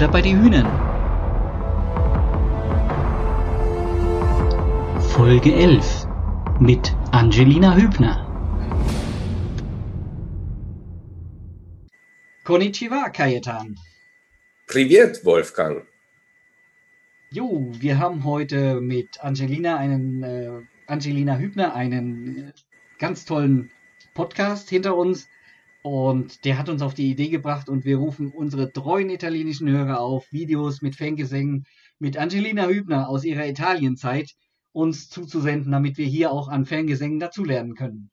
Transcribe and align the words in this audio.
Butter 0.00 0.12
bei 0.12 0.22
die 0.22 0.34
Hühnern. 0.34 0.64
Folge 5.10 5.52
11 5.52 6.06
mit 6.58 6.96
Angelina 7.12 7.76
Hübner. 7.76 8.26
Konnichiwa, 12.44 13.10
Kajetan. 13.10 13.76
Privet, 14.66 15.22
Wolfgang. 15.26 15.86
Jo, 17.30 17.68
wir 17.78 17.98
haben 17.98 18.24
heute 18.24 18.80
mit 18.80 19.22
Angelina 19.22 19.76
einen 19.76 20.22
äh, 20.22 20.62
Angelina 20.86 21.36
Hübner 21.36 21.74
einen 21.74 22.48
äh, 22.48 22.52
ganz 22.98 23.26
tollen 23.26 23.70
Podcast 24.14 24.70
hinter 24.70 24.96
uns 24.96 25.28
und 25.82 26.44
der 26.44 26.58
hat 26.58 26.68
uns 26.68 26.82
auf 26.82 26.94
die 26.94 27.10
Idee 27.10 27.28
gebracht 27.28 27.68
und 27.68 27.84
wir 27.84 27.96
rufen 27.96 28.30
unsere 28.30 28.72
treuen 28.72 29.10
italienischen 29.10 29.68
Hörer 29.70 30.00
auf, 30.00 30.30
Videos 30.30 30.82
mit 30.82 30.96
Fangesängen 30.96 31.64
mit 31.98 32.16
Angelina 32.16 32.66
Hübner 32.66 33.08
aus 33.08 33.24
ihrer 33.24 33.46
Italienzeit 33.46 34.32
uns 34.72 35.08
zuzusenden, 35.08 35.72
damit 35.72 35.98
wir 35.98 36.06
hier 36.06 36.32
auch 36.32 36.48
an 36.48 36.66
Fangesängen 36.66 37.20
dazulernen 37.20 37.74
können. 37.74 38.10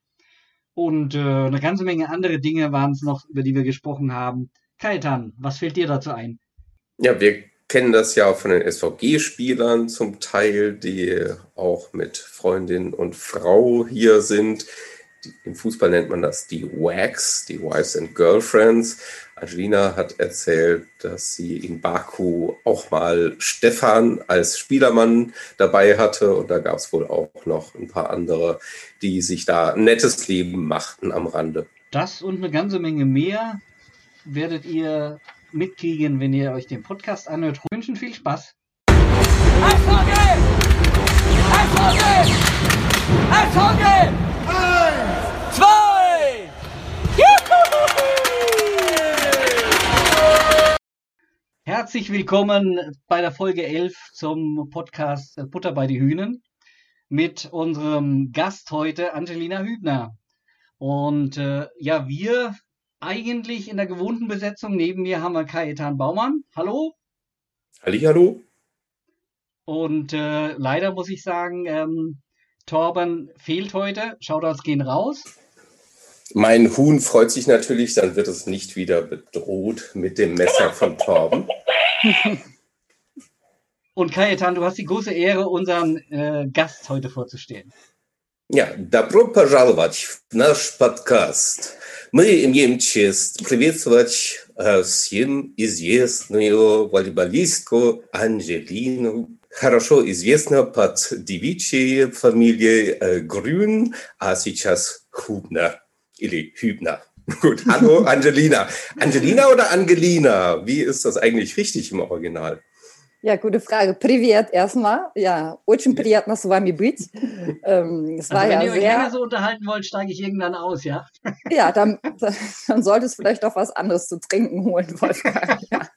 Und 0.74 1.16
äh, 1.16 1.20
eine 1.20 1.60
ganze 1.60 1.84
Menge 1.84 2.10
andere 2.10 2.40
Dinge 2.40 2.72
waren 2.72 2.92
es 2.92 3.02
noch, 3.02 3.28
über 3.30 3.44
die 3.44 3.56
wir 3.56 3.64
gesprochen 3.64 4.14
haben. 4.14 4.52
Kaitan, 4.78 5.34
was 5.38 5.58
fällt 5.58 5.76
dir 5.76 5.88
dazu 5.88 6.12
ein? 6.12 6.40
Ja, 7.00 7.20
wir 7.20 7.44
kennen 7.68 7.92
das 7.92 8.16
ja 8.16 8.34
von 8.34 8.52
den 8.52 8.72
SVG-Spielern 8.72 9.90
zum 9.90 10.20
Teil, 10.20 10.74
die 10.74 11.26
auch 11.56 11.94
mit 11.94 12.18
Freundin 12.18 12.94
und 12.94 13.16
Frau 13.16 13.88
hier 13.88 14.22
sind. 14.22 14.66
Im 15.44 15.56
Fußball 15.56 15.90
nennt 15.90 16.10
man 16.10 16.22
das 16.22 16.48
die 16.48 16.64
WAGs, 16.64 17.46
die 17.46 17.62
Wives 17.62 17.96
and 17.96 18.16
Girlfriends. 18.16 19.00
Angelina 19.36 19.96
hat 19.96 20.20
erzählt, 20.20 20.88
dass 21.00 21.36
sie 21.36 21.58
in 21.58 21.80
Baku 21.80 22.56
auch 22.64 22.90
mal 22.90 23.36
Stefan 23.38 24.20
als 24.28 24.58
Spielermann 24.58 25.34
dabei 25.58 25.98
hatte 25.98 26.34
und 26.36 26.50
da 26.50 26.58
gab 26.58 26.78
es 26.78 26.92
wohl 26.92 27.06
auch 27.08 27.46
noch 27.46 27.76
ein 27.76 27.88
paar 27.88 28.10
andere, 28.10 28.60
die 29.02 29.22
sich 29.22 29.46
da 29.46 29.74
ein 29.74 29.84
nettes 29.84 30.28
Leben 30.28 30.68
machten 30.68 31.12
am 31.12 31.28
Rande. 31.28 31.68
Das 31.92 32.22
und 32.22 32.38
eine 32.38 32.50
ganze 32.50 32.80
Menge 32.80 33.06
mehr 33.06 33.62
werdet 34.26 34.66
ihr 34.66 35.20
mitkriegen, 35.52 36.20
wenn 36.20 36.34
ihr 36.34 36.52
euch 36.52 36.68
den 36.68 36.84
Podcast 36.84 37.28
anhört. 37.28 37.60
Ich 37.64 37.76
wünschen 37.76 37.96
viel 37.96 38.14
Spaß. 38.14 38.54
Eishockey! 38.90 40.38
Eishockey! 41.54 42.34
Eishockey! 43.32 44.87
Herzlich 51.68 52.14
willkommen 52.14 52.96
bei 53.10 53.20
der 53.20 53.34
Folge 53.34 53.66
11 53.66 53.94
zum 54.14 54.70
Podcast 54.70 55.38
Butter 55.52 55.74
bei 55.74 55.86
die 55.86 56.00
Hühnen 56.00 56.42
mit 57.10 57.50
unserem 57.52 58.32
Gast 58.32 58.72
heute, 58.72 59.14
Angelina 59.14 59.60
Hübner. 59.60 60.16
Und 60.78 61.36
äh, 61.36 61.68
ja, 61.78 62.08
wir 62.08 62.56
eigentlich 63.02 63.68
in 63.68 63.76
der 63.76 63.86
gewohnten 63.86 64.30
Besetzung. 64.30 64.78
Neben 64.78 65.02
mir 65.02 65.22
haben 65.22 65.34
wir 65.34 65.44
Kajetan 65.44 65.98
Baumann. 65.98 66.46
Hallo. 66.56 66.94
Halli, 67.84 68.00
hallo. 68.00 68.42
Und 69.66 70.14
äh, 70.14 70.54
leider 70.54 70.94
muss 70.94 71.10
ich 71.10 71.22
sagen, 71.22 71.66
ähm, 71.66 72.22
Torben 72.66 73.30
fehlt 73.36 73.74
heute. 73.74 74.16
Shoutouts 74.22 74.64
gehen 74.64 74.80
raus. 74.80 75.38
Mein 76.35 76.75
Huhn 76.77 77.01
freut 77.01 77.31
sich 77.31 77.47
natürlich, 77.47 77.95
dann 77.95 78.17
wird 78.17 78.29
es 78.29 78.47
nicht 78.47 78.77
wieder 78.77 79.03
bedroht 79.03 79.91
mit 79.95 80.19
dem 80.19 80.35
Messer 80.35 80.73
von 80.73 80.97
Torben. 80.97 81.47
Und 83.95 84.13
Kajetan, 84.13 84.55
du 84.55 84.65
hast 84.65 84.79
die 84.79 84.85
große 84.85 85.13
Ehre, 85.13 85.49
unseren 85.49 85.99
äh, 86.11 86.49
Gast 86.51 86.89
heute 86.89 87.11
vorzustellen. 87.11 87.73
Ja, 88.49 88.75
добро 88.77 89.29
пожаловать 89.29 89.97
в 89.97 90.35
наш 90.35 90.77
подкаст. 90.77 91.77
Мы 92.13 92.45
имеем 92.45 92.79
честь 92.79 93.45
приветствовать 93.47 94.47
э, 94.57 94.83
всем 94.83 95.55
известную 95.57 96.89
волейболистку 96.89 98.05
Анжелину, 98.13 99.31
хорошо 99.49 100.09
известна 100.11 100.65
под 100.65 100.99
девичьей 101.13 102.11
фамилией 102.11 102.97
э, 103.01 103.21
Grün, 103.21 103.95
а 104.19 104.37
сейчас 104.37 105.07
Hubner 105.13 105.83
или 106.19 106.53
Hübner. 106.57 107.03
Gut, 107.41 107.65
hallo 107.69 108.05
Angelina. 108.05 108.69
Angelina 108.99 109.49
oder 109.49 109.71
Angelina? 109.71 110.67
Wie 110.67 110.81
ist 110.81 111.05
das 111.05 111.17
eigentlich 111.17 111.57
richtig 111.57 111.93
im 111.93 112.01
Original? 112.01 112.61
Ja, 113.25 113.37
gute 113.37 113.61
Frage. 113.61 113.95
Привет 113.95 114.49
erstmal. 114.51 115.13
Ja, 115.15 115.57
очень 115.65 115.95
приятно 115.95 116.35
с 116.35 116.45
вами 116.45 116.73
быть. 116.73 117.09
Ähm, 117.65 118.17
es 118.19 118.33
also 118.33 118.35
war 118.35 118.49
wenn 118.49 118.51
ja 118.51 118.63
ihr 118.65 118.73
euch 118.73 118.81
sehr, 118.81 118.97
länger 118.97 119.11
so 119.13 119.23
unterhalten 119.23 119.65
wollt, 119.67 119.87
steige 119.87 120.11
ich 120.11 120.21
irgendwann 120.21 120.57
aus, 120.57 120.83
ja? 120.83 121.07
ja, 121.49 121.71
dann, 121.71 122.01
dann 122.67 122.83
solltest 122.83 123.17
du 123.17 123.23
vielleicht 123.23 123.45
doch 123.45 123.55
was 123.55 123.71
anderes 123.71 124.09
zu 124.09 124.19
trinken 124.19 124.65
holen, 124.65 125.01
Wolfgang. 125.01 125.61
Ja. 125.71 125.89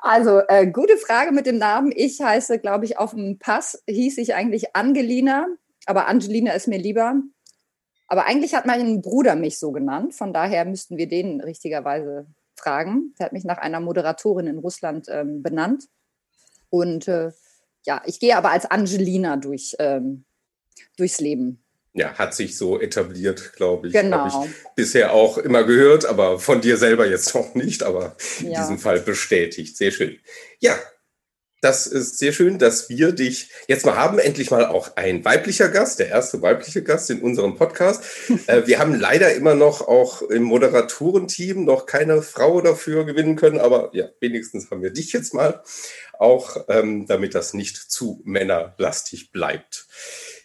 Also, 0.00 0.40
äh, 0.48 0.66
gute 0.66 0.96
Frage 0.96 1.32
mit 1.32 1.44
dem 1.44 1.58
Namen. 1.58 1.92
Ich 1.94 2.20
heiße, 2.20 2.58
glaube 2.60 2.86
ich, 2.86 2.98
auf 2.98 3.10
dem 3.10 3.38
Pass 3.38 3.82
hieß 3.86 4.16
ich 4.16 4.34
eigentlich 4.34 4.74
Angelina, 4.74 5.46
aber 5.84 6.06
Angelina 6.08 6.52
ist 6.52 6.68
mir 6.68 6.78
lieber. 6.78 7.20
Aber 8.11 8.25
eigentlich 8.25 8.53
hat 8.53 8.65
mein 8.65 9.01
Bruder 9.01 9.37
mich 9.37 9.57
so 9.57 9.71
genannt, 9.71 10.13
von 10.13 10.33
daher 10.33 10.65
müssten 10.65 10.97
wir 10.97 11.07
den 11.07 11.39
richtigerweise 11.39 12.25
fragen. 12.57 13.15
Der 13.17 13.27
hat 13.27 13.31
mich 13.31 13.45
nach 13.45 13.57
einer 13.57 13.79
Moderatorin 13.79 14.47
in 14.47 14.57
Russland 14.57 15.07
ähm, 15.07 15.41
benannt. 15.41 15.85
Und 16.69 17.07
äh, 17.07 17.31
ja, 17.85 18.01
ich 18.05 18.19
gehe 18.19 18.35
aber 18.35 18.51
als 18.51 18.65
Angelina 18.65 19.37
durch, 19.37 19.77
ähm, 19.79 20.25
durchs 20.97 21.21
Leben. 21.21 21.63
Ja, 21.93 22.13
hat 22.15 22.33
sich 22.33 22.57
so 22.57 22.81
etabliert, 22.81 23.53
glaube 23.53 23.87
ich. 23.87 23.93
Genau. 23.93 24.17
Habe 24.17 24.45
ich 24.49 24.51
bisher 24.75 25.13
auch 25.13 25.37
immer 25.37 25.63
gehört, 25.63 26.03
aber 26.03 26.37
von 26.37 26.59
dir 26.59 26.75
selber 26.75 27.07
jetzt 27.07 27.33
noch 27.33 27.55
nicht, 27.55 27.81
aber 27.81 28.17
in 28.41 28.51
Ja. 28.51 28.59
diesem 28.59 28.77
Fall 28.77 28.99
bestätigt. 28.99 29.77
Sehr 29.77 29.91
schön. 29.91 30.19
Ja, 30.59 30.75
das 31.61 31.85
ist 31.85 32.17
sehr 32.17 32.33
schön, 32.33 32.57
dass 32.57 32.89
wir 32.89 33.11
dich 33.11 33.49
jetzt 33.67 33.85
mal 33.85 33.95
haben. 33.95 34.17
Endlich 34.17 34.49
mal 34.49 34.65
auch 34.65 34.95
ein 34.95 35.23
weiblicher 35.23 35.69
Gast, 35.69 35.99
der 35.99 36.09
erste 36.09 36.41
weibliche 36.41 36.83
Gast 36.83 37.09
in 37.11 37.21
unserem 37.21 37.55
Podcast. 37.55 38.03
äh, 38.47 38.65
wir 38.65 38.79
haben 38.79 38.99
leider 38.99 39.33
immer 39.33 39.53
noch 39.53 39.87
auch 39.87 40.23
im 40.23 40.43
Moderatorenteam 40.43 41.63
noch 41.63 41.85
keine 41.85 42.23
Frau 42.23 42.61
dafür 42.61 43.05
gewinnen 43.05 43.35
können, 43.35 43.59
aber 43.59 43.91
ja, 43.93 44.05
wenigstens 44.19 44.71
haben 44.71 44.81
wir 44.81 44.89
dich 44.89 45.13
jetzt 45.13 45.35
mal 45.35 45.61
auch, 46.17 46.65
ähm, 46.67 47.05
damit 47.07 47.35
das 47.35 47.53
nicht 47.53 47.77
zu 47.77 48.21
männerlastig 48.25 49.31
bleibt. 49.31 49.87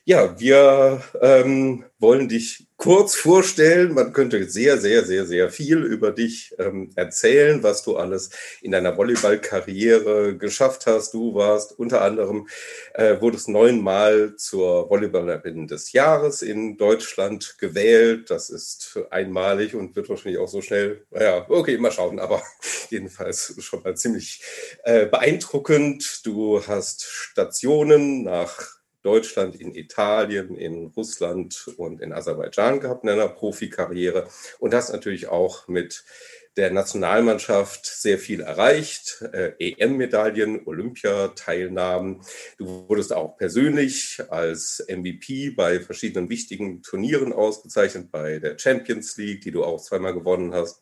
Ja, 0.09 0.39
wir 0.39 1.03
ähm, 1.21 1.85
wollen 1.99 2.29
dich 2.29 2.69
kurz 2.77 3.17
vorstellen. 3.17 3.93
Man 3.93 4.13
könnte 4.13 4.49
sehr, 4.49 4.79
sehr, 4.79 5.05
sehr, 5.05 5.27
sehr 5.27 5.51
viel 5.51 5.83
über 5.83 6.13
dich 6.13 6.55
ähm, 6.61 6.93
erzählen, 6.95 7.65
was 7.65 7.83
du 7.83 7.97
alles 7.97 8.31
in 8.63 8.71
deiner 8.71 8.97
Volleyballkarriere 8.97 10.37
geschafft 10.37 10.87
hast. 10.87 11.13
Du 11.13 11.35
warst 11.35 11.77
unter 11.77 12.03
anderem, 12.03 12.47
äh, 12.95 13.21
wurdest 13.21 13.49
neunmal 13.49 14.37
zur 14.37 14.89
Volleyballerin 14.89 15.67
des 15.67 15.91
Jahres 15.91 16.41
in 16.41 16.77
Deutschland 16.77 17.57
gewählt. 17.59 18.31
Das 18.31 18.49
ist 18.49 19.01
einmalig 19.11 19.75
und 19.75 19.97
wird 19.97 20.09
wahrscheinlich 20.09 20.41
auch 20.41 20.47
so 20.47 20.63
schnell, 20.63 21.05
naja, 21.11 21.47
okay, 21.49 21.79
mal 21.79 21.91
schauen, 21.91 22.21
aber 22.21 22.41
jedenfalls 22.91 23.57
schon 23.59 23.83
mal 23.83 23.97
ziemlich 23.97 24.41
äh, 24.85 25.07
beeindruckend. 25.07 26.21
Du 26.25 26.65
hast 26.65 27.03
Stationen 27.03 28.23
nach 28.23 28.76
Deutschland, 29.07 29.55
in 29.61 29.73
Italien, 29.75 30.57
in 30.57 30.87
Russland 30.97 31.71
und 31.77 32.01
in 32.01 32.13
Aserbaidschan 32.13 32.81
gehabt 32.81 33.05
in 33.05 33.09
deiner 33.09 33.29
Profikarriere. 33.29 34.29
Und 34.59 34.75
hast 34.75 34.93
natürlich 34.93 35.29
auch 35.29 35.69
mit 35.69 36.05
der 36.57 36.73
Nationalmannschaft 36.73 37.85
sehr 37.85 38.19
viel 38.19 38.41
erreicht, 38.41 39.23
äh, 39.33 39.53
EM-Medaillen, 39.59 40.67
Olympiateilnahmen. 40.67 42.23
Du 42.57 42.89
wurdest 42.89 43.13
auch 43.13 43.37
persönlich 43.37 44.21
als 44.31 44.85
MVP 44.89 45.51
bei 45.51 45.81
verschiedenen 45.81 46.31
wichtigen 46.31 46.83
Turnieren 46.83 47.33
ausgezeichnet, 47.33 48.11
bei 48.11 48.39
der 48.39 48.59
Champions 48.59 49.17
League, 49.19 49.43
die 49.43 49.51
du 49.51 49.65
auch 49.65 49.83
zweimal 49.83 50.15
gewonnen 50.15 50.55
hast, 50.55 50.81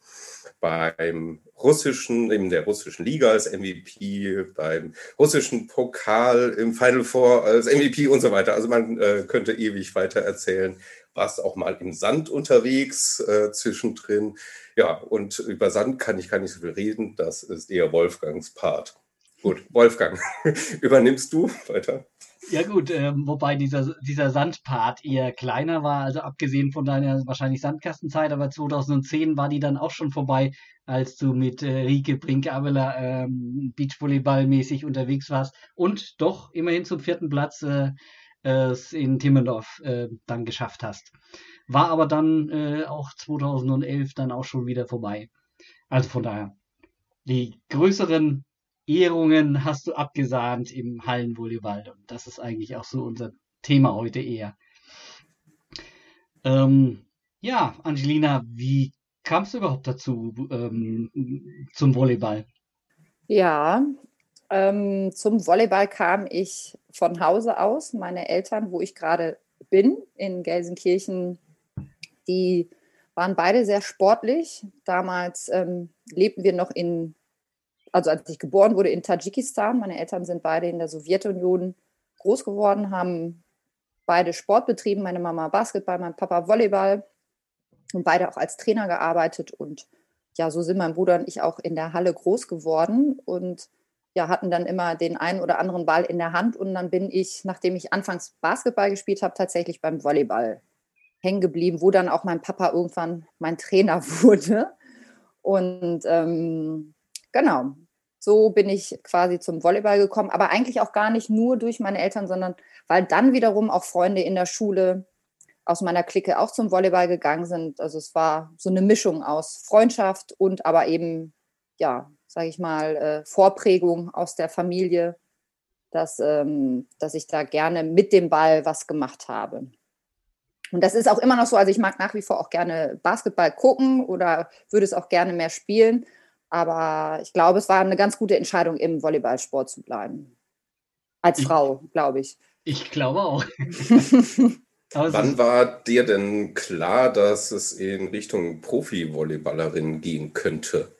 beim 0.60 1.40
russischen, 1.62 2.30
in 2.30 2.50
der 2.50 2.64
russischen 2.64 3.04
Liga 3.04 3.30
als 3.30 3.50
MVP, 3.50 4.44
beim 4.54 4.94
russischen 5.18 5.66
Pokal 5.66 6.50
im 6.50 6.74
Final 6.74 7.04
Four 7.04 7.44
als 7.44 7.66
MVP 7.66 8.08
und 8.08 8.20
so 8.20 8.30
weiter. 8.30 8.54
Also 8.54 8.68
man 8.68 9.00
äh, 9.00 9.24
könnte 9.26 9.52
ewig 9.52 9.94
weiter 9.94 10.20
erzählen. 10.20 10.76
Warst 11.14 11.42
auch 11.42 11.56
mal 11.56 11.76
im 11.80 11.92
Sand 11.92 12.28
unterwegs 12.28 13.20
äh, 13.20 13.52
zwischendrin. 13.52 14.36
Ja, 14.76 14.94
und 14.94 15.38
über 15.38 15.70
Sand 15.70 16.00
kann 16.00 16.18
ich 16.18 16.28
gar 16.28 16.38
nicht 16.38 16.52
so 16.52 16.60
viel 16.60 16.70
reden. 16.70 17.14
Das 17.16 17.42
ist 17.42 17.70
eher 17.70 17.92
Wolfgangs 17.92 18.50
Part. 18.50 18.96
Gut, 19.44 19.62
Wolfgang, 19.74 20.18
übernimmst 20.80 21.30
du 21.34 21.50
weiter? 21.68 22.06
Ja 22.50 22.62
gut, 22.62 22.90
äh, 22.90 23.12
wobei 23.14 23.56
dieser, 23.56 23.94
dieser 24.00 24.30
Sandpart 24.30 25.04
eher 25.04 25.32
kleiner 25.32 25.82
war, 25.82 26.04
also 26.04 26.20
abgesehen 26.20 26.72
von 26.72 26.86
deiner 26.86 27.26
wahrscheinlich 27.26 27.60
Sandkastenzeit, 27.60 28.32
aber 28.32 28.48
2010 28.48 29.36
war 29.36 29.50
die 29.50 29.60
dann 29.60 29.76
auch 29.76 29.90
schon 29.90 30.10
vorbei, 30.10 30.52
als 30.86 31.16
du 31.16 31.34
mit 31.34 31.62
äh, 31.62 31.82
Rike 31.82 32.16
Brink-Aveler 32.16 32.96
ähm, 32.96 33.74
Beachvolleyball-mäßig 33.76 34.86
unterwegs 34.86 35.28
warst 35.28 35.54
und 35.74 36.18
doch 36.22 36.50
immerhin 36.52 36.86
zum 36.86 37.00
vierten 37.00 37.28
Platz 37.28 37.60
äh, 37.60 37.90
es 38.44 38.94
in 38.94 39.18
Timmendorf 39.18 39.78
äh, 39.84 40.08
dann 40.24 40.46
geschafft 40.46 40.82
hast. 40.82 41.12
War 41.68 41.90
aber 41.90 42.06
dann 42.06 42.48
äh, 42.48 42.84
auch 42.86 43.10
2011 43.14 44.14
dann 44.14 44.32
auch 44.32 44.44
schon 44.44 44.64
wieder 44.64 44.86
vorbei. 44.86 45.28
Also 45.90 46.08
von 46.08 46.22
daher, 46.22 46.56
die 47.26 47.60
größeren 47.68 48.46
Ehrungen 48.86 49.64
hast 49.64 49.86
du 49.86 49.94
abgesahnt 49.94 50.70
im 50.72 51.06
Hallenvolleyball. 51.06 51.92
Und 51.96 52.10
das 52.10 52.26
ist 52.26 52.38
eigentlich 52.38 52.76
auch 52.76 52.84
so 52.84 53.02
unser 53.02 53.32
Thema 53.62 53.94
heute 53.94 54.20
eher. 54.20 54.56
Ähm, 56.44 57.06
ja, 57.40 57.74
Angelina, 57.82 58.42
wie 58.46 58.92
kamst 59.22 59.54
du 59.54 59.58
überhaupt 59.58 59.86
dazu 59.86 60.34
ähm, 60.50 61.10
zum 61.72 61.94
Volleyball? 61.94 62.46
Ja, 63.26 63.84
ähm, 64.50 65.12
zum 65.12 65.46
Volleyball 65.46 65.88
kam 65.88 66.26
ich 66.28 66.78
von 66.92 67.20
Hause 67.20 67.58
aus. 67.58 67.94
Meine 67.94 68.28
Eltern, 68.28 68.70
wo 68.70 68.80
ich 68.80 68.94
gerade 68.94 69.38
bin, 69.70 69.96
in 70.14 70.42
Gelsenkirchen, 70.42 71.38
die 72.28 72.68
waren 73.14 73.34
beide 73.36 73.64
sehr 73.64 73.80
sportlich. 73.80 74.66
Damals 74.84 75.48
ähm, 75.48 75.88
lebten 76.12 76.44
wir 76.44 76.52
noch 76.52 76.70
in 76.70 77.14
also 77.94 78.10
als 78.10 78.28
ich 78.28 78.40
geboren 78.40 78.74
wurde 78.74 78.88
in 78.88 79.04
Tadschikistan. 79.04 79.78
Meine 79.78 79.98
Eltern 79.98 80.24
sind 80.24 80.42
beide 80.42 80.66
in 80.68 80.78
der 80.78 80.88
Sowjetunion 80.88 81.76
groß 82.18 82.44
geworden, 82.44 82.90
haben 82.90 83.44
beide 84.04 84.32
Sport 84.32 84.66
betrieben. 84.66 85.02
Meine 85.02 85.20
Mama 85.20 85.46
Basketball, 85.46 86.00
mein 86.00 86.16
Papa 86.16 86.48
Volleyball 86.48 87.06
und 87.92 88.02
beide 88.02 88.28
auch 88.28 88.36
als 88.36 88.56
Trainer 88.56 88.88
gearbeitet. 88.88 89.52
Und 89.52 89.86
ja, 90.36 90.50
so 90.50 90.60
sind 90.62 90.76
mein 90.76 90.94
Bruder 90.94 91.20
und 91.20 91.28
ich 91.28 91.40
auch 91.40 91.60
in 91.60 91.76
der 91.76 91.92
Halle 91.92 92.12
groß 92.12 92.48
geworden 92.48 93.20
und 93.24 93.68
ja, 94.16 94.26
hatten 94.26 94.50
dann 94.50 94.66
immer 94.66 94.96
den 94.96 95.16
einen 95.16 95.40
oder 95.40 95.60
anderen 95.60 95.86
Ball 95.86 96.02
in 96.02 96.18
der 96.18 96.32
Hand. 96.32 96.56
Und 96.56 96.74
dann 96.74 96.90
bin 96.90 97.12
ich, 97.12 97.44
nachdem 97.44 97.76
ich 97.76 97.92
anfangs 97.92 98.34
Basketball 98.40 98.90
gespielt 98.90 99.22
habe, 99.22 99.34
tatsächlich 99.34 99.80
beim 99.80 100.02
Volleyball 100.02 100.62
hängen 101.20 101.40
geblieben, 101.40 101.80
wo 101.80 101.92
dann 101.92 102.08
auch 102.08 102.24
mein 102.24 102.42
Papa 102.42 102.70
irgendwann 102.70 103.28
mein 103.38 103.56
Trainer 103.56 104.02
wurde. 104.22 104.72
Und 105.42 106.02
ähm, 106.06 106.94
genau, 107.30 107.76
so 108.24 108.50
bin 108.50 108.68
ich 108.68 108.98
quasi 109.02 109.38
zum 109.38 109.62
Volleyball 109.62 109.98
gekommen, 109.98 110.30
aber 110.30 110.50
eigentlich 110.50 110.80
auch 110.80 110.92
gar 110.92 111.10
nicht 111.10 111.28
nur 111.28 111.58
durch 111.58 111.78
meine 111.78 111.98
Eltern, 111.98 112.26
sondern 112.26 112.54
weil 112.88 113.04
dann 113.04 113.32
wiederum 113.34 113.70
auch 113.70 113.84
Freunde 113.84 114.22
in 114.22 114.34
der 114.34 114.46
Schule 114.46 115.06
aus 115.66 115.82
meiner 115.82 116.02
Clique 116.02 116.38
auch 116.38 116.50
zum 116.50 116.70
Volleyball 116.70 117.06
gegangen 117.06 117.46
sind. 117.46 117.80
Also 117.80 117.98
es 117.98 118.14
war 118.14 118.52
so 118.56 118.70
eine 118.70 118.82
Mischung 118.82 119.22
aus 119.22 119.62
Freundschaft 119.66 120.34
und 120.38 120.66
aber 120.66 120.86
eben, 120.86 121.34
ja, 121.78 122.10
sage 122.26 122.48
ich 122.48 122.58
mal, 122.58 122.96
äh, 122.96 123.24
Vorprägung 123.26 124.12
aus 124.12 124.36
der 124.36 124.48
Familie, 124.48 125.16
dass, 125.90 126.18
ähm, 126.18 126.88
dass 126.98 127.14
ich 127.14 127.26
da 127.26 127.44
gerne 127.44 127.84
mit 127.84 128.12
dem 128.12 128.30
Ball 128.30 128.64
was 128.64 128.86
gemacht 128.86 129.28
habe. 129.28 129.68
Und 130.72 130.82
das 130.82 130.94
ist 130.94 131.08
auch 131.08 131.18
immer 131.18 131.36
noch 131.36 131.46
so, 131.46 131.56
also 131.56 131.70
ich 131.70 131.78
mag 131.78 131.98
nach 131.98 132.14
wie 132.14 132.22
vor 132.22 132.40
auch 132.40 132.50
gerne 132.50 132.98
Basketball 133.02 133.52
gucken 133.52 134.04
oder 134.04 134.48
würde 134.70 134.84
es 134.84 134.94
auch 134.94 135.08
gerne 135.08 135.32
mehr 135.32 135.50
spielen. 135.50 136.06
Aber 136.54 137.20
ich 137.20 137.32
glaube, 137.32 137.58
es 137.58 137.68
war 137.68 137.80
eine 137.80 137.96
ganz 137.96 138.16
gute 138.16 138.36
Entscheidung, 138.36 138.76
im 138.76 139.02
Volleyballsport 139.02 139.68
zu 139.68 139.82
bleiben. 139.82 140.36
Als 141.20 141.40
ich, 141.40 141.46
Frau, 141.46 141.82
glaube 141.92 142.20
ich. 142.20 142.38
Ich 142.62 142.92
glaube 142.92 143.22
auch. 143.22 143.44
Wann 144.94 145.36
war 145.36 145.82
dir 145.82 146.06
denn 146.06 146.54
klar, 146.54 147.12
dass 147.12 147.50
es 147.50 147.72
in 147.72 148.06
Richtung 148.06 148.60
Profi-Volleyballerin 148.60 150.00
gehen 150.00 150.32
könnte? 150.32 150.94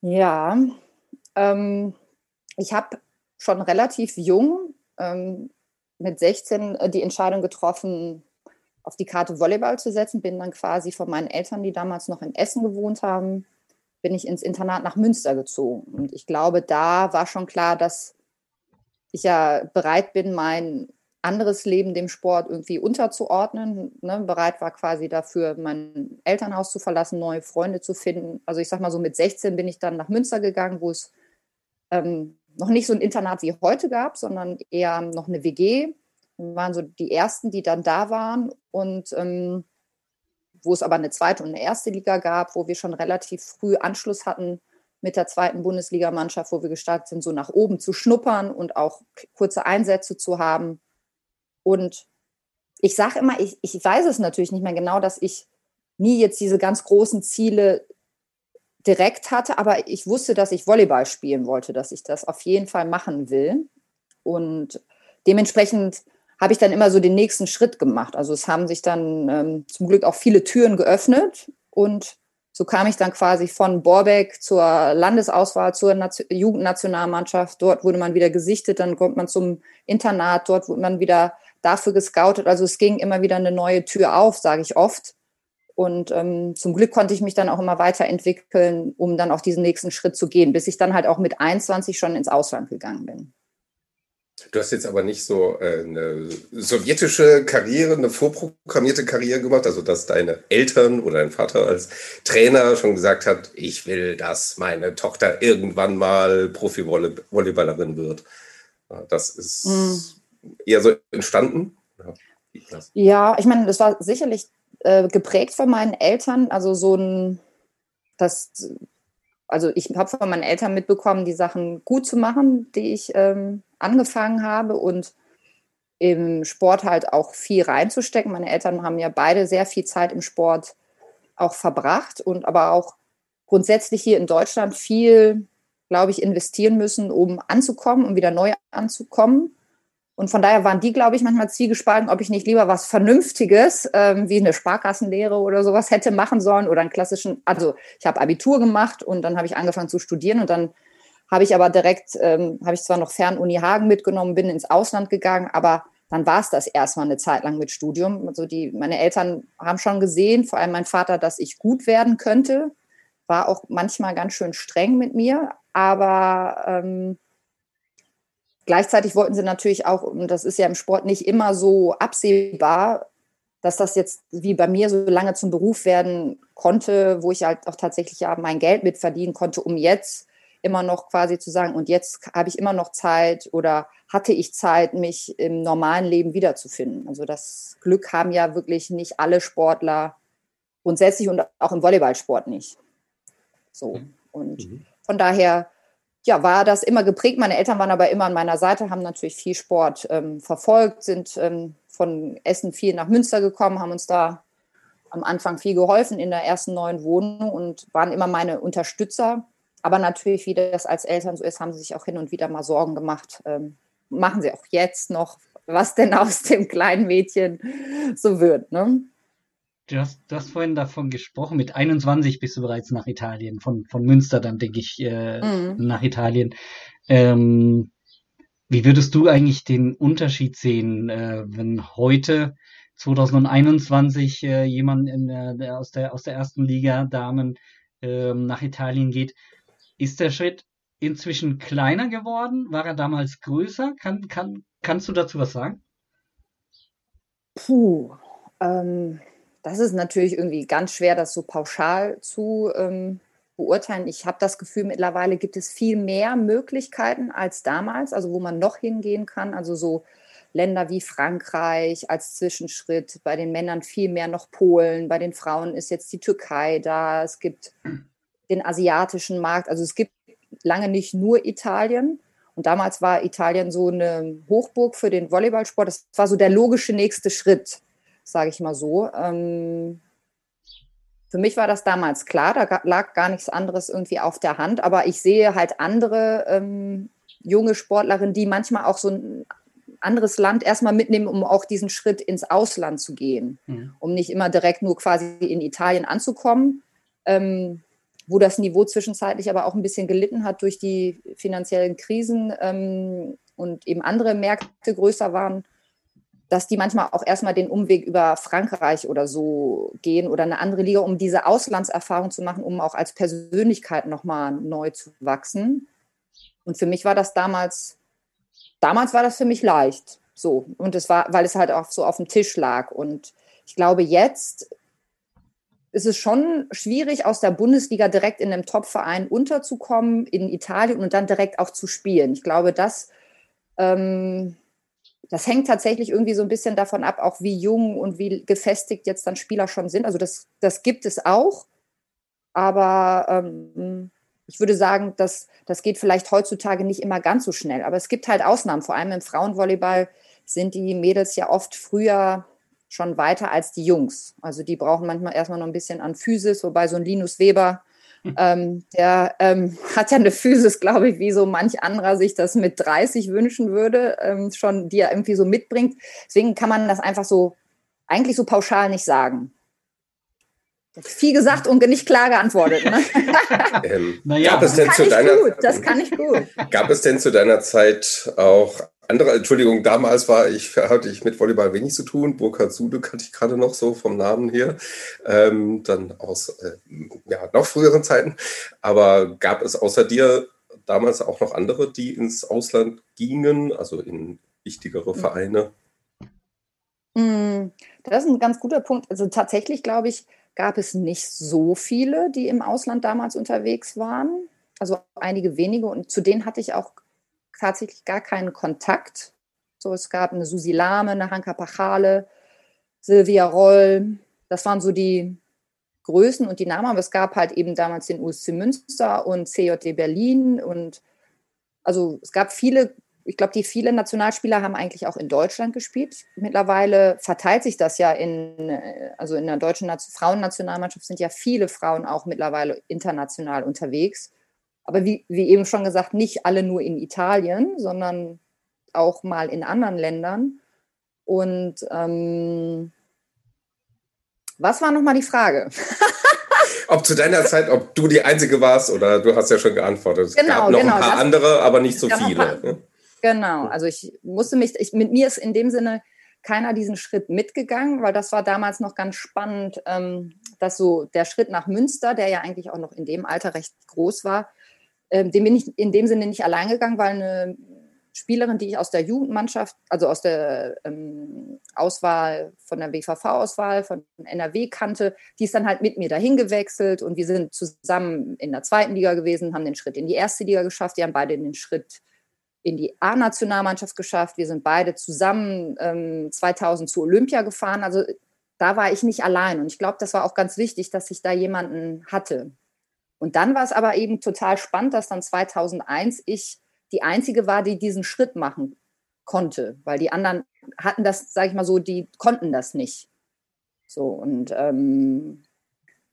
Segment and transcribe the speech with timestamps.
[0.00, 0.58] Ja,
[1.36, 1.94] ähm,
[2.56, 2.98] ich habe
[3.36, 5.50] schon relativ jung ähm,
[6.00, 8.24] mit 16 äh, die Entscheidung getroffen,
[8.82, 10.22] auf die Karte Volleyball zu setzen.
[10.22, 13.46] Bin dann quasi von meinen Eltern, die damals noch in Essen gewohnt haben,
[14.08, 15.92] bin ich ins Internat nach Münster gezogen.
[15.92, 18.14] Und ich glaube, da war schon klar, dass
[19.12, 20.88] ich ja bereit bin, mein
[21.20, 23.92] anderes Leben dem Sport irgendwie unterzuordnen.
[24.00, 24.20] Ne?
[24.20, 28.40] Bereit war quasi dafür, mein Elternhaus zu verlassen, neue Freunde zu finden.
[28.46, 31.12] Also ich sag mal so, mit 16 bin ich dann nach Münster gegangen, wo es
[31.90, 35.92] ähm, noch nicht so ein Internat wie heute gab, sondern eher noch eine WG.
[36.38, 38.54] Wir waren so die ersten, die dann da waren.
[38.70, 39.64] Und ähm,
[40.62, 43.76] wo es aber eine zweite und eine erste Liga gab, wo wir schon relativ früh
[43.76, 44.60] Anschluss hatten
[45.00, 49.00] mit der zweiten Bundesligamannschaft, wo wir gestartet sind, so nach oben zu schnuppern und auch
[49.34, 50.80] kurze Einsätze zu haben.
[51.62, 52.06] Und
[52.80, 55.46] ich sage immer, ich, ich weiß es natürlich nicht mehr genau, dass ich
[55.98, 57.86] nie jetzt diese ganz großen Ziele
[58.86, 62.66] direkt hatte, aber ich wusste, dass ich Volleyball spielen wollte, dass ich das auf jeden
[62.66, 63.68] Fall machen will.
[64.22, 64.80] Und
[65.26, 66.04] dementsprechend
[66.40, 68.16] habe ich dann immer so den nächsten Schritt gemacht.
[68.16, 72.16] Also es haben sich dann ähm, zum Glück auch viele Türen geöffnet und
[72.58, 74.62] so kam ich dann quasi von Borbeck zur
[74.92, 77.62] Landesauswahl, zur Nation Jugendnationalmannschaft.
[77.62, 81.92] Dort wurde man wieder gesichtet, dann kommt man zum Internat, dort wurde man wieder dafür
[81.92, 82.48] gescoutet.
[82.48, 85.14] Also es ging immer wieder eine neue Tür auf, sage ich oft.
[85.76, 89.62] Und ähm, zum Glück konnte ich mich dann auch immer weiterentwickeln, um dann auch diesen
[89.62, 93.06] nächsten Schritt zu gehen, bis ich dann halt auch mit 21 schon ins Ausland gegangen
[93.06, 93.32] bin.
[94.52, 99.82] Du hast jetzt aber nicht so äh, eine sowjetische Karriere, eine vorprogrammierte Karriere gemacht, also
[99.82, 101.88] dass deine Eltern oder dein Vater als
[102.24, 108.24] Trainer schon gesagt hat, ich will, dass meine Tochter irgendwann mal Profi-Volleyballerin wird.
[109.08, 110.56] Das ist mhm.
[110.64, 111.76] eher so entstanden.
[112.94, 114.46] Ja, ich meine, das war sicherlich
[114.80, 117.40] äh, geprägt von meinen Eltern, also so ein,
[118.16, 118.50] das
[119.48, 123.62] also ich habe von meinen Eltern mitbekommen, die Sachen gut zu machen, die ich ähm,
[123.78, 125.14] angefangen habe und
[125.98, 128.30] im Sport halt auch viel reinzustecken.
[128.32, 130.76] Meine Eltern haben ja beide sehr viel Zeit im Sport
[131.36, 132.94] auch verbracht und aber auch
[133.46, 135.46] grundsätzlich hier in Deutschland viel,
[135.88, 139.54] glaube ich, investieren müssen, um anzukommen, um wieder neu anzukommen.
[140.14, 143.88] Und von daher waren die, glaube ich, manchmal zielgespalten, ob ich nicht lieber was Vernünftiges,
[143.94, 148.20] ähm, wie eine Sparkassenlehre oder sowas hätte machen sollen oder einen klassischen, also ich habe
[148.20, 150.74] Abitur gemacht und dann habe ich angefangen zu studieren und dann
[151.30, 155.10] habe ich aber direkt, ähm, habe ich zwar noch Fern-Uni Hagen mitgenommen, bin ins Ausland
[155.10, 158.26] gegangen, aber dann war es das erstmal eine Zeit lang mit Studium.
[158.26, 162.16] Also die, meine Eltern haben schon gesehen, vor allem mein Vater, dass ich gut werden
[162.16, 162.70] könnte,
[163.26, 167.18] war auch manchmal ganz schön streng mit mir, aber ähm,
[168.64, 173.10] gleichzeitig wollten sie natürlich auch, und das ist ja im Sport nicht immer so absehbar,
[173.60, 177.66] dass das jetzt wie bei mir so lange zum Beruf werden konnte, wo ich halt
[177.66, 180.26] auch tatsächlich ja mein Geld mit verdienen konnte, um jetzt
[180.62, 184.54] immer noch quasi zu sagen, und jetzt habe ich immer noch Zeit oder hatte ich
[184.54, 187.06] Zeit, mich im normalen Leben wiederzufinden.
[187.08, 190.16] Also das Glück haben ja wirklich nicht alle Sportler
[190.82, 192.78] grundsätzlich und auch im Volleyballsport nicht.
[193.72, 193.94] So.
[193.94, 194.14] Mhm.
[194.30, 194.86] Und mhm.
[195.02, 195.70] von daher,
[196.24, 197.38] ja, war das immer geprägt.
[197.38, 201.36] Meine Eltern waren aber immer an meiner Seite, haben natürlich viel Sport ähm, verfolgt, sind
[201.36, 204.44] ähm, von Essen viel nach Münster gekommen, haben uns da
[205.10, 209.46] am Anfang viel geholfen in der ersten neuen Wohnung und waren immer meine Unterstützer.
[209.82, 212.48] Aber natürlich, wie das als Eltern so ist, haben sie sich auch hin und wieder
[212.48, 213.42] mal Sorgen gemacht.
[213.44, 213.76] Ähm,
[214.10, 217.60] machen sie auch jetzt noch, was denn aus dem kleinen Mädchen
[218.16, 218.72] so wird.
[218.72, 219.02] Ne?
[219.86, 223.84] Du hast, du hast vorhin davon gesprochen, mit 21 bist du bereits nach Italien, von,
[223.86, 225.76] von Münster dann, denke ich, äh, mhm.
[225.78, 226.54] nach Italien.
[227.08, 227.90] Ähm,
[228.68, 232.54] wie würdest du eigentlich den Unterschied sehen, äh, wenn heute
[232.96, 237.54] 2021 äh, jemand in, äh, aus, der, aus der ersten Liga Damen
[238.02, 239.32] äh, nach Italien geht?
[239.98, 240.64] Ist der Schritt
[241.00, 242.66] inzwischen kleiner geworden?
[242.70, 243.94] War er damals größer?
[244.00, 245.82] Kann, kann, kannst du dazu was sagen?
[247.54, 248.14] Puh,
[248.60, 249.20] ähm,
[249.62, 253.20] das ist natürlich irgendwie ganz schwer, das so pauschal zu ähm,
[253.56, 254.06] beurteilen.
[254.06, 258.58] Ich habe das Gefühl, mittlerweile gibt es viel mehr Möglichkeiten als damals, also wo man
[258.58, 259.52] noch hingehen kann.
[259.52, 260.04] Also so
[260.52, 265.74] Länder wie Frankreich als Zwischenschritt, bei den Männern viel mehr noch Polen, bei den Frauen
[265.74, 267.72] ist jetzt die Türkei da, es gibt
[268.50, 270.12] den asiatischen Markt, also es gibt
[270.62, 272.20] lange nicht nur Italien.
[272.54, 275.86] Und damals war Italien so eine Hochburg für den Volleyballsport.
[275.86, 277.80] Das war so der logische nächste Schritt
[278.28, 279.10] sage ich mal so.
[279.12, 280.00] Ähm,
[281.28, 284.82] für mich war das damals klar, da lag gar nichts anderes irgendwie auf der Hand,
[284.82, 289.46] aber ich sehe halt andere ähm, junge Sportlerinnen, die manchmal auch so ein
[290.00, 293.94] anderes Land erstmal mitnehmen, um auch diesen Schritt ins Ausland zu gehen, mhm.
[293.98, 296.82] um nicht immer direkt nur quasi in Italien anzukommen,
[297.24, 297.82] ähm,
[298.28, 303.38] wo das Niveau zwischenzeitlich aber auch ein bisschen gelitten hat durch die finanziellen Krisen ähm,
[303.56, 305.64] und eben andere Märkte größer waren
[306.48, 310.82] dass die manchmal auch erstmal den Umweg über Frankreich oder so gehen oder eine andere
[310.82, 315.88] Liga, um diese Auslandserfahrung zu machen, um auch als Persönlichkeit nochmal neu zu wachsen.
[316.64, 317.98] Und für mich war das damals,
[318.80, 320.20] damals war das für mich leicht.
[320.34, 320.66] So.
[320.78, 322.92] Und es war, weil es halt auch so auf dem Tisch lag.
[322.92, 323.34] Und
[323.66, 324.70] ich glaube, jetzt
[325.98, 331.12] ist es schon schwierig, aus der Bundesliga direkt in einem Top-Verein unterzukommen, in Italien und
[331.12, 332.32] dann direkt auch zu spielen.
[332.32, 333.08] Ich glaube, das
[333.76, 334.56] ähm,
[335.30, 339.06] das hängt tatsächlich irgendwie so ein bisschen davon ab, auch wie jung und wie gefestigt
[339.06, 340.06] jetzt dann Spieler schon sind.
[340.06, 341.66] Also das, das gibt es auch.
[342.54, 344.10] Aber ähm,
[344.46, 347.82] ich würde sagen, dass, das geht vielleicht heutzutage nicht immer ganz so schnell.
[347.82, 348.82] Aber es gibt halt Ausnahmen.
[348.82, 350.08] Vor allem im Frauenvolleyball
[350.46, 352.46] sind die Mädels ja oft früher
[352.88, 354.34] schon weiter als die Jungs.
[354.40, 357.82] Also die brauchen manchmal erstmal noch ein bisschen an Physis, wobei so ein Linus Weber
[358.36, 362.54] ähm, der ähm, hat ja eine Physis, glaube ich, wie so manch anderer sich das
[362.54, 366.00] mit 30 wünschen würde, ähm, schon die er irgendwie so mitbringt.
[366.26, 367.56] Deswegen kann man das einfach so
[368.06, 369.52] eigentlich so pauschal nicht sagen.
[371.00, 372.84] Viel gesagt und nicht klar geantwortet.
[372.84, 373.00] Ne?
[373.84, 376.48] ähm, naja, gab es denn zu deiner, gut, das kann ich gut.
[376.70, 378.74] Gab es denn zu deiner Zeit auch
[379.08, 382.36] andere, Entschuldigung, damals war ich, hatte ich mit Volleyball wenig zu tun.
[382.36, 384.76] Burkhard Sude kannte ich gerade noch so vom Namen her.
[385.24, 386.76] Ähm, dann aus äh,
[387.26, 388.36] ja, noch früheren Zeiten.
[388.82, 390.48] Aber gab es außer dir
[390.84, 395.20] damals auch noch andere, die ins Ausland gingen, also in wichtigere hm.
[395.20, 395.72] Vereine?
[397.16, 397.72] Hm,
[398.04, 399.10] das ist ein ganz guter Punkt.
[399.10, 404.48] Also tatsächlich, glaube ich, gab es nicht so viele, die im Ausland damals unterwegs waren.
[404.78, 405.86] Also einige wenige.
[405.86, 406.92] Und zu denen hatte ich auch
[407.58, 409.32] tatsächlich gar keinen Kontakt.
[409.78, 412.26] So, es gab eine Susi Lahme, eine Hanka Pachale,
[413.00, 414.18] Silvia Roll.
[414.48, 415.36] Das waren so die
[416.04, 419.94] Größen und die Namen, aber es gab halt eben damals den USC Münster und CJD
[419.94, 421.02] Berlin und
[421.82, 426.16] also es gab viele, ich glaube, die viele Nationalspieler haben eigentlich auch in Deutschland gespielt.
[426.36, 428.78] Mittlerweile verteilt sich das ja in,
[429.18, 434.32] also in der deutschen Frauennationalmannschaft sind ja viele Frauen auch mittlerweile international unterwegs.
[434.88, 438.40] Aber wie, wie eben schon gesagt, nicht alle nur in Italien, sondern
[438.94, 440.60] auch mal in anderen Ländern.
[441.26, 442.90] Und ähm,
[444.56, 445.68] was war nochmal die Frage?
[446.88, 450.28] ob zu deiner Zeit, ob du die Einzige warst oder du hast ja schon geantwortet.
[450.28, 452.56] Es genau, gab noch genau, ein paar das, andere, aber nicht so viele.
[452.56, 452.78] Paar,
[453.20, 456.02] genau, also ich musste mich, ich, mit mir ist in dem Sinne
[456.42, 461.26] keiner diesen Schritt mitgegangen, weil das war damals noch ganz spannend, ähm, dass so der
[461.26, 464.48] Schritt nach Münster, der ja eigentlich auch noch in dem Alter recht groß war,
[465.10, 467.56] ähm, den bin ich in dem Sinne nicht allein gegangen, weil eine
[468.12, 474.04] Spielerin, die ich aus der Jugendmannschaft, also aus der ähm, Auswahl, von der WVV-Auswahl, von
[474.24, 478.50] NRW kannte, die ist dann halt mit mir dahin gewechselt und wir sind zusammen in
[478.50, 481.38] der zweiten Liga gewesen, haben den Schritt in die erste Liga geschafft, die haben beide
[481.38, 482.00] den Schritt
[482.62, 484.36] in die A-Nationalmannschaft geschafft.
[484.36, 487.84] Wir sind beide zusammen ähm, 2000 zu Olympia gefahren.
[487.84, 488.02] Also
[488.58, 489.60] da war ich nicht allein.
[489.60, 492.50] Und ich glaube, das war auch ganz wichtig, dass ich da jemanden hatte.
[493.18, 496.58] Und dann war es aber eben total spannend, dass dann 2001 ich
[496.92, 498.76] die einzige war, die diesen Schritt machen
[499.24, 500.44] konnte, weil die anderen
[500.78, 503.08] hatten das, sage ich mal so, die konnten das nicht.
[503.86, 505.42] So und ähm,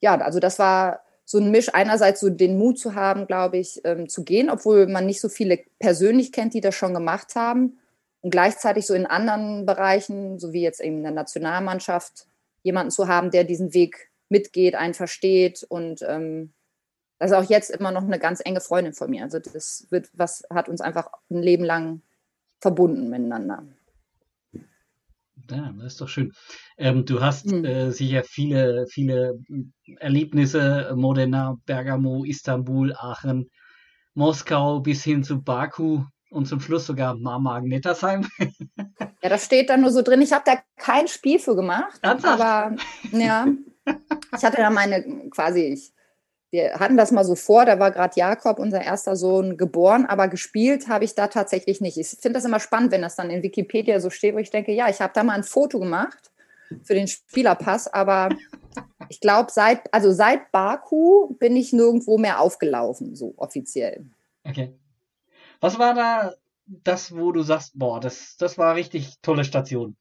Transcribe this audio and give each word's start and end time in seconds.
ja, 0.02 0.18
also 0.18 0.40
das 0.40 0.60
war 0.60 1.02
so 1.26 1.40
ein 1.40 1.50
Misch, 1.50 1.74
einerseits 1.74 2.20
so 2.20 2.30
den 2.30 2.58
Mut 2.58 2.78
zu 2.78 2.94
haben, 2.94 3.26
glaube 3.26 3.58
ich, 3.58 3.82
ähm, 3.84 4.08
zu 4.08 4.24
gehen, 4.24 4.50
obwohl 4.50 4.88
man 4.88 5.06
nicht 5.06 5.20
so 5.20 5.28
viele 5.28 5.60
persönlich 5.80 6.32
kennt, 6.32 6.54
die 6.54 6.62
das 6.62 6.76
schon 6.76 6.94
gemacht 6.94 7.36
haben. 7.36 7.80
Und 8.22 8.32
gleichzeitig 8.32 8.86
so 8.86 8.94
in 8.94 9.06
anderen 9.06 9.66
Bereichen, 9.66 10.40
so 10.40 10.54
wie 10.54 10.62
jetzt 10.62 10.82
eben 10.82 10.98
in 10.98 11.04
der 11.04 11.12
Nationalmannschaft, 11.12 12.28
jemanden 12.64 12.92
zu 12.92 13.08
haben, 13.08 13.32
der 13.32 13.44
diesen 13.44 13.74
Weg 13.74 14.12
mitgeht, 14.30 14.76
einen 14.76 14.94
versteht 14.94 15.64
und 15.68 16.02
ähm, 16.08 16.54
das 17.20 17.32
ist 17.32 17.38
auch 17.38 17.50
jetzt 17.50 17.72
immer 17.72 17.92
noch 17.92 18.04
eine 18.04 18.20
ganz 18.20 18.42
enge 18.44 18.62
Freundin 18.62 18.94
von 18.94 19.10
mir. 19.10 19.24
Also 19.24 19.40
das 19.40 19.88
wird, 19.90 20.10
was 20.14 20.44
hat 20.50 20.70
uns 20.70 20.82
einfach 20.82 21.10
ein 21.30 21.42
Leben 21.42 21.64
lang 21.64 22.02
verbunden 22.60 23.10
miteinander. 23.10 23.64
Ja, 25.50 25.74
das 25.78 25.94
ist 25.94 26.02
doch 26.02 26.10
schön. 26.10 26.34
Ähm, 26.78 27.06
du 27.06 27.22
hast 27.22 27.46
mhm. 27.46 27.66
äh, 27.66 27.92
sicher 27.92 28.24
viele, 28.24 28.88
viele 28.88 29.40
Erlebnisse, 30.00 30.92
Modena, 30.96 31.58
Bergamo, 31.66 32.24
Istanbul, 32.26 32.96
Aachen, 32.96 33.50
Moskau 34.16 34.80
bis 34.80 35.04
hin 35.04 35.24
zu 35.24 35.42
Baku 35.42 36.04
und 36.32 36.48
zum 36.48 36.60
Schluss 36.60 36.88
sogar 36.88 37.16
Marmagen 37.16 37.70
Nettersheim. 37.70 38.28
ja, 39.22 39.30
das 39.30 39.46
steht 39.46 39.70
da 39.70 39.78
nur 39.78 39.92
so 39.92 40.02
drin. 40.02 40.22
Ich 40.22 40.34
habe 40.34 40.44
da 40.46 40.58
kein 40.78 41.08
Spiel 41.08 41.38
für 41.38 41.56
gemacht, 41.56 42.00
Ernsthaft? 42.02 42.42
aber 42.42 42.76
ja, 43.12 43.48
ich 44.36 44.44
hatte 44.44 44.58
da 44.58 44.70
meine 44.72 45.30
quasi, 45.30 45.62
ich 45.62 45.95
wir 46.52 46.76
hatten 46.76 46.98
das 46.98 47.12
mal 47.12 47.26
so 47.26 47.36
vor, 47.36 47.66
da 47.66 47.80
war 47.80 47.92
gerade 47.92 48.14
Jakob, 48.16 48.60
unser 48.60 48.82
erster 48.82 49.16
Sohn, 49.16 49.58
geboren, 49.58 50.06
aber 50.06 50.28
gespielt 50.28 50.88
habe 50.88 51.04
ich 51.04 51.16
da 51.16 51.28
tatsächlich 51.28 51.82
nicht. 51.82 51.98
Ich 51.98 52.08
finde 52.08 52.38
das 52.38 52.46
immer 52.46 52.60
spannend, 52.60 52.92
wenn 52.92 53.02
das 53.02 53.16
dann 53.16 53.30
in 53.30 53.44
Wikipedia 53.44 54.00
so 54.00 54.10
steht, 54.10 54.36
wo 54.36 54.40
ich 54.40 54.52
denke, 54.52 54.72
ja, 54.72 54.90
ich 54.90 55.02
habe 55.02 55.14
da 55.14 55.24
mal 55.24 55.34
ein 55.34 55.44
Foto 55.44 55.80
gemacht 55.80 56.32
für 56.84 56.94
den 56.94 57.08
Spielerpass, 57.08 57.88
aber 57.88 58.30
ich 59.10 59.20
glaube, 59.20 59.52
seit, 59.52 59.94
also 59.94 60.12
seit 60.12 60.52
Baku 60.52 61.36
bin 61.36 61.56
ich 61.56 61.74
nirgendwo 61.74 62.18
mehr 62.18 62.40
aufgelaufen, 62.40 63.16
so 63.16 63.34
offiziell. 63.38 64.06
Okay. 64.44 64.74
Was 65.60 65.80
war 65.80 65.94
da 65.94 66.36
das, 66.68 67.16
wo 67.16 67.32
du 67.32 67.42
sagst, 67.42 67.78
boah, 67.78 68.00
das, 68.00 68.38
das 68.38 68.58
war 68.58 68.76
richtig 68.76 69.16
tolle 69.22 69.44
Station? 69.44 69.96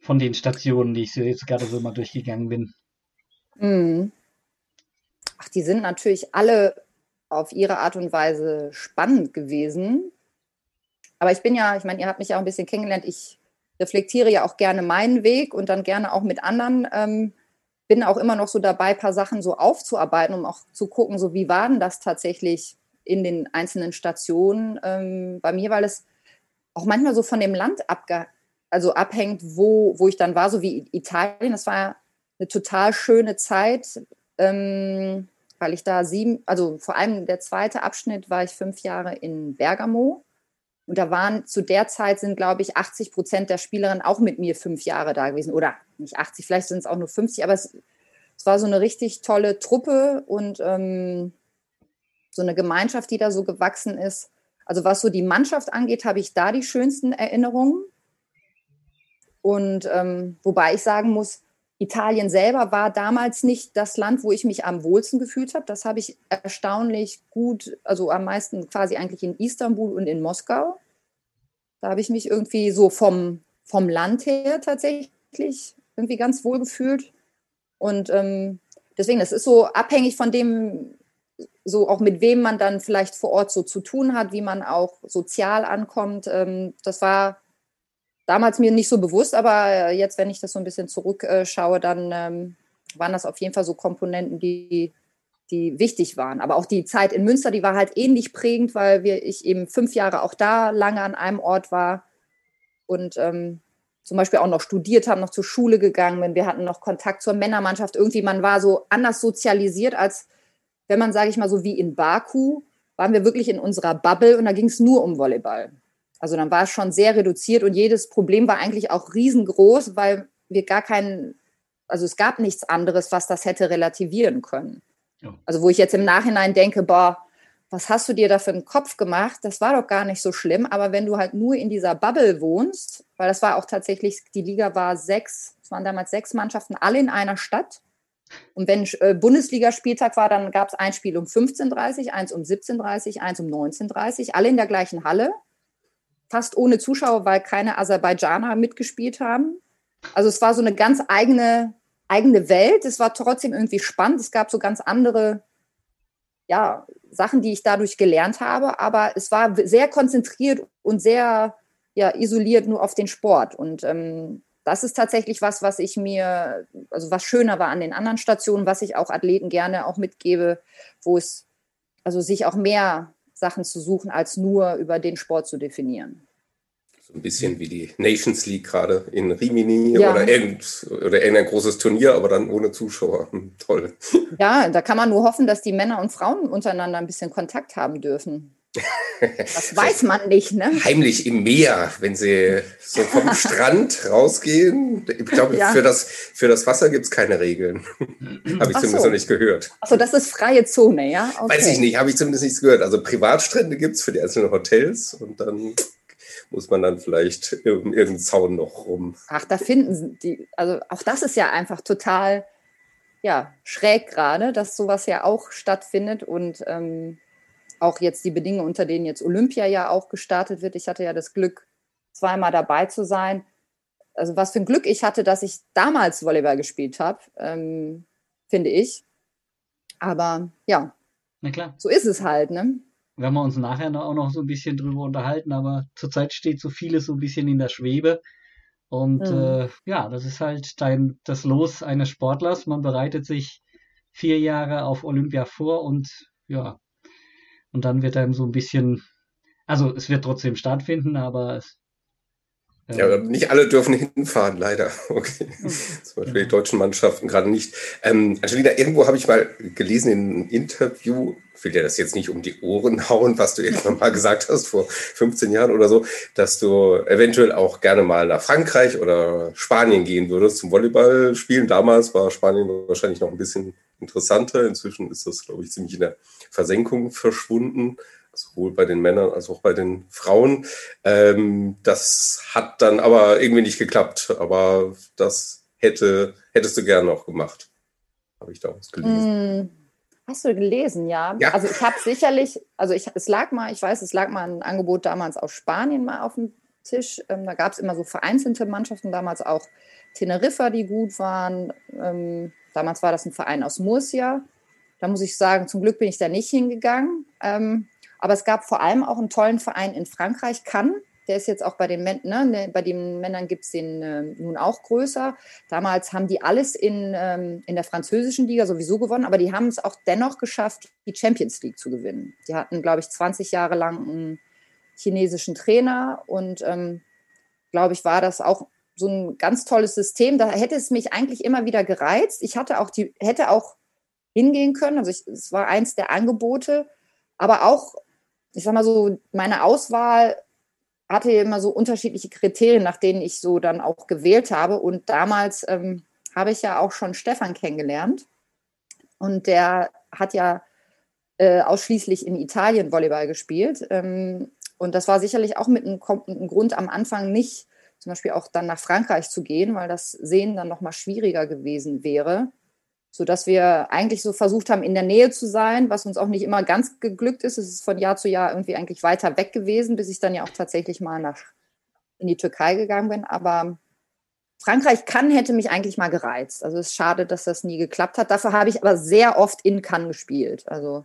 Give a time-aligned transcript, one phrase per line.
[0.00, 2.72] Von den Stationen, die ich jetzt gerade so mal durchgegangen bin.
[3.56, 4.12] Mhm
[5.40, 6.82] ach, die sind natürlich alle
[7.30, 10.12] auf ihre Art und Weise spannend gewesen.
[11.18, 13.04] Aber ich bin ja, ich meine, ihr habt mich ja auch ein bisschen kennengelernt.
[13.06, 13.38] Ich
[13.80, 16.86] reflektiere ja auch gerne meinen Weg und dann gerne auch mit anderen.
[16.92, 17.32] Ähm,
[17.88, 21.18] bin auch immer noch so dabei, ein paar Sachen so aufzuarbeiten, um auch zu gucken,
[21.18, 26.04] so wie war denn das tatsächlich in den einzelnen Stationen ähm, bei mir, weil es
[26.74, 28.26] auch manchmal so von dem Land abge
[28.72, 31.50] also abhängt, wo, wo ich dann war, so wie Italien.
[31.50, 31.96] Das war
[32.38, 34.00] eine total schöne Zeit,
[34.40, 39.14] ähm, weil ich da sieben, also vor allem der zweite Abschnitt war ich fünf Jahre
[39.14, 40.24] in Bergamo.
[40.86, 44.38] Und da waren zu der Zeit sind, glaube ich, 80 Prozent der Spielerinnen auch mit
[44.38, 45.52] mir fünf Jahre da gewesen.
[45.52, 47.76] Oder nicht 80, vielleicht sind es auch nur 50, aber es,
[48.36, 51.34] es war so eine richtig tolle Truppe und ähm,
[52.30, 54.30] so eine Gemeinschaft, die da so gewachsen ist.
[54.64, 57.84] Also was so die Mannschaft angeht, habe ich da die schönsten Erinnerungen.
[59.42, 61.42] Und ähm, wobei ich sagen muss,
[61.80, 65.64] Italien selber war damals nicht das Land, wo ich mich am wohlsten gefühlt habe.
[65.64, 70.78] Das habe ich erstaunlich gut, also am meisten quasi eigentlich in Istanbul und in Moskau.
[71.80, 77.14] Da habe ich mich irgendwie so vom, vom Land her tatsächlich irgendwie ganz wohl gefühlt.
[77.78, 78.60] Und ähm,
[78.98, 80.98] deswegen, es ist so abhängig von dem,
[81.64, 84.62] so auch mit wem man dann vielleicht vor Ort so zu tun hat, wie man
[84.62, 86.26] auch sozial ankommt.
[86.30, 87.38] Ähm, das war
[88.30, 91.80] damals mir nicht so bewusst, aber äh, jetzt, wenn ich das so ein bisschen zurückschaue,
[91.80, 92.56] dann ähm,
[92.94, 94.92] waren das auf jeden Fall so Komponenten, die,
[95.50, 96.40] die wichtig waren.
[96.40, 99.66] Aber auch die Zeit in Münster, die war halt ähnlich prägend, weil wir, ich eben
[99.66, 102.04] fünf Jahre auch da lange an einem Ort war
[102.86, 103.62] und ähm,
[104.04, 106.36] zum Beispiel auch noch studiert haben, noch zur Schule gegangen bin.
[106.36, 107.96] Wir hatten noch Kontakt zur Männermannschaft.
[107.96, 110.28] Irgendwie, man war so anders sozialisiert, als
[110.86, 112.62] wenn man, sage ich mal, so wie in Baku,
[112.94, 115.72] waren wir wirklich in unserer Bubble und da ging es nur um Volleyball.
[116.20, 120.28] Also dann war es schon sehr reduziert und jedes Problem war eigentlich auch riesengroß, weil
[120.48, 121.40] wir gar keinen,
[121.88, 124.82] also es gab nichts anderes, was das hätte relativieren können.
[125.22, 125.34] Ja.
[125.46, 127.18] Also wo ich jetzt im Nachhinein denke, boah,
[127.70, 129.40] was hast du dir da für einen Kopf gemacht?
[129.42, 130.66] Das war doch gar nicht so schlimm.
[130.66, 134.42] Aber wenn du halt nur in dieser Bubble wohnst, weil das war auch tatsächlich, die
[134.42, 137.80] Liga war sechs, es waren damals sechs Mannschaften, alle in einer Stadt.
[138.54, 142.42] Und wenn äh, Bundesligaspieltag war, dann gab es ein Spiel um 15.30 Uhr, eins um
[142.42, 145.32] 17.30 Uhr, eins um 19.30 Uhr, alle in der gleichen Halle
[146.30, 149.60] fast ohne Zuschauer, weil keine Aserbaidschaner mitgespielt haben.
[150.14, 151.74] Also es war so eine ganz eigene,
[152.08, 152.84] eigene Welt.
[152.84, 154.20] Es war trotzdem irgendwie spannend.
[154.20, 155.42] Es gab so ganz andere
[156.48, 161.54] ja, Sachen, die ich dadurch gelernt habe, aber es war sehr konzentriert und sehr
[161.94, 163.54] ja, isoliert nur auf den Sport.
[163.54, 167.92] Und ähm, das ist tatsächlich was, was ich mir, also was schöner war an den
[167.92, 170.60] anderen Stationen, was ich auch Athleten gerne auch mitgebe,
[171.02, 171.46] wo es
[172.04, 176.22] also sich auch mehr Sachen zu suchen, als nur über den Sport zu definieren.
[177.02, 180.12] So ein bisschen wie die Nations League gerade in Rimini ja.
[180.12, 183.32] oder, irgend, oder irgendein großes Turnier, aber dann ohne Zuschauer.
[183.32, 183.94] Hm, toll.
[184.38, 187.74] Ja, da kann man nur hoffen, dass die Männer und Frauen untereinander ein bisschen Kontakt
[187.74, 188.54] haben dürfen.
[189.20, 190.70] Das weiß man nicht, ne?
[190.84, 195.04] Heimlich im Meer, wenn sie so vom Strand rausgehen.
[195.08, 195.72] Ich glaube, ja.
[195.72, 197.84] für, das, für das Wasser gibt es keine Regeln.
[197.98, 199.04] habe ich Ach zumindest so.
[199.04, 199.72] noch nicht gehört.
[199.80, 201.32] Achso, das ist freie Zone, ja?
[201.40, 201.56] Okay.
[201.56, 202.82] Weiß ich nicht, habe ich zumindest nichts gehört.
[202.82, 205.74] Also Privatstrände gibt es für die einzelnen Hotels und dann
[206.50, 209.16] muss man dann vielleicht um irgendeinen Zaun noch rum.
[209.28, 212.46] Ach, da finden die, also auch das ist ja einfach total
[213.22, 217.18] ja, schräg gerade, dass sowas ja auch stattfindet und ähm,
[217.80, 220.76] auch jetzt die Bedingungen, unter denen jetzt Olympia ja auch gestartet wird.
[220.76, 221.66] Ich hatte ja das Glück,
[222.12, 223.44] zweimal dabei zu sein.
[224.14, 228.04] Also was für ein Glück ich hatte, dass ich damals Volleyball gespielt habe, ähm,
[228.48, 229.04] finde ich.
[229.98, 230.94] Aber ja,
[231.40, 231.74] Na klar.
[231.78, 232.80] so ist es halt, ne?
[233.16, 236.70] Werden wir uns nachher auch noch so ein bisschen drüber unterhalten, aber zurzeit steht so
[236.70, 238.20] vieles so ein bisschen in der Schwebe.
[238.88, 239.38] Und mhm.
[239.38, 242.66] äh, ja, das ist halt dein, das Los eines Sportlers.
[242.66, 243.62] Man bereitet sich
[244.12, 246.78] vier Jahre auf Olympia vor und ja,
[247.72, 249.02] und dann wird einem so ein bisschen,
[249.66, 251.79] also es wird trotzdem stattfinden, aber es,
[252.96, 254.90] ja, nicht alle dürfen hinfahren, leider.
[255.10, 255.46] Okay.
[256.02, 257.74] Zum Beispiel die deutschen Mannschaften gerade nicht.
[258.02, 262.14] Ähm, Angelina, irgendwo habe ich mal gelesen in einem Interview, ich will dir das jetzt
[262.14, 265.88] nicht um die Ohren hauen, was du irgendwann mal gesagt hast vor 15 Jahren oder
[265.88, 271.34] so, dass du eventuell auch gerne mal nach Frankreich oder Spanien gehen würdest zum Volleyball
[271.34, 271.66] spielen.
[271.66, 274.66] Damals war Spanien wahrscheinlich noch ein bisschen interessanter.
[274.66, 276.16] Inzwischen ist das, glaube ich, ziemlich in der
[276.50, 277.96] Versenkung verschwunden,
[278.32, 280.66] sowohl bei den Männern als auch bei den Frauen.
[281.04, 284.34] Ähm, das hat dann aber irgendwie nicht geklappt.
[284.38, 287.70] Aber das hätte, hättest du gerne noch gemacht.
[288.40, 289.62] Habe ich daraus gelesen.
[289.62, 289.70] Mm.
[290.26, 291.36] Hast du gelesen, ja?
[291.40, 291.52] ja.
[291.52, 294.62] Also ich habe sicherlich, also ich, es lag mal, ich weiß, es lag mal ein
[294.62, 296.52] Angebot damals aus Spanien mal auf dem
[296.84, 297.20] Tisch.
[297.28, 299.66] Ähm, da gab es immer so vereinzelte Mannschaften, damals auch
[300.14, 301.72] Teneriffa, die gut waren.
[301.92, 304.44] Ähm, damals war das ein Verein aus Murcia.
[305.00, 307.26] Da muss ich sagen, zum Glück bin ich da nicht hingegangen.
[307.42, 307.88] Ähm,
[308.20, 310.96] aber es gab vor allem auch einen tollen Verein in Frankreich, Cannes.
[311.28, 314.22] Der ist jetzt auch bei den, Männern, ne, bei den Männern gibt es den äh,
[314.22, 315.36] nun auch größer.
[315.68, 319.68] Damals haben die alles in, ähm, in der französischen Liga sowieso gewonnen, aber die haben
[319.68, 322.34] es auch dennoch geschafft, die Champions League zu gewinnen.
[322.48, 324.40] Die hatten, glaube ich, 20 Jahre lang einen
[324.96, 327.02] chinesischen Trainer und, ähm,
[327.70, 330.38] glaube ich, war das auch so ein ganz tolles System.
[330.38, 332.42] Da hätte es mich eigentlich immer wieder gereizt.
[332.42, 333.76] Ich hatte auch die, hätte auch
[334.32, 334.98] hingehen können.
[334.98, 336.88] Also ich, es war eins der Angebote,
[337.38, 337.94] aber auch,
[338.52, 340.36] ich sag mal so, meine Auswahl
[341.08, 344.78] hatte immer so unterschiedliche Kriterien, nach denen ich so dann auch gewählt habe.
[344.78, 348.26] Und damals ähm, habe ich ja auch schon Stefan kennengelernt.
[349.18, 350.62] Und der hat ja
[351.38, 353.86] äh, ausschließlich in Italien Volleyball gespielt.
[353.90, 357.66] Ähm, und das war sicherlich auch mit einem, einem Grund am Anfang nicht,
[357.98, 362.02] zum Beispiel auch dann nach Frankreich zu gehen, weil das Sehen dann nochmal schwieriger gewesen
[362.02, 362.50] wäre
[363.10, 366.28] so dass wir eigentlich so versucht haben, in der Nähe zu sein, was uns auch
[366.28, 367.58] nicht immer ganz geglückt ist.
[367.58, 370.44] Es ist von Jahr zu Jahr irgendwie eigentlich weiter weg gewesen, bis ich dann ja
[370.44, 371.38] auch tatsächlich mal nach
[372.18, 373.24] in die Türkei gegangen bin.
[373.24, 373.78] Aber
[374.58, 376.64] Frankreich kann hätte mich eigentlich mal gereizt.
[376.64, 378.30] Also es ist schade, dass das nie geklappt hat.
[378.30, 380.68] Dafür habe ich aber sehr oft in Cannes gespielt.
[380.68, 381.04] Also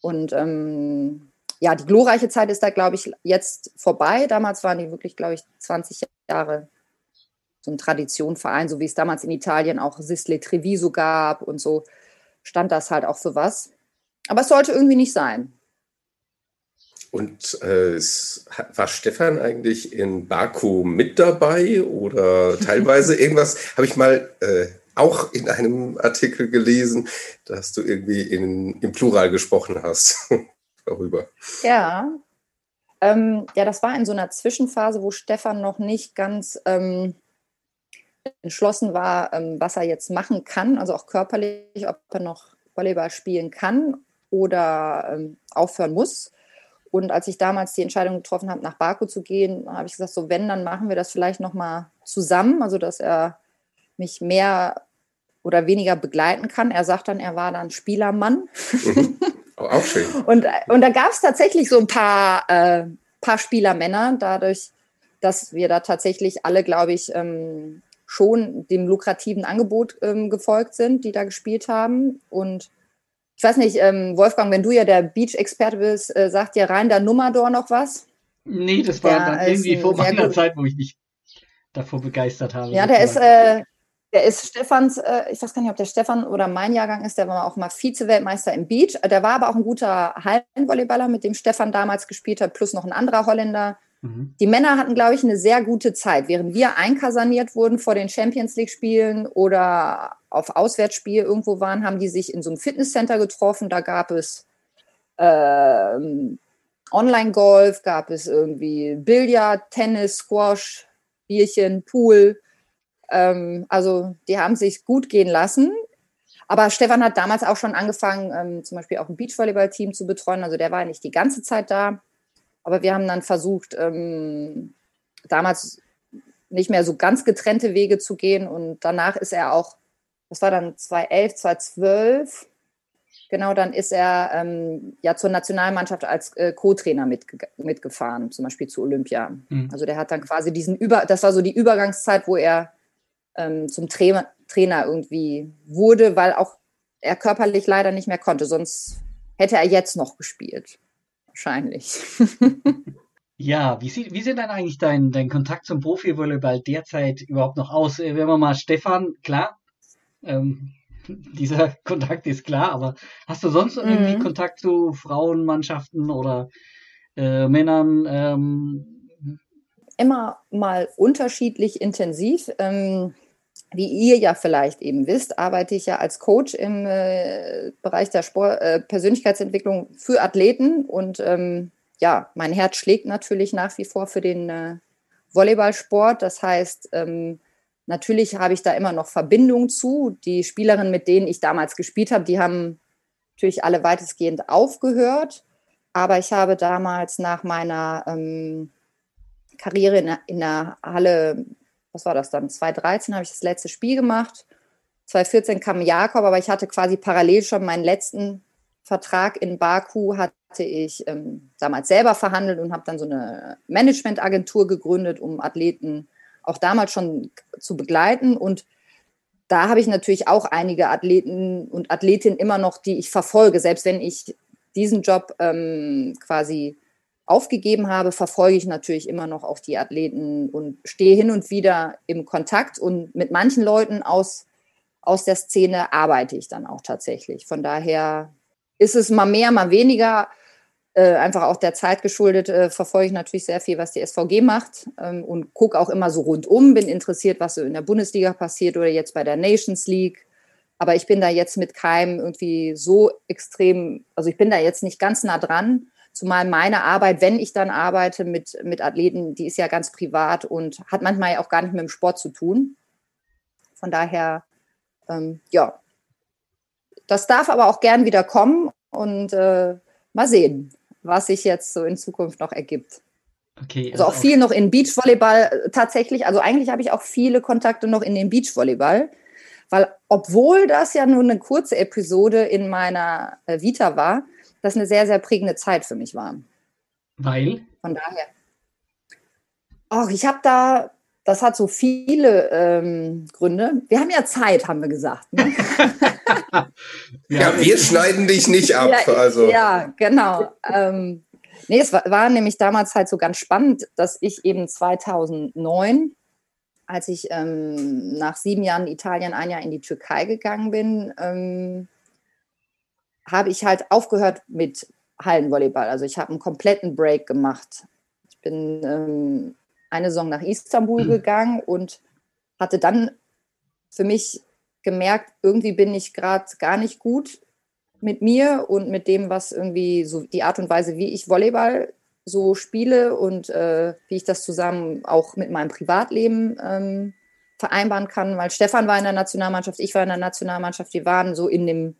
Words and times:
und 0.00 0.32
ähm, 0.32 1.32
ja, 1.58 1.74
die 1.74 1.86
glorreiche 1.86 2.28
Zeit 2.28 2.50
ist 2.50 2.62
da, 2.62 2.70
glaube 2.70 2.96
ich, 2.96 3.10
jetzt 3.22 3.72
vorbei. 3.76 4.26
Damals 4.26 4.62
waren 4.62 4.78
die 4.78 4.90
wirklich, 4.90 5.16
glaube 5.16 5.34
ich, 5.34 5.42
20 5.58 6.02
Jahre 6.28 6.68
so 7.66 7.72
ein 7.72 7.78
Traditionverein, 7.78 8.68
so 8.68 8.78
wie 8.78 8.84
es 8.84 8.94
damals 8.94 9.24
in 9.24 9.30
Italien 9.30 9.78
auch 9.80 9.98
Sisle 9.98 10.40
Treviso 10.40 10.90
gab 10.90 11.42
und 11.42 11.60
so, 11.60 11.84
stand 12.42 12.70
das 12.70 12.90
halt 12.92 13.04
auch 13.04 13.18
für 13.18 13.34
was. 13.34 13.70
Aber 14.28 14.40
es 14.40 14.48
sollte 14.48 14.72
irgendwie 14.72 14.96
nicht 14.96 15.12
sein. 15.12 15.52
Und 17.10 17.60
äh, 17.62 17.98
war 18.74 18.86
Stefan 18.86 19.40
eigentlich 19.40 19.92
in 19.92 20.28
Baku 20.28 20.84
mit 20.84 21.18
dabei 21.18 21.82
oder 21.82 22.58
teilweise 22.64 23.16
irgendwas? 23.16 23.76
Habe 23.76 23.86
ich 23.86 23.96
mal 23.96 24.30
äh, 24.40 24.66
auch 24.94 25.32
in 25.32 25.48
einem 25.48 25.98
Artikel 25.98 26.48
gelesen, 26.48 27.08
dass 27.44 27.72
du 27.72 27.82
irgendwie 27.82 28.22
in, 28.22 28.80
im 28.80 28.92
Plural 28.92 29.30
gesprochen 29.30 29.82
hast 29.82 30.30
darüber. 30.86 31.28
Ja. 31.62 32.12
Ähm, 33.00 33.46
ja, 33.56 33.64
das 33.64 33.82
war 33.82 33.94
in 33.96 34.06
so 34.06 34.12
einer 34.12 34.30
Zwischenphase, 34.30 35.02
wo 35.02 35.10
Stefan 35.10 35.60
noch 35.60 35.78
nicht 35.78 36.14
ganz 36.14 36.60
ähm, 36.64 37.16
entschlossen 38.42 38.94
war, 38.94 39.32
ähm, 39.32 39.60
was 39.60 39.76
er 39.76 39.84
jetzt 39.84 40.10
machen 40.10 40.44
kann, 40.44 40.78
also 40.78 40.94
auch 40.94 41.06
körperlich, 41.06 41.88
ob 41.88 41.98
er 42.10 42.20
noch 42.20 42.56
Volleyball 42.74 43.10
spielen 43.10 43.50
kann 43.50 43.96
oder 44.30 45.10
ähm, 45.12 45.36
aufhören 45.52 45.92
muss. 45.92 46.32
Und 46.90 47.10
als 47.10 47.28
ich 47.28 47.36
damals 47.36 47.72
die 47.74 47.82
Entscheidung 47.82 48.16
getroffen 48.16 48.50
habe, 48.50 48.62
nach 48.62 48.74
Baku 48.74 49.06
zu 49.06 49.22
gehen, 49.22 49.66
habe 49.70 49.86
ich 49.86 49.92
gesagt, 49.92 50.12
so 50.12 50.28
wenn, 50.28 50.48
dann 50.48 50.64
machen 50.64 50.88
wir 50.88 50.96
das 50.96 51.10
vielleicht 51.10 51.40
nochmal 51.40 51.86
zusammen, 52.04 52.62
also 52.62 52.78
dass 52.78 53.00
er 53.00 53.38
mich 53.96 54.20
mehr 54.20 54.82
oder 55.42 55.66
weniger 55.66 55.96
begleiten 55.96 56.48
kann. 56.48 56.70
Er 56.70 56.84
sagt 56.84 57.08
dann, 57.08 57.20
er 57.20 57.36
war 57.36 57.52
dann 57.52 57.70
Spielermann. 57.70 58.48
Mhm. 58.72 59.18
Auch 59.56 59.84
schön. 59.84 60.06
und, 60.26 60.46
und 60.68 60.80
da 60.80 60.88
gab 60.90 61.10
es 61.10 61.20
tatsächlich 61.20 61.68
so 61.68 61.78
ein 61.78 61.86
paar, 61.86 62.44
äh, 62.48 62.86
paar 63.20 63.38
Spielermänner, 63.38 64.16
dadurch, 64.18 64.70
dass 65.20 65.52
wir 65.52 65.68
da 65.68 65.80
tatsächlich 65.80 66.44
alle, 66.44 66.62
glaube 66.62 66.92
ich, 66.92 67.14
ähm, 67.14 67.82
schon 68.16 68.66
dem 68.68 68.86
lukrativen 68.86 69.44
Angebot 69.44 69.96
ähm, 70.00 70.30
gefolgt 70.30 70.74
sind, 70.74 71.04
die 71.04 71.12
da 71.12 71.24
gespielt 71.24 71.68
haben. 71.68 72.22
Und 72.30 72.70
ich 73.36 73.44
weiß 73.44 73.58
nicht, 73.58 73.76
ähm, 73.76 74.16
Wolfgang, 74.16 74.50
wenn 74.50 74.62
du 74.62 74.70
ja 74.70 74.84
der 74.84 75.02
Beach-Experte 75.02 75.76
bist, 75.76 76.16
äh, 76.16 76.30
sagt 76.30 76.56
dir 76.56 76.70
rein 76.70 76.88
der 76.88 77.00
Nummerdor 77.00 77.50
noch 77.50 77.68
was? 77.68 78.06
Nee, 78.44 78.82
das 78.82 79.04
war 79.04 79.10
der 79.10 79.26
dann 79.26 79.46
irgendwie 79.46 79.76
vor 79.76 79.94
meiner 79.96 80.30
Zeit, 80.30 80.56
wo 80.56 80.64
ich 80.64 80.76
mich 80.76 80.96
davor 81.74 82.00
begeistert 82.00 82.54
habe. 82.54 82.72
Ja, 82.72 82.86
der 82.86 83.04
ist, 83.04 83.16
äh, 83.16 83.62
der 84.14 84.24
ist 84.24 84.46
Stefans, 84.46 84.96
äh, 84.96 85.24
ich 85.30 85.42
weiß 85.42 85.52
gar 85.52 85.60
nicht, 85.60 85.70
ob 85.70 85.76
der 85.76 85.84
Stefan 85.84 86.24
oder 86.24 86.48
mein 86.48 86.72
Jahrgang 86.72 87.04
ist, 87.04 87.18
der 87.18 87.28
war 87.28 87.44
auch 87.44 87.56
mal 87.56 87.68
Vize-Weltmeister 87.68 88.54
im 88.54 88.66
Beach. 88.66 88.98
Der 89.04 89.22
war 89.22 89.34
aber 89.34 89.50
auch 89.50 89.56
ein 89.56 89.64
guter 89.64 90.14
Hallenvolleyballer, 90.14 91.08
mit 91.08 91.22
dem 91.22 91.34
Stefan 91.34 91.70
damals 91.70 92.06
gespielt 92.06 92.40
hat, 92.40 92.54
plus 92.54 92.72
noch 92.72 92.84
ein 92.86 92.92
anderer 92.92 93.26
Holländer, 93.26 93.78
Mhm. 94.02 94.34
Die 94.40 94.46
Männer 94.46 94.76
hatten, 94.76 94.94
glaube 94.94 95.14
ich, 95.14 95.24
eine 95.24 95.36
sehr 95.36 95.62
gute 95.62 95.92
Zeit. 95.92 96.28
Während 96.28 96.54
wir 96.54 96.76
einkaserniert 96.76 97.54
wurden 97.54 97.78
vor 97.78 97.94
den 97.94 98.08
Champions 98.08 98.56
League-Spielen 98.56 99.26
oder 99.26 100.16
auf 100.30 100.54
Auswärtsspiel 100.54 101.22
irgendwo 101.22 101.60
waren, 101.60 101.84
haben 101.84 101.98
die 101.98 102.08
sich 102.08 102.32
in 102.32 102.42
so 102.42 102.50
einem 102.50 102.58
Fitnesscenter 102.58 103.18
getroffen. 103.18 103.68
Da 103.68 103.80
gab 103.80 104.10
es 104.10 104.46
ähm, 105.18 106.38
Online-Golf, 106.92 107.82
gab 107.82 108.10
es 108.10 108.26
irgendwie 108.26 108.94
Billard, 108.96 109.70
Tennis, 109.70 110.18
Squash, 110.18 110.86
Bierchen, 111.26 111.82
Pool. 111.82 112.40
Ähm, 113.10 113.66
also 113.68 114.16
die 114.28 114.38
haben 114.38 114.56
sich 114.56 114.84
gut 114.84 115.08
gehen 115.08 115.28
lassen. 115.28 115.72
Aber 116.48 116.70
Stefan 116.70 117.02
hat 117.02 117.16
damals 117.16 117.42
auch 117.42 117.56
schon 117.56 117.74
angefangen, 117.74 118.32
ähm, 118.32 118.64
zum 118.64 118.76
Beispiel 118.76 118.98
auch 118.98 119.08
ein 119.08 119.16
Beachvolleyball-Team 119.16 119.94
zu 119.94 120.06
betreuen. 120.06 120.44
Also 120.44 120.56
der 120.56 120.70
war 120.70 120.84
nicht 120.84 121.02
die 121.02 121.10
ganze 121.10 121.42
Zeit 121.42 121.70
da. 121.70 122.02
Aber 122.66 122.82
wir 122.82 122.92
haben 122.92 123.06
dann 123.06 123.22
versucht, 123.22 123.76
ähm, 123.78 124.74
damals 125.28 125.80
nicht 126.48 126.68
mehr 126.68 126.82
so 126.82 126.96
ganz 126.96 127.24
getrennte 127.24 127.74
Wege 127.74 127.98
zu 127.98 128.16
gehen. 128.16 128.48
Und 128.48 128.84
danach 128.84 129.14
ist 129.14 129.32
er 129.32 129.52
auch, 129.52 129.76
das 130.28 130.42
war 130.42 130.50
dann 130.50 130.76
2011, 130.76 131.34
2012, 131.36 132.48
genau, 133.30 133.54
dann 133.54 133.72
ist 133.72 133.92
er 133.92 134.32
ähm, 134.34 134.96
ja 135.00 135.14
zur 135.14 135.30
Nationalmannschaft 135.30 136.04
als 136.04 136.36
äh, 136.36 136.52
Co-Trainer 136.52 137.06
mitge 137.06 137.38
mitgefahren, 137.56 138.32
zum 138.32 138.42
Beispiel 138.42 138.66
zu 138.66 138.82
Olympia. 138.82 139.30
Mhm. 139.48 139.68
Also 139.70 139.86
der 139.86 139.96
hat 139.96 140.10
dann 140.10 140.22
quasi 140.22 140.52
diesen 140.52 140.74
Über, 140.74 141.04
das 141.06 141.22
war 141.22 141.32
so 141.32 141.42
die 141.42 141.54
Übergangszeit, 141.54 142.26
wo 142.26 142.34
er 142.34 142.72
ähm, 143.36 143.68
zum 143.68 143.88
Tra 143.88 144.26
Trainer 144.48 144.86
irgendwie 144.86 145.52
wurde, 145.66 146.16
weil 146.16 146.32
auch 146.32 146.56
er 147.00 147.14
körperlich 147.14 147.68
leider 147.68 147.92
nicht 147.92 148.08
mehr 148.08 148.18
konnte. 148.18 148.44
Sonst 148.44 148.96
hätte 149.38 149.54
er 149.54 149.66
jetzt 149.66 149.94
noch 149.94 150.16
gespielt 150.16 150.80
wahrscheinlich. 151.36 152.00
Ja, 153.38 153.78
wie 153.82 153.90
sieht, 153.90 154.14
wie 154.14 154.22
sieht 154.22 154.38
dann 154.38 154.48
eigentlich 154.48 154.78
dein, 154.78 155.10
dein 155.10 155.28
Kontakt 155.28 155.66
zum 155.66 155.80
Profivolleyball 155.80 156.62
derzeit 156.62 157.20
überhaupt 157.20 157.58
noch 157.58 157.70
aus? 157.70 157.98
Äh, 157.98 158.16
wenn 158.16 158.28
wir 158.28 158.38
mal 158.38 158.54
Stefan, 158.54 159.12
klar, 159.22 159.58
ähm, 160.24 160.72
dieser 161.08 161.76
Kontakt 161.84 162.26
ist 162.26 162.44
klar, 162.44 162.72
aber 162.72 162.94
hast 163.26 163.44
du 163.44 163.50
sonst 163.50 163.76
irgendwie 163.76 164.16
mhm. 164.16 164.22
Kontakt 164.22 164.60
zu 164.60 164.94
Frauenmannschaften 164.94 166.10
oder 166.10 166.48
äh, 167.14 167.46
Männern? 167.46 168.06
Ähm? 168.08 169.08
Immer 169.98 170.38
mal 170.50 170.88
unterschiedlich 170.96 171.82
intensiv. 171.82 172.48
Ähm, 172.58 173.12
wie 173.76 173.86
ihr 173.86 174.16
ja 174.16 174.34
vielleicht 174.34 174.80
eben 174.80 175.06
wisst, 175.06 175.38
arbeite 175.38 175.74
ich 175.74 175.86
ja 175.86 175.96
als 175.96 176.18
Coach 176.18 176.54
im 176.54 176.86
äh, 176.86 177.72
Bereich 177.82 178.10
der 178.10 178.22
Sport, 178.22 178.60
äh, 178.60 178.80
Persönlichkeitsentwicklung 178.80 179.88
für 179.96 180.22
Athleten 180.22 180.84
und 180.86 181.20
ähm, 181.20 181.70
ja, 181.98 182.30
mein 182.34 182.52
Herz 182.52 182.76
schlägt 182.76 183.06
natürlich 183.06 183.52
nach 183.52 183.76
wie 183.78 183.84
vor 183.84 184.06
für 184.06 184.20
den 184.20 184.48
äh, 184.48 184.76
Volleyballsport. 185.32 186.22
Das 186.22 186.42
heißt, 186.42 186.90
ähm, 186.92 187.40
natürlich 187.86 188.36
habe 188.36 188.54
ich 188.54 188.62
da 188.62 188.72
immer 188.72 188.92
noch 188.92 189.06
Verbindung 189.06 189.68
zu. 189.68 190.16
Die 190.24 190.44
Spielerinnen, 190.44 190.90
mit 190.90 191.08
denen 191.08 191.26
ich 191.26 191.40
damals 191.40 191.76
gespielt 191.76 192.10
habe, 192.10 192.24
die 192.24 192.38
haben 192.38 192.80
natürlich 193.34 193.64
alle 193.64 193.82
weitestgehend 193.82 194.48
aufgehört. 194.48 195.44
Aber 195.92 196.18
ich 196.18 196.32
habe 196.32 196.56
damals 196.56 197.18
nach 197.18 197.44
meiner 197.44 198.04
ähm, 198.06 198.70
Karriere 199.58 199.98
in 199.98 200.16
in 200.26 200.40
der 200.40 200.76
Halle 200.82 201.46
was 201.96 202.04
war 202.04 202.14
das 202.14 202.30
dann? 202.30 202.48
2013 202.48 203.14
habe 203.14 203.24
ich 203.24 203.30
das 203.30 203.42
letzte 203.42 203.68
Spiel 203.68 203.96
gemacht. 203.96 204.46
2014 205.06 205.60
kam 205.60 205.80
Jakob, 205.80 206.24
aber 206.24 206.38
ich 206.38 206.50
hatte 206.50 206.66
quasi 206.66 206.96
parallel 206.96 207.42
schon 207.42 207.64
meinen 207.64 207.84
letzten 207.84 208.44
Vertrag 208.84 209.40
in 209.40 209.58
Baku, 209.58 210.16
hatte 210.16 210.62
ich 210.62 211.06
ähm, 211.06 211.50
damals 211.58 211.88
selber 211.88 212.14
verhandelt 212.14 212.60
und 212.60 212.72
habe 212.72 212.82
dann 212.86 212.98
so 212.98 213.04
eine 213.04 213.58
Managementagentur 213.66 214.66
gegründet, 214.66 215.20
um 215.20 215.40
Athleten 215.40 216.08
auch 216.42 216.58
damals 216.58 216.92
schon 216.92 217.30
zu 217.58 217.76
begleiten. 217.76 218.36
Und 218.36 218.64
da 219.48 219.68
habe 219.68 219.80
ich 219.80 219.86
natürlich 219.86 220.28
auch 220.28 220.44
einige 220.44 220.88
Athleten 220.88 221.66
und 221.68 221.90
Athletinnen 221.90 222.38
immer 222.38 222.58
noch, 222.58 222.78
die 222.78 222.98
ich 222.98 223.10
verfolge, 223.10 223.58
selbst 223.58 223.84
wenn 223.84 224.00
ich 224.00 224.36
diesen 224.74 225.02
Job 225.02 225.34
ähm, 225.38 226.14
quasi 226.24 226.76
aufgegeben 227.26 227.88
habe, 227.88 228.12
verfolge 228.12 228.56
ich 228.56 228.66
natürlich 228.66 229.08
immer 229.08 229.26
noch 229.26 229.42
auch 229.42 229.58
die 229.58 229.76
Athleten 229.76 230.48
und 230.48 230.78
stehe 230.84 231.16
hin 231.16 231.30
und 231.30 231.50
wieder 231.50 231.98
im 232.06 232.24
Kontakt 232.24 232.78
und 232.78 233.14
mit 233.14 233.32
manchen 233.32 233.64
Leuten 233.64 234.02
aus, 234.02 234.46
aus 235.02 235.24
der 235.24 235.34
Szene 235.34 235.92
arbeite 235.92 236.36
ich 236.36 236.48
dann 236.48 236.66
auch 236.66 236.82
tatsächlich. 236.82 237.46
Von 237.46 237.64
daher 237.64 238.32
ist 238.78 238.94
es 238.94 239.10
mal 239.10 239.26
mehr, 239.26 239.50
mal 239.50 239.70
weniger. 239.70 240.28
Äh, 240.94 241.16
einfach 241.16 241.42
auch 241.42 241.56
der 241.56 241.74
Zeit 241.74 242.00
geschuldet, 242.00 242.48
äh, 242.48 242.70
verfolge 242.70 243.08
ich 243.08 243.12
natürlich 243.12 243.44
sehr 243.44 243.60
viel, 243.60 243.76
was 243.76 243.92
die 243.92 244.00
SVG 244.00 244.40
macht 244.40 244.88
ähm, 244.98 245.24
und 245.24 245.52
gucke 245.52 245.78
auch 245.78 245.90
immer 245.90 246.08
so 246.08 246.22
rundum, 246.22 246.72
bin 246.72 246.88
interessiert, 246.88 247.38
was 247.38 247.56
so 247.56 247.62
in 247.62 247.74
der 247.74 247.82
Bundesliga 247.82 248.32
passiert 248.32 248.78
oder 248.78 248.86
jetzt 248.86 249.12
bei 249.12 249.22
der 249.22 249.36
Nations 249.36 249.86
League. 249.86 250.26
Aber 250.78 250.94
ich 250.94 251.06
bin 251.06 251.20
da 251.20 251.28
jetzt 251.28 251.58
mit 251.58 251.74
keinem 251.74 252.18
irgendwie 252.18 252.76
so 252.76 253.10
extrem, 253.28 254.06
also 254.14 254.30
ich 254.30 254.38
bin 254.38 254.48
da 254.48 254.58
jetzt 254.58 254.82
nicht 254.82 254.98
ganz 254.98 255.22
nah 255.22 255.36
dran. 255.36 255.88
Zumal 256.16 256.46
meine 256.46 256.82
Arbeit, 256.82 257.20
wenn 257.20 257.38
ich 257.38 257.52
dann 257.52 257.68
arbeite 257.68 258.24
mit, 258.24 258.56
mit 258.64 258.80
Athleten, 258.80 259.34
die 259.34 259.46
ist 259.46 259.58
ja 259.58 259.68
ganz 259.68 259.92
privat 259.92 260.46
und 260.46 260.80
hat 260.86 261.02
manchmal 261.02 261.34
ja 261.34 261.40
auch 261.40 261.50
gar 261.50 261.60
nicht 261.60 261.72
mit 261.72 261.80
dem 261.82 261.90
Sport 261.90 262.18
zu 262.18 262.30
tun. 262.30 262.78
Von 263.74 263.90
daher, 263.90 264.42
ähm, 265.10 265.40
ja, 265.50 265.78
das 267.06 267.26
darf 267.26 267.50
aber 267.50 267.66
auch 267.66 267.80
gern 267.80 268.06
wieder 268.06 268.24
kommen 268.24 268.70
und 268.88 269.34
äh, 269.34 269.74
mal 270.14 270.26
sehen, 270.26 270.72
was 271.02 271.26
sich 271.26 271.44
jetzt 271.44 271.74
so 271.74 271.84
in 271.84 271.98
Zukunft 271.98 272.40
noch 272.40 272.52
ergibt. 272.52 273.02
Okay, 273.62 273.92
also, 273.92 274.04
also 274.04 274.16
auch 274.16 274.18
viel 274.18 274.38
noch 274.38 274.52
in 274.52 274.70
Beachvolleyball 274.70 275.50
äh, 275.66 275.68
tatsächlich. 275.68 276.24
Also 276.24 276.40
eigentlich 276.40 276.70
habe 276.70 276.80
ich 276.80 276.92
auch 276.92 277.02
viele 277.02 277.42
Kontakte 277.42 277.88
noch 277.88 278.00
in 278.00 278.14
den 278.14 278.30
Beachvolleyball, 278.30 279.10
weil 279.68 279.92
obwohl 280.08 280.66
das 280.66 280.94
ja 280.94 281.04
nur 281.04 281.22
eine 281.22 281.38
kurze 281.38 281.76
Episode 281.76 282.44
in 282.44 282.70
meiner 282.70 283.36
äh, 283.44 283.60
Vita 283.60 283.96
war, 283.96 284.22
das 284.66 284.76
eine 284.76 284.86
sehr, 284.86 285.06
sehr 285.06 285.18
prägende 285.18 285.54
Zeit 285.54 285.84
für 285.84 285.94
mich 285.94 286.14
war. 286.14 286.36
Weil? 287.16 287.62
Von 287.80 287.94
daher. 287.94 288.26
Ach, 289.88 290.10
ich 290.10 290.26
habe 290.26 290.38
da, 290.42 290.90
das 291.24 291.42
hat 291.42 291.56
so 291.56 291.66
viele 291.66 292.50
ähm, 292.50 293.26
Gründe. 293.32 293.82
Wir 293.88 294.00
haben 294.00 294.10
ja 294.10 294.24
Zeit, 294.24 294.68
haben 294.68 294.82
wir 294.82 294.88
gesagt. 294.88 295.32
Ne? 295.32 295.52
ja, 297.28 297.58
wir 297.58 297.78
schneiden 297.78 298.26
dich 298.26 298.48
nicht 298.48 298.74
ab. 298.74 298.90
Ja, 298.90 299.14
also. 299.14 299.48
ja 299.48 299.94
genau. 299.96 300.52
Ähm, 300.68 301.24
nee, 301.68 301.80
es 301.80 301.92
war, 301.92 302.02
war 302.06 302.28
nämlich 302.28 302.58
damals 302.58 302.94
halt 302.94 303.08
so 303.08 303.16
ganz 303.16 303.38
spannend, 303.38 303.86
dass 303.94 304.18
ich 304.20 304.44
eben 304.44 304.68
2009 304.68 306.16
als 306.86 307.08
ich 307.08 307.26
ähm, 307.30 308.16
nach 308.16 308.36
sieben 308.36 308.62
Jahren 308.62 308.86
Italien 308.86 309.34
ein 309.34 309.50
Jahr 309.50 309.60
in 309.60 309.70
die 309.70 309.80
Türkei 309.80 310.24
gegangen 310.24 310.70
bin, 310.70 311.12
ähm, 311.18 311.88
habe 313.26 313.50
ich 313.50 313.64
halt 313.64 313.90
aufgehört 313.90 314.42
mit 314.48 314.86
Hallenvolleyball. 315.22 315.88
Also 315.88 316.04
ich 316.04 316.18
habe 316.18 316.30
einen 316.30 316.38
kompletten 316.38 316.94
Break 316.94 317.26
gemacht. 317.26 317.84
Ich 318.28 318.40
bin 318.40 318.82
ähm, 318.84 319.56
eine 319.90 320.10
Saison 320.10 320.28
nach 320.28 320.42
Istanbul 320.42 321.04
mhm. 321.04 321.10
gegangen 321.10 321.62
und 321.64 322.00
hatte 322.58 322.78
dann 322.78 323.10
für 323.90 324.04
mich 324.04 324.42
gemerkt, 324.82 325.32
irgendwie 325.42 325.72
bin 325.72 325.94
ich 325.94 326.14
gerade 326.14 326.46
gar 326.58 326.76
nicht 326.76 326.98
gut 326.98 327.40
mit 328.00 328.22
mir 328.22 328.66
und 328.68 328.90
mit 328.90 329.08
dem, 329.08 329.30
was 329.30 329.52
irgendwie 329.52 330.04
so 330.04 330.22
die 330.22 330.42
Art 330.42 330.58
und 330.58 330.70
Weise, 330.70 330.96
wie 330.96 331.12
ich 331.12 331.28
Volleyball 331.28 331.92
so 332.24 332.54
spiele 332.54 333.16
und 333.16 333.48
äh, 333.50 333.94
wie 334.08 334.16
ich 334.16 334.24
das 334.24 334.44
zusammen 334.44 335.04
auch 335.04 335.36
mit 335.36 335.50
meinem 335.50 335.68
Privatleben 335.68 336.58
ähm, 336.62 337.14
vereinbaren 337.58 338.08
kann, 338.08 338.36
weil 338.36 338.50
Stefan 338.50 338.86
war 338.86 338.98
in 338.98 339.04
der 339.04 339.12
Nationalmannschaft, 339.12 339.80
ich 339.80 339.94
war 339.94 340.02
in 340.02 340.08
der 340.08 340.18
Nationalmannschaft, 340.18 340.92
wir 340.92 341.04
waren 341.04 341.34
so 341.34 341.48
in 341.48 341.66
dem 341.66 341.96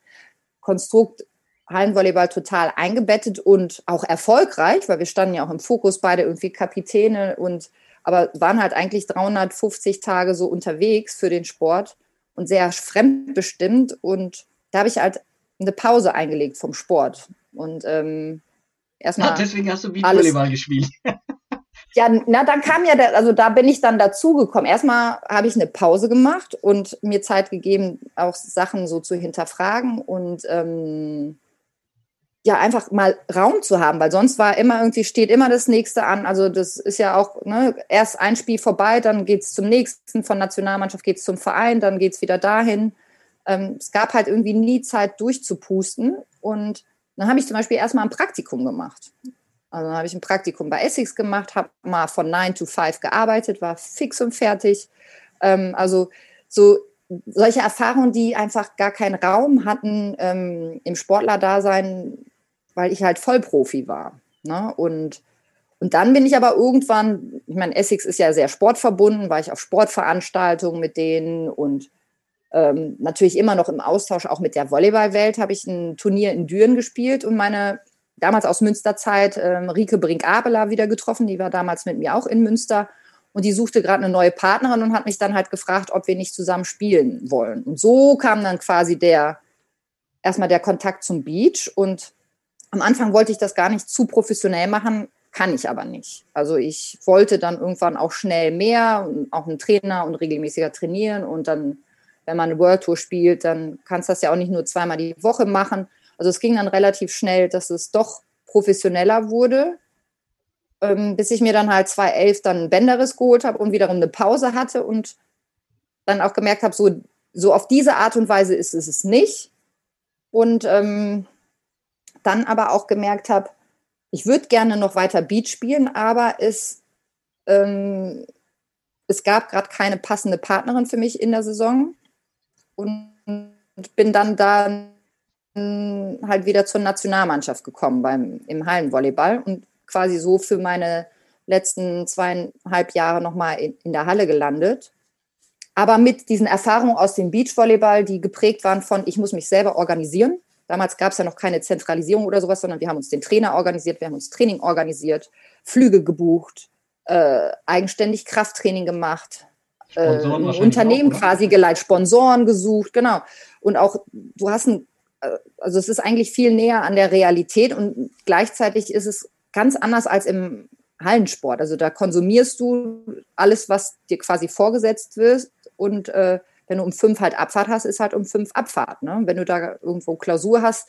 Konstrukt 0.67 1.25
Hallenvolleyball 1.69 2.29
total 2.29 2.73
eingebettet 2.75 3.39
und 3.39 3.85
auch 3.87 4.03
erfolgreich, 4.03 4.89
weil 4.89 4.99
wir 4.99 5.07
standen 5.07 5.37
ja 5.37 5.47
auch 5.47 5.51
im 5.51 5.61
Fokus, 5.61 6.01
beide 6.01 6.23
irgendwie 6.23 6.51
Kapitäne 6.51 7.37
und 7.37 7.71
aber 8.03 8.31
waren 8.35 8.61
halt 8.61 8.73
eigentlich 8.73 9.07
350 9.07 10.01
Tage 10.01 10.35
so 10.35 10.47
unterwegs 10.47 11.15
für 11.15 11.31
den 11.31 11.45
Sport 11.45 11.97
und 12.35 12.49
sehr 12.49 12.73
fremdbestimmt 12.73 13.97
und 14.01 14.47
da 14.73 14.81
habe 14.81 14.89
ich 14.89 14.99
halt 14.99 15.21
eine 15.61 15.71
Pause 15.71 16.17
eingelegt 16.17 16.57
vom 16.57 16.75
Sport 16.75 17.29
und 17.55 17.85
ähm, 17.87 18.43
erstmal. 18.99 19.29
Ja, 19.29 19.37
deswegen 19.37 19.71
hast 19.71 19.85
du 19.85 19.93
Beachvolleyball 19.93 20.51
gespielt. 20.51 20.89
Ja, 21.97 22.11
na, 22.27 22.45
dann 22.45 22.61
kam 22.61 22.85
ja, 22.85 22.95
der, 22.95 23.17
also 23.17 23.33
da 23.33 23.49
bin 23.49 23.67
ich 23.67 23.81
dann 23.81 23.99
dazugekommen. 23.99 24.67
Erstmal 24.67 25.19
habe 25.31 25.47
ich 25.47 25.55
eine 25.55 25.67
Pause 25.67 26.11
gemacht 26.11 26.55
und 26.55 26.99
mir 27.01 27.23
Zeit 27.23 27.49
gegeben, 27.49 28.01
auch 28.17 28.35
Sachen 28.35 28.87
so 28.87 29.01
zu 29.01 29.15
hinterfragen 29.15 30.03
und 30.03 30.43
ähm, 30.47 31.39
ja, 32.45 32.59
einfach 32.59 32.91
mal 32.91 33.17
Raum 33.35 33.63
zu 33.63 33.81
haben, 33.81 33.99
weil 33.99 34.13
sonst 34.13 34.39
war 34.39 34.59
immer 34.59 34.81
irgendwie, 34.81 35.05
steht 35.05 35.31
immer 35.31 35.49
das 35.49 35.69
nächste 35.69 36.05
an. 36.05 36.27
Also 36.27 36.51
das 36.51 36.77
ist 36.77 36.99
ja 36.99 37.17
auch, 37.17 37.43
ne, 37.47 37.75
erst 37.89 38.21
ein 38.21 38.37
Spiel 38.37 38.59
vorbei, 38.59 39.01
dann 39.01 39.25
geht 39.25 39.43
es 39.45 39.55
zum 39.55 39.67
nächsten, 39.67 40.23
von 40.23 40.37
Nationalmannschaft 40.37 41.03
geht 41.03 41.17
es 41.17 41.25
zum 41.25 41.39
Verein, 41.39 41.81
dann 41.81 41.99
geht 41.99 42.13
es 42.13 42.21
wieder 42.21 42.37
dahin. 42.37 42.93
Ähm, 43.47 43.77
es 43.81 43.91
gab 43.91 44.13
halt 44.13 44.29
irgendwie 44.29 44.53
nie 44.53 44.83
Zeit 44.83 45.19
durchzupusten 45.19 46.19
und 46.43 46.85
dann 47.17 47.29
habe 47.29 47.39
ich 47.39 47.47
zum 47.47 47.57
Beispiel 47.57 47.79
erstmal 47.79 48.05
ein 48.05 48.11
Praktikum 48.11 48.67
gemacht 48.67 49.13
Also 49.71 49.89
dann 49.89 49.97
habe 49.97 50.07
ich 50.07 50.15
ein 50.15 50.21
Praktikum 50.21 50.71
bei 50.71 50.81
Essex 50.81 51.15
gemacht, 51.15 51.55
habe 51.55 51.71
mal 51.83 52.07
von 52.07 52.31
9 52.31 52.55
to 52.55 52.67
5 52.67 53.01
gearbeitet, 53.01 53.61
war 53.61 53.77
fix 53.77 54.21
und 54.21 54.35
fertig. 54.35 54.89
Ähm, 55.41 55.75
also 55.77 56.11
so 56.49 56.79
solche 57.27 57.61
Erfahrungen, 57.61 58.13
die 58.13 58.37
einfach 58.37 58.77
gar 58.77 58.91
keinen 58.91 59.15
Raum 59.17 59.65
hatten 59.65 60.17
ähm, 60.19 60.81
im 60.85 60.97
Sportlerdasein, 60.97 62.19
weil 62.75 62.93
ich 62.93 63.03
halt 63.03 63.19
Vollprofi 63.19 63.87
war. 63.87 64.21
Ne? 64.43 64.73
Und, 64.77 65.23
und 65.79 65.95
dann 65.95 66.13
bin 66.13 66.27
ich 66.27 66.37
aber 66.37 66.55
irgendwann, 66.57 67.41
ich 67.47 67.57
meine, 67.57 67.77
Essex 67.77 68.05
ist 68.05 68.19
ja 68.19 68.33
sehr 68.33 68.49
sportverbunden, 68.49 69.31
war 69.31 69.41
ich 69.41 69.53
auf 69.53 69.61
Sportveranstaltungen 69.61 70.81
mit 70.81 70.97
denen 70.97 71.49
und 71.49 71.91
ähm, 72.53 72.97
natürlich 72.99 73.37
immer 73.37 73.55
noch 73.55 73.69
im 73.69 73.81
Austausch 73.81 74.27
auch 74.27 74.41
mit 74.41 74.55
der 74.55 74.71
Volleyballwelt, 74.71 75.39
habe 75.39 75.53
ich 75.53 75.67
ein 75.67 75.97
Turnier 75.97 76.33
in 76.33 76.47
Düren 76.47 76.75
gespielt 76.75 77.25
und 77.25 77.37
meine 77.37 77.81
damals 78.17 78.45
aus 78.45 78.61
Münsterzeit 78.61 79.39
ähm, 79.43 79.71
Rike 79.71 79.99
Brink-Abela 79.99 80.71
wieder 80.71 80.87
getroffen, 80.87 81.27
die 81.27 81.39
war 81.39 81.51
damals 81.51 81.87
mit 81.87 81.99
mir 81.99 82.15
auch 82.15 82.27
in 82.27 82.43
Münster 82.43 82.89
und 83.37 83.45
die 83.45 83.53
suchte 83.53 83.83
gerade 83.83 84.03
eine 84.03 84.11
neue 84.11 84.31
Partnerin 84.31 84.83
und 84.83 84.95
hat 84.95 85.05
mich 85.05 85.19
dann 85.19 85.35
halt 85.35 85.51
gefragt, 85.51 85.91
ob 85.91 86.07
wir 86.07 86.17
nicht 86.17 86.35
zusammen 86.35 86.65
spielen 86.65 87.31
wollen. 87.31 87.65
Und 87.65 87.79
so 87.79 88.17
kam 88.17 88.43
dann 88.43 88.59
quasi 88.59 88.99
der, 88.99 89.41
erstmal 90.23 90.49
der 90.49 90.59
Kontakt 90.59 91.05
zum 91.05 91.23
Beach. 91.23 91.71
Und 91.75 92.15
am 92.71 92.81
Anfang 92.81 93.13
wollte 93.13 93.33
ich 93.33 93.37
das 93.37 93.55
gar 93.55 93.69
nicht 93.69 93.91
zu 93.91 94.07
professionell 94.07 94.69
machen, 94.69 95.09
kann 95.33 95.55
ich 95.55 95.69
aber 95.69 95.85
nicht. 95.85 96.25
Also 96.33 96.57
ich 96.57 96.99
wollte 97.05 97.39
dann 97.39 97.61
irgendwann 97.61 97.99
auch 97.99 98.13
schnell 98.13 98.53
mehr, 98.53 99.07
auch 99.31 99.47
ein 99.47 99.59
Trainer 99.59 100.07
und 100.07 100.15
regelmäßiger 100.15 100.73
trainieren. 100.73 101.23
Und 101.23 101.47
dann, 101.47 101.77
wenn 102.25 102.39
man 102.39 102.49
eine 102.49 102.59
World 102.59 102.85
Tour 102.85 102.97
spielt, 102.97 103.45
dann 103.45 103.79
kannst 103.85 104.09
du 104.09 104.13
das 104.13 104.23
ja 104.23 104.33
auch 104.33 104.37
nicht 104.37 104.51
nur 104.51 104.65
zweimal 104.65 104.97
die 104.97 105.15
Woche 105.23 105.45
machen. 105.45 105.89
Also 106.19 106.31
es 106.31 106.41
ging 106.41 106.57
dann 106.57 106.69
relativ 106.69 107.13
schnell, 107.13 107.49
dass 107.49 107.71
es 107.71 107.91
doch 107.91 108.23
professioneller 108.47 109.31
wurde 109.31 109.79
ähm, 110.81 111.17
bis 111.17 111.31
ich 111.31 111.41
mir 111.41 111.53
dann 111.53 111.73
halt 111.73 111.89
2011 111.89 112.43
dann 112.43 112.65
ein 112.65 112.71
Bänderriss 112.71 113.17
geholt 113.17 113.45
habe 113.45 113.59
und 113.59 113.73
wiederum 113.73 113.97
eine 113.97 114.09
Pause 114.09 114.55
hatte 114.55 114.85
und 114.85 115.17
dann 116.05 116.21
auch 116.21 116.33
gemerkt 116.33 116.63
habe, 116.63 116.75
so, 116.75 117.01
so 117.33 117.53
auf 117.53 117.69
diese 117.69 117.97
Art 117.97 118.17
und 118.17 118.29
Weise 118.29 118.55
ist 118.55 118.75
es 118.75 118.87
es 118.87 119.05
nicht. 119.05 119.51
Und 120.31 120.65
ähm, 120.65 121.27
dann 122.23 122.45
aber 122.45 122.73
auch 122.73 122.87
gemerkt 122.87 123.29
habe, 123.29 123.51
ich 124.11 124.27
würde 124.27 124.49
gerne 124.49 124.77
noch 124.77 124.95
weiter 124.95 125.23
Beat 125.23 125.49
spielen, 125.49 125.89
aber 125.89 126.37
es, 126.39 126.83
ähm, 127.47 128.27
es 129.07 129.23
gab 129.23 129.49
gerade 129.49 129.69
keine 129.69 129.97
passende 129.97 130.39
Partnerin 130.39 130.87
für 130.87 130.97
mich 130.97 131.21
in 131.21 131.31
der 131.31 131.43
Saison 131.43 131.95
und 132.75 133.15
bin 133.95 134.13
dann 134.13 134.37
da 134.37 134.89
halt 135.57 136.45
wieder 136.45 136.67
zur 136.67 136.81
Nationalmannschaft 136.81 137.65
gekommen 137.65 138.03
beim, 138.03 138.41
im 138.47 138.67
Hallenvolleyball 138.67 139.43
und 139.45 139.67
quasi 139.87 140.19
so 140.19 140.39
für 140.39 140.59
meine 140.59 141.07
letzten 141.47 142.07
zweieinhalb 142.07 142.93
Jahre 142.95 143.23
nochmal 143.23 143.59
in, 143.59 143.77
in 143.85 143.93
der 143.93 144.07
Halle 144.07 144.27
gelandet. 144.27 144.93
Aber 145.75 145.99
mit 145.99 146.29
diesen 146.29 146.47
Erfahrungen 146.47 146.97
aus 146.97 147.15
dem 147.15 147.31
Beachvolleyball, 147.31 148.05
die 148.05 148.21
geprägt 148.21 148.65
waren 148.65 148.83
von, 148.83 149.03
ich 149.07 149.19
muss 149.19 149.33
mich 149.33 149.49
selber 149.49 149.77
organisieren. 149.77 150.41
Damals 150.67 150.97
gab 150.97 151.13
es 151.13 151.19
ja 151.19 151.25
noch 151.25 151.37
keine 151.37 151.61
Zentralisierung 151.61 152.25
oder 152.25 152.41
sowas, 152.41 152.61
sondern 152.61 152.81
wir 152.81 152.89
haben 152.89 152.97
uns 152.97 153.09
den 153.09 153.21
Trainer 153.21 153.55
organisiert, 153.55 154.01
wir 154.01 154.07
haben 154.07 154.15
uns 154.15 154.31
Training 154.31 154.61
organisiert, 154.61 155.31
Flüge 155.63 156.03
gebucht, 156.03 156.71
äh, 157.05 157.51
eigenständig 157.67 158.25
Krafttraining 158.25 158.85
gemacht, 158.85 159.47
äh, 159.95 160.27
Unternehmen 160.27 161.13
auch, 161.13 161.19
quasi 161.19 161.47
geleitet, 161.47 161.79
Sponsoren 161.79 162.47
gesucht, 162.47 162.93
genau. 162.93 163.21
Und 163.61 163.77
auch, 163.77 163.97
du 164.13 164.51
hast 164.51 164.67
ein, 164.67 164.89
also 165.59 165.79
es 165.79 165.89
ist 165.89 166.01
eigentlich 166.01 166.31
viel 166.31 166.53
näher 166.53 166.83
an 166.83 166.97
der 166.97 167.13
Realität 167.13 167.75
und 167.75 168.11
gleichzeitig 168.25 168.93
ist 168.93 169.07
es 169.07 169.29
ganz 169.53 169.77
anders 169.77 170.07
als 170.07 170.27
im 170.27 170.69
Hallensport. 171.01 171.61
Also 171.61 171.77
da 171.77 171.91
konsumierst 171.91 172.61
du 172.61 173.05
alles, 173.37 173.69
was 173.69 173.97
dir 174.09 174.19
quasi 174.19 174.49
vorgesetzt 174.49 175.17
wird 175.17 175.51
und 175.77 176.09
äh, 176.09 176.41
wenn 176.69 176.79
du 176.79 176.85
um 176.85 176.93
fünf 176.93 177.21
halt 177.21 177.39
Abfahrt 177.39 177.69
hast, 177.69 177.85
ist 177.85 178.01
halt 178.01 178.15
um 178.15 178.25
fünf 178.25 178.51
Abfahrt. 178.55 179.03
Ne? 179.03 179.23
Wenn 179.25 179.37
du 179.37 179.45
da 179.45 179.77
irgendwo 179.83 180.17
Klausur 180.17 180.63
hast, 180.63 180.89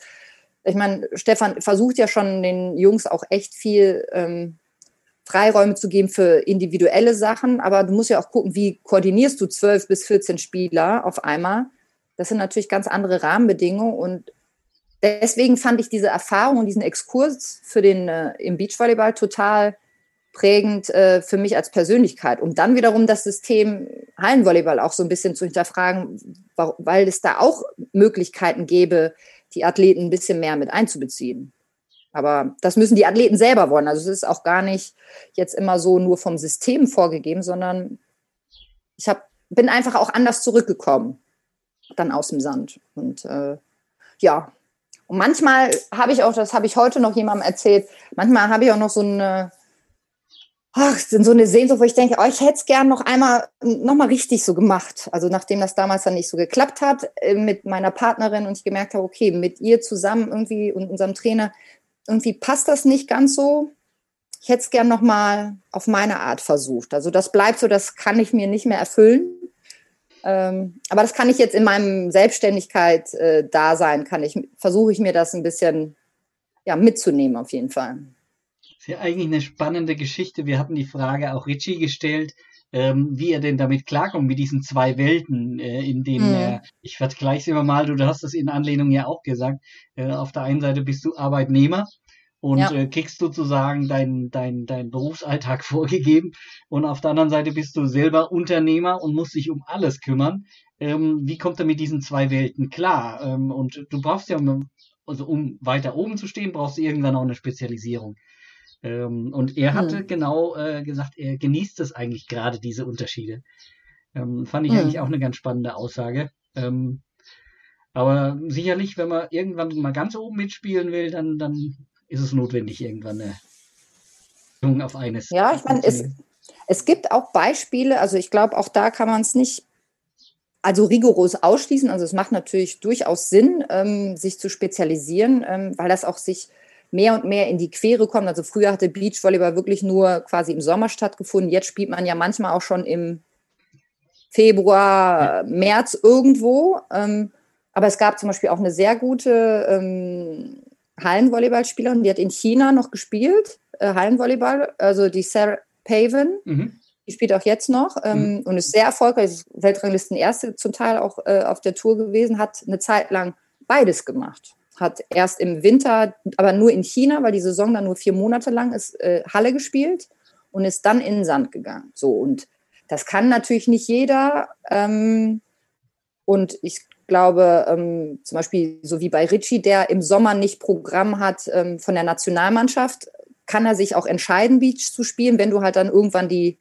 ich 0.64 0.74
meine, 0.74 1.08
Stefan 1.14 1.60
versucht 1.60 1.98
ja 1.98 2.08
schon 2.08 2.42
den 2.42 2.76
Jungs 2.76 3.06
auch 3.06 3.22
echt 3.30 3.54
viel 3.54 4.06
ähm, 4.12 4.58
Freiräume 5.24 5.74
zu 5.74 5.88
geben 5.88 6.08
für 6.08 6.38
individuelle 6.46 7.14
Sachen, 7.14 7.60
aber 7.60 7.84
du 7.84 7.92
musst 7.92 8.10
ja 8.10 8.20
auch 8.20 8.30
gucken, 8.30 8.54
wie 8.54 8.80
koordinierst 8.82 9.40
du 9.40 9.46
zwölf 9.46 9.86
bis 9.86 10.06
14 10.06 10.38
Spieler 10.38 11.06
auf 11.06 11.24
einmal. 11.24 11.66
Das 12.18 12.28
sind 12.28 12.36
natürlich 12.36 12.68
ganz 12.68 12.86
andere 12.86 13.22
Rahmenbedingungen 13.22 13.94
und 13.94 14.32
deswegen 15.02 15.56
fand 15.56 15.80
ich 15.80 15.88
diese 15.88 16.08
Erfahrung 16.08 16.58
und 16.58 16.66
diesen 16.66 16.82
Exkurs 16.82 17.60
für 17.64 17.80
den 17.80 18.08
äh, 18.08 18.34
im 18.38 18.58
Beachvolleyball 18.58 19.14
total 19.14 19.76
prägend 20.34 20.90
äh, 20.90 21.22
für 21.22 21.38
mich 21.38 21.56
als 21.56 21.70
Persönlichkeit, 21.70 22.42
um 22.42 22.54
dann 22.54 22.76
wiederum 22.76 23.06
das 23.06 23.24
System 23.24 23.88
Hallenvolleyball 24.16 24.80
auch 24.80 24.92
so 24.92 25.02
ein 25.02 25.08
bisschen 25.08 25.34
zu 25.34 25.44
hinterfragen, 25.44 26.20
weil 26.56 27.08
es 27.08 27.20
da 27.20 27.38
auch 27.38 27.62
Möglichkeiten 27.92 28.66
gäbe, 28.66 29.14
die 29.54 29.64
Athleten 29.64 30.02
ein 30.02 30.10
bisschen 30.10 30.40
mehr 30.40 30.56
mit 30.56 30.70
einzubeziehen. 30.70 31.52
Aber 32.12 32.56
das 32.60 32.76
müssen 32.76 32.96
die 32.96 33.06
Athleten 33.06 33.36
selber 33.36 33.70
wollen. 33.70 33.86
Also 33.86 34.02
es 34.10 34.18
ist 34.18 34.26
auch 34.26 34.42
gar 34.42 34.62
nicht 34.62 34.94
jetzt 35.34 35.54
immer 35.54 35.78
so 35.78 35.98
nur 35.98 36.18
vom 36.18 36.36
System 36.36 36.86
vorgegeben, 36.86 37.42
sondern 37.42 37.98
ich 38.96 39.08
hab, 39.08 39.28
bin 39.50 39.68
einfach 39.68 39.94
auch 39.94 40.12
anders 40.12 40.42
zurückgekommen, 40.42 41.18
dann 41.96 42.12
aus 42.12 42.28
dem 42.28 42.40
Sand. 42.40 42.80
Und 42.94 43.24
äh, 43.24 43.56
ja, 44.18 44.52
und 45.08 45.16
manchmal 45.16 45.70
habe 45.92 46.12
ich 46.12 46.22
auch, 46.22 46.34
das 46.34 46.52
habe 46.52 46.66
ich 46.66 46.76
heute 46.76 47.00
noch 47.00 47.16
jemandem 47.16 47.46
erzählt, 47.46 47.88
manchmal 48.14 48.48
habe 48.48 48.64
ich 48.64 48.72
auch 48.72 48.76
noch 48.76 48.90
so 48.90 49.00
eine, 49.00 49.50
ach, 50.72 50.98
so 50.98 51.30
eine 51.30 51.46
Sehnsucht, 51.46 51.80
wo 51.80 51.84
ich 51.84 51.94
denke, 51.94 52.16
oh, 52.18 52.28
ich 52.28 52.40
hätte 52.40 52.54
es 52.54 52.66
gern 52.66 52.88
noch 52.88 53.00
einmal, 53.00 53.48
noch 53.62 53.94
mal 53.94 54.08
richtig 54.08 54.44
so 54.44 54.54
gemacht. 54.54 55.08
Also 55.10 55.28
nachdem 55.28 55.60
das 55.60 55.74
damals 55.74 56.04
dann 56.04 56.14
nicht 56.14 56.28
so 56.28 56.36
geklappt 56.36 56.82
hat 56.82 57.10
äh, 57.16 57.34
mit 57.34 57.64
meiner 57.64 57.90
Partnerin 57.90 58.46
und 58.46 58.58
ich 58.58 58.64
gemerkt 58.64 58.94
habe, 58.94 59.02
okay, 59.02 59.30
mit 59.30 59.60
ihr 59.60 59.80
zusammen 59.80 60.28
irgendwie 60.28 60.72
und 60.72 60.90
unserem 60.90 61.14
Trainer, 61.14 61.52
irgendwie 62.06 62.34
passt 62.34 62.68
das 62.68 62.84
nicht 62.84 63.08
ganz 63.08 63.34
so. 63.34 63.70
Ich 64.42 64.50
hätte 64.50 64.60
es 64.60 64.70
gern 64.70 64.88
noch 64.88 65.00
mal 65.00 65.56
auf 65.72 65.86
meine 65.86 66.20
Art 66.20 66.42
versucht. 66.42 66.92
Also 66.92 67.10
das 67.10 67.32
bleibt 67.32 67.58
so, 67.58 67.66
das 67.66 67.96
kann 67.96 68.20
ich 68.20 68.34
mir 68.34 68.46
nicht 68.46 68.66
mehr 68.66 68.78
erfüllen. 68.78 69.30
Ähm, 70.24 70.80
aber 70.90 71.02
das 71.02 71.14
kann 71.14 71.28
ich 71.28 71.38
jetzt 71.38 71.54
in 71.54 71.64
meinem 71.64 72.10
Selbstständigkeit 72.10 73.12
äh, 73.14 73.48
da 73.50 73.76
sein, 73.76 74.04
kann 74.04 74.22
ich, 74.22 74.36
versuche 74.56 74.92
ich 74.92 74.98
mir 74.98 75.12
das 75.12 75.34
ein 75.34 75.42
bisschen 75.42 75.96
ja, 76.64 76.76
mitzunehmen 76.76 77.36
auf 77.36 77.52
jeden 77.52 77.70
Fall. 77.70 77.98
Das 78.60 78.70
ist 78.80 78.86
ja 78.86 78.98
eigentlich 78.98 79.26
eine 79.26 79.40
spannende 79.40 79.96
Geschichte. 79.96 80.46
Wir 80.46 80.58
hatten 80.58 80.74
die 80.74 80.84
Frage 80.84 81.34
auch 81.34 81.46
Richie 81.46 81.78
gestellt, 81.78 82.34
ähm, 82.72 83.18
wie 83.18 83.32
er 83.32 83.40
denn 83.40 83.56
damit 83.56 83.86
klarkommt, 83.86 84.26
mit 84.26 84.38
diesen 84.38 84.62
zwei 84.62 84.98
Welten, 84.98 85.58
äh, 85.58 85.80
in 85.82 86.04
denen 86.04 86.28
mhm. 86.28 86.34
er, 86.34 86.62
ich 86.82 86.96
vergleiche 86.96 87.40
es 87.40 87.46
immer 87.48 87.64
mal, 87.64 87.86
du 87.86 88.06
hast 88.06 88.22
das 88.22 88.34
in 88.34 88.48
Anlehnung 88.48 88.90
ja 88.90 89.06
auch 89.06 89.22
gesagt, 89.22 89.64
äh, 89.96 90.10
auf 90.10 90.32
der 90.32 90.42
einen 90.42 90.60
Seite 90.60 90.82
bist 90.82 91.04
du 91.04 91.16
Arbeitnehmer 91.16 91.86
und 92.40 92.58
ja. 92.58 92.70
äh, 92.72 92.86
kriegst 92.86 93.18
sozusagen 93.18 93.88
deinen 93.88 94.30
dein, 94.30 94.66
dein 94.66 94.90
Berufsalltag 94.90 95.64
vorgegeben 95.64 96.32
und 96.68 96.84
auf 96.84 97.00
der 97.00 97.10
anderen 97.10 97.30
Seite 97.30 97.52
bist 97.52 97.76
du 97.76 97.86
selber 97.86 98.30
Unternehmer 98.32 99.02
und 99.02 99.14
musst 99.14 99.34
dich 99.34 99.50
um 99.50 99.62
alles 99.66 100.00
kümmern. 100.00 100.44
Ähm, 100.80 101.22
wie 101.24 101.38
kommt 101.38 101.58
er 101.58 101.66
mit 101.66 101.80
diesen 101.80 102.00
zwei 102.00 102.30
Welten 102.30 102.70
klar? 102.70 103.20
Ähm, 103.22 103.50
und 103.50 103.86
du 103.90 104.00
brauchst 104.00 104.28
ja, 104.28 104.38
also 105.06 105.26
um 105.26 105.58
weiter 105.60 105.96
oben 105.96 106.16
zu 106.16 106.28
stehen, 106.28 106.52
brauchst 106.52 106.78
du 106.78 106.82
irgendwann 106.82 107.16
auch 107.16 107.22
eine 107.22 107.34
Spezialisierung. 107.34 108.14
Ähm, 108.82 109.32
und 109.32 109.56
er 109.56 109.74
hatte 109.74 109.98
hm. 109.98 110.06
genau 110.06 110.54
äh, 110.54 110.84
gesagt, 110.84 111.14
er 111.16 111.36
genießt 111.36 111.80
es 111.80 111.92
eigentlich 111.92 112.28
gerade 112.28 112.60
diese 112.60 112.86
Unterschiede. 112.86 113.42
Ähm, 114.14 114.46
fand 114.46 114.66
ich 114.66 114.72
hm. 114.72 114.78
eigentlich 114.78 115.00
auch 115.00 115.06
eine 115.06 115.18
ganz 115.18 115.36
spannende 115.36 115.74
Aussage. 115.74 116.30
Ähm, 116.54 117.02
aber 117.92 118.38
sicherlich, 118.46 118.96
wenn 118.96 119.08
man 119.08 119.26
irgendwann 119.30 119.76
mal 119.76 119.92
ganz 119.92 120.14
oben 120.14 120.36
mitspielen 120.36 120.92
will, 120.92 121.10
dann, 121.10 121.38
dann 121.38 121.74
ist 122.08 122.20
es 122.20 122.32
notwendig, 122.32 122.80
irgendwann 122.80 123.20
eine 124.62 124.84
auf 124.84 124.96
eines. 124.96 125.30
Ja, 125.30 125.54
ich 125.54 125.64
meine, 125.64 125.84
es, 125.84 126.04
es 126.66 126.84
gibt 126.84 127.12
auch 127.12 127.32
Beispiele, 127.32 128.00
also 128.00 128.16
ich 128.16 128.30
glaube, 128.30 128.56
auch 128.56 128.68
da 128.68 128.90
kann 128.90 129.08
man 129.08 129.20
es 129.20 129.34
nicht 129.34 129.64
also 130.62 130.84
rigoros 130.84 131.36
ausschließen. 131.36 131.88
Also 131.88 132.04
es 132.04 132.12
macht 132.12 132.32
natürlich 132.32 132.80
durchaus 132.80 133.30
Sinn, 133.30 133.64
ähm, 133.70 134.16
sich 134.16 134.38
zu 134.40 134.50
spezialisieren, 134.50 135.44
ähm, 135.48 135.78
weil 135.78 135.88
das 135.88 136.04
auch 136.04 136.18
sich 136.18 136.48
mehr 136.90 137.14
und 137.14 137.24
mehr 137.24 137.48
in 137.48 137.58
die 137.58 137.70
Quere 137.70 138.08
kommt. 138.08 138.28
Also 138.28 138.42
früher 138.42 138.72
hatte 138.72 138.88
Beachvolleyball 138.88 139.56
wirklich 139.56 139.82
nur 139.82 140.20
quasi 140.20 140.52
im 140.52 140.60
Sommer 140.60 140.88
stattgefunden. 140.88 141.50
Jetzt 141.50 141.66
spielt 141.66 141.90
man 141.90 142.06
ja 142.06 142.14
manchmal 142.14 142.52
auch 142.52 142.62
schon 142.62 142.84
im 142.84 143.22
Februar, 144.30 145.44
März 145.44 145.98
irgendwo. 146.02 146.80
Ähm, 146.92 147.32
aber 147.72 147.86
es 147.86 147.98
gab 147.98 148.18
zum 148.18 148.28
Beispiel 148.28 148.48
auch 148.50 148.58
eine 148.58 148.72
sehr 148.72 148.96
gute 148.96 149.66
ähm, 150.98 151.04
Hallenvolleyballspielerin, 151.04 152.02
die 152.02 152.10
hat 152.10 152.18
in 152.18 152.30
China 152.30 152.72
noch 152.72 152.90
gespielt, 152.90 153.60
äh, 153.78 153.94
Hallenvolleyball, 153.94 154.74
also 154.78 155.08
die 155.08 155.22
Sarah 155.22 155.58
Paven. 155.84 156.38
Mhm. 156.44 156.80
Die 157.06 157.12
spielt 157.12 157.32
auch 157.32 157.44
jetzt 157.44 157.70
noch 157.70 157.96
ähm, 158.04 158.34
mhm. 158.34 158.40
und 158.42 158.58
ist 158.58 158.72
sehr 158.72 158.84
erfolgreich, 158.84 159.30
ist 159.30 159.46
Weltranglisten 159.54 160.16
erste 160.16 160.56
zum 160.56 160.72
Teil 160.72 160.98
auch 160.98 161.18
äh, 161.24 161.42
auf 161.42 161.62
der 161.62 161.74
Tour 161.74 161.96
gewesen, 161.96 162.36
hat 162.36 162.62
eine 162.66 162.78
Zeit 162.78 163.10
lang 163.10 163.34
beides 163.66 164.04
gemacht. 164.04 164.54
hat 164.76 165.00
erst 165.10 165.40
im 165.40 165.62
Winter, 165.62 166.14
aber 166.36 166.52
nur 166.52 166.70
in 166.70 166.84
China, 166.84 167.22
weil 167.22 167.32
die 167.32 167.40
Saison 167.40 167.74
dann 167.74 167.84
nur 167.84 167.96
vier 167.96 168.12
Monate 168.12 168.50
lang 168.50 168.72
ist, 168.72 169.00
äh, 169.00 169.22
Halle 169.32 169.52
gespielt 169.52 170.08
und 170.50 170.64
ist 170.64 170.84
dann 170.84 171.00
in 171.00 171.14
den 171.14 171.24
Sand 171.24 171.50
gegangen. 171.50 171.90
So, 171.94 172.12
und 172.12 172.46
das 172.88 173.06
kann 173.06 173.28
natürlich 173.28 173.68
nicht 173.68 173.88
jeder. 173.88 174.50
Ähm, 174.70 175.40
und 176.24 176.58
ich 176.62 176.86
glaube, 177.08 177.66
ähm, 177.68 178.20
zum 178.22 178.36
Beispiel 178.36 178.78
so 178.82 179.00
wie 179.00 179.08
bei 179.08 179.26
Ritchie, 179.26 179.60
der 179.60 179.90
im 179.90 180.00
Sommer 180.00 180.34
nicht 180.34 180.60
Programm 180.60 181.18
hat 181.18 181.50
ähm, 181.52 181.80
von 181.80 181.94
der 181.94 182.04
Nationalmannschaft, 182.04 183.08
kann 183.46 183.66
er 183.66 183.74
sich 183.74 183.96
auch 183.96 184.06
entscheiden, 184.06 184.60
Beach 184.60 184.92
zu 184.92 185.02
spielen. 185.02 185.38
Wenn 185.38 185.50
du 185.50 185.62
halt 185.62 185.74
dann 185.74 185.88
irgendwann 185.88 186.28
die 186.28 186.58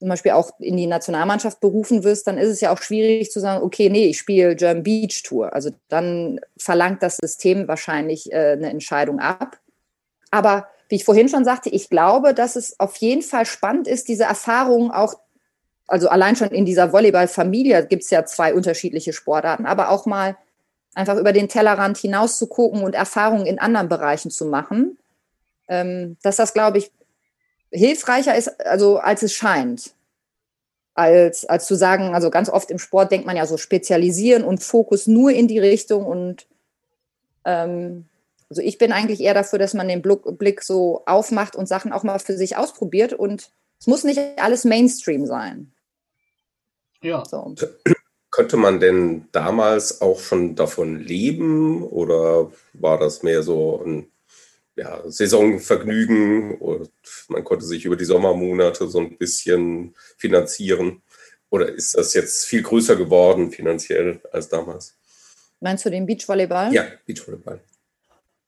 zum 0.00 0.08
Beispiel 0.08 0.32
auch 0.32 0.58
in 0.58 0.78
die 0.78 0.86
Nationalmannschaft 0.86 1.60
berufen 1.60 2.04
wirst, 2.04 2.26
dann 2.26 2.38
ist 2.38 2.48
es 2.48 2.62
ja 2.62 2.72
auch 2.72 2.80
schwierig 2.80 3.30
zu 3.30 3.38
sagen, 3.38 3.62
okay, 3.62 3.90
nee, 3.90 4.06
ich 4.06 4.18
spiele 4.18 4.56
German 4.56 4.82
Beach 4.82 5.22
Tour. 5.22 5.52
Also 5.52 5.70
dann 5.88 6.40
verlangt 6.56 7.02
das 7.02 7.18
System 7.18 7.68
wahrscheinlich 7.68 8.32
äh, 8.32 8.52
eine 8.52 8.70
Entscheidung 8.70 9.20
ab. 9.20 9.60
Aber 10.30 10.68
wie 10.88 10.96
ich 10.96 11.04
vorhin 11.04 11.28
schon 11.28 11.44
sagte, 11.44 11.68
ich 11.68 11.90
glaube, 11.90 12.32
dass 12.32 12.56
es 12.56 12.80
auf 12.80 12.96
jeden 12.96 13.22
Fall 13.22 13.44
spannend 13.44 13.86
ist, 13.86 14.08
diese 14.08 14.24
Erfahrungen 14.24 14.90
auch, 14.90 15.14
also 15.90 16.08
allein 16.08 16.36
schon 16.36 16.50
in 16.50 16.64
dieser 16.64 16.92
Volleyball-Familie 16.92 17.84
gibt 17.86 18.04
es 18.04 18.10
ja 18.10 18.24
zwei 18.24 18.54
unterschiedliche 18.54 19.12
Sportarten, 19.12 19.66
aber 19.66 19.90
auch 19.90 20.06
mal 20.06 20.36
einfach 20.94 21.16
über 21.16 21.32
den 21.32 21.48
Tellerrand 21.48 21.98
hinaus 21.98 22.38
zu 22.38 22.46
gucken 22.46 22.82
und 22.82 22.94
Erfahrungen 22.94 23.44
in 23.44 23.58
anderen 23.58 23.88
Bereichen 23.88 24.30
zu 24.30 24.46
machen. 24.46 24.98
Ähm, 25.68 26.16
dass 26.22 26.36
das, 26.36 26.54
glaube 26.54 26.78
ich, 26.78 26.92
hilfreicher 27.72 28.36
ist, 28.36 28.64
also 28.64 28.98
als 28.98 29.22
es 29.22 29.32
scheint. 29.32 29.92
Als, 30.94 31.44
als 31.44 31.66
zu 31.66 31.74
sagen, 31.74 32.14
also 32.14 32.30
ganz 32.30 32.48
oft 32.48 32.70
im 32.70 32.78
Sport 32.78 33.10
denkt 33.10 33.26
man 33.26 33.36
ja 33.36 33.46
so 33.46 33.56
spezialisieren 33.56 34.44
und 34.44 34.62
Fokus 34.62 35.06
nur 35.06 35.30
in 35.30 35.48
die 35.48 35.60
Richtung 35.60 36.04
und 36.04 36.46
ähm, 37.44 38.06
also 38.48 38.62
ich 38.62 38.78
bin 38.78 38.92
eigentlich 38.92 39.20
eher 39.20 39.34
dafür, 39.34 39.58
dass 39.58 39.74
man 39.74 39.86
den 39.86 40.02
Blick 40.02 40.62
so 40.62 41.02
aufmacht 41.06 41.54
und 41.54 41.66
Sachen 41.66 41.92
auch 41.92 42.02
mal 42.02 42.18
für 42.18 42.36
sich 42.36 42.56
ausprobiert 42.56 43.12
und 43.12 43.50
es 43.78 43.86
muss 43.86 44.04
nicht 44.04 44.20
alles 44.36 44.64
Mainstream 44.64 45.24
sein. 45.24 45.72
Ja. 47.02 47.24
So. 47.24 47.54
Könnte 48.30 48.56
man 48.56 48.80
denn 48.80 49.28
damals 49.32 50.00
auch 50.00 50.20
schon 50.20 50.54
davon 50.54 51.00
leben 51.00 51.82
oder 51.82 52.52
war 52.74 52.98
das 52.98 53.22
mehr 53.22 53.42
so 53.42 53.82
ein 53.84 54.10
ja, 54.76 55.02
Saisonvergnügen 55.04 56.58
und 56.58 56.90
man 57.28 57.44
konnte 57.44 57.64
sich 57.64 57.84
über 57.84 57.96
die 57.96 58.04
Sommermonate 58.04 58.88
so 58.88 59.00
ein 59.00 59.18
bisschen 59.18 59.94
finanzieren. 60.16 61.02
Oder 61.50 61.68
ist 61.68 61.96
das 61.96 62.14
jetzt 62.14 62.46
viel 62.46 62.62
größer 62.62 62.96
geworden 62.96 63.50
finanziell 63.50 64.20
als 64.32 64.48
damals? 64.48 64.96
Meinst 65.58 65.84
du 65.84 65.90
den 65.90 66.06
Beachvolleyball? 66.06 66.72
Ja, 66.72 66.86
Beachvolleyball. 67.04 67.60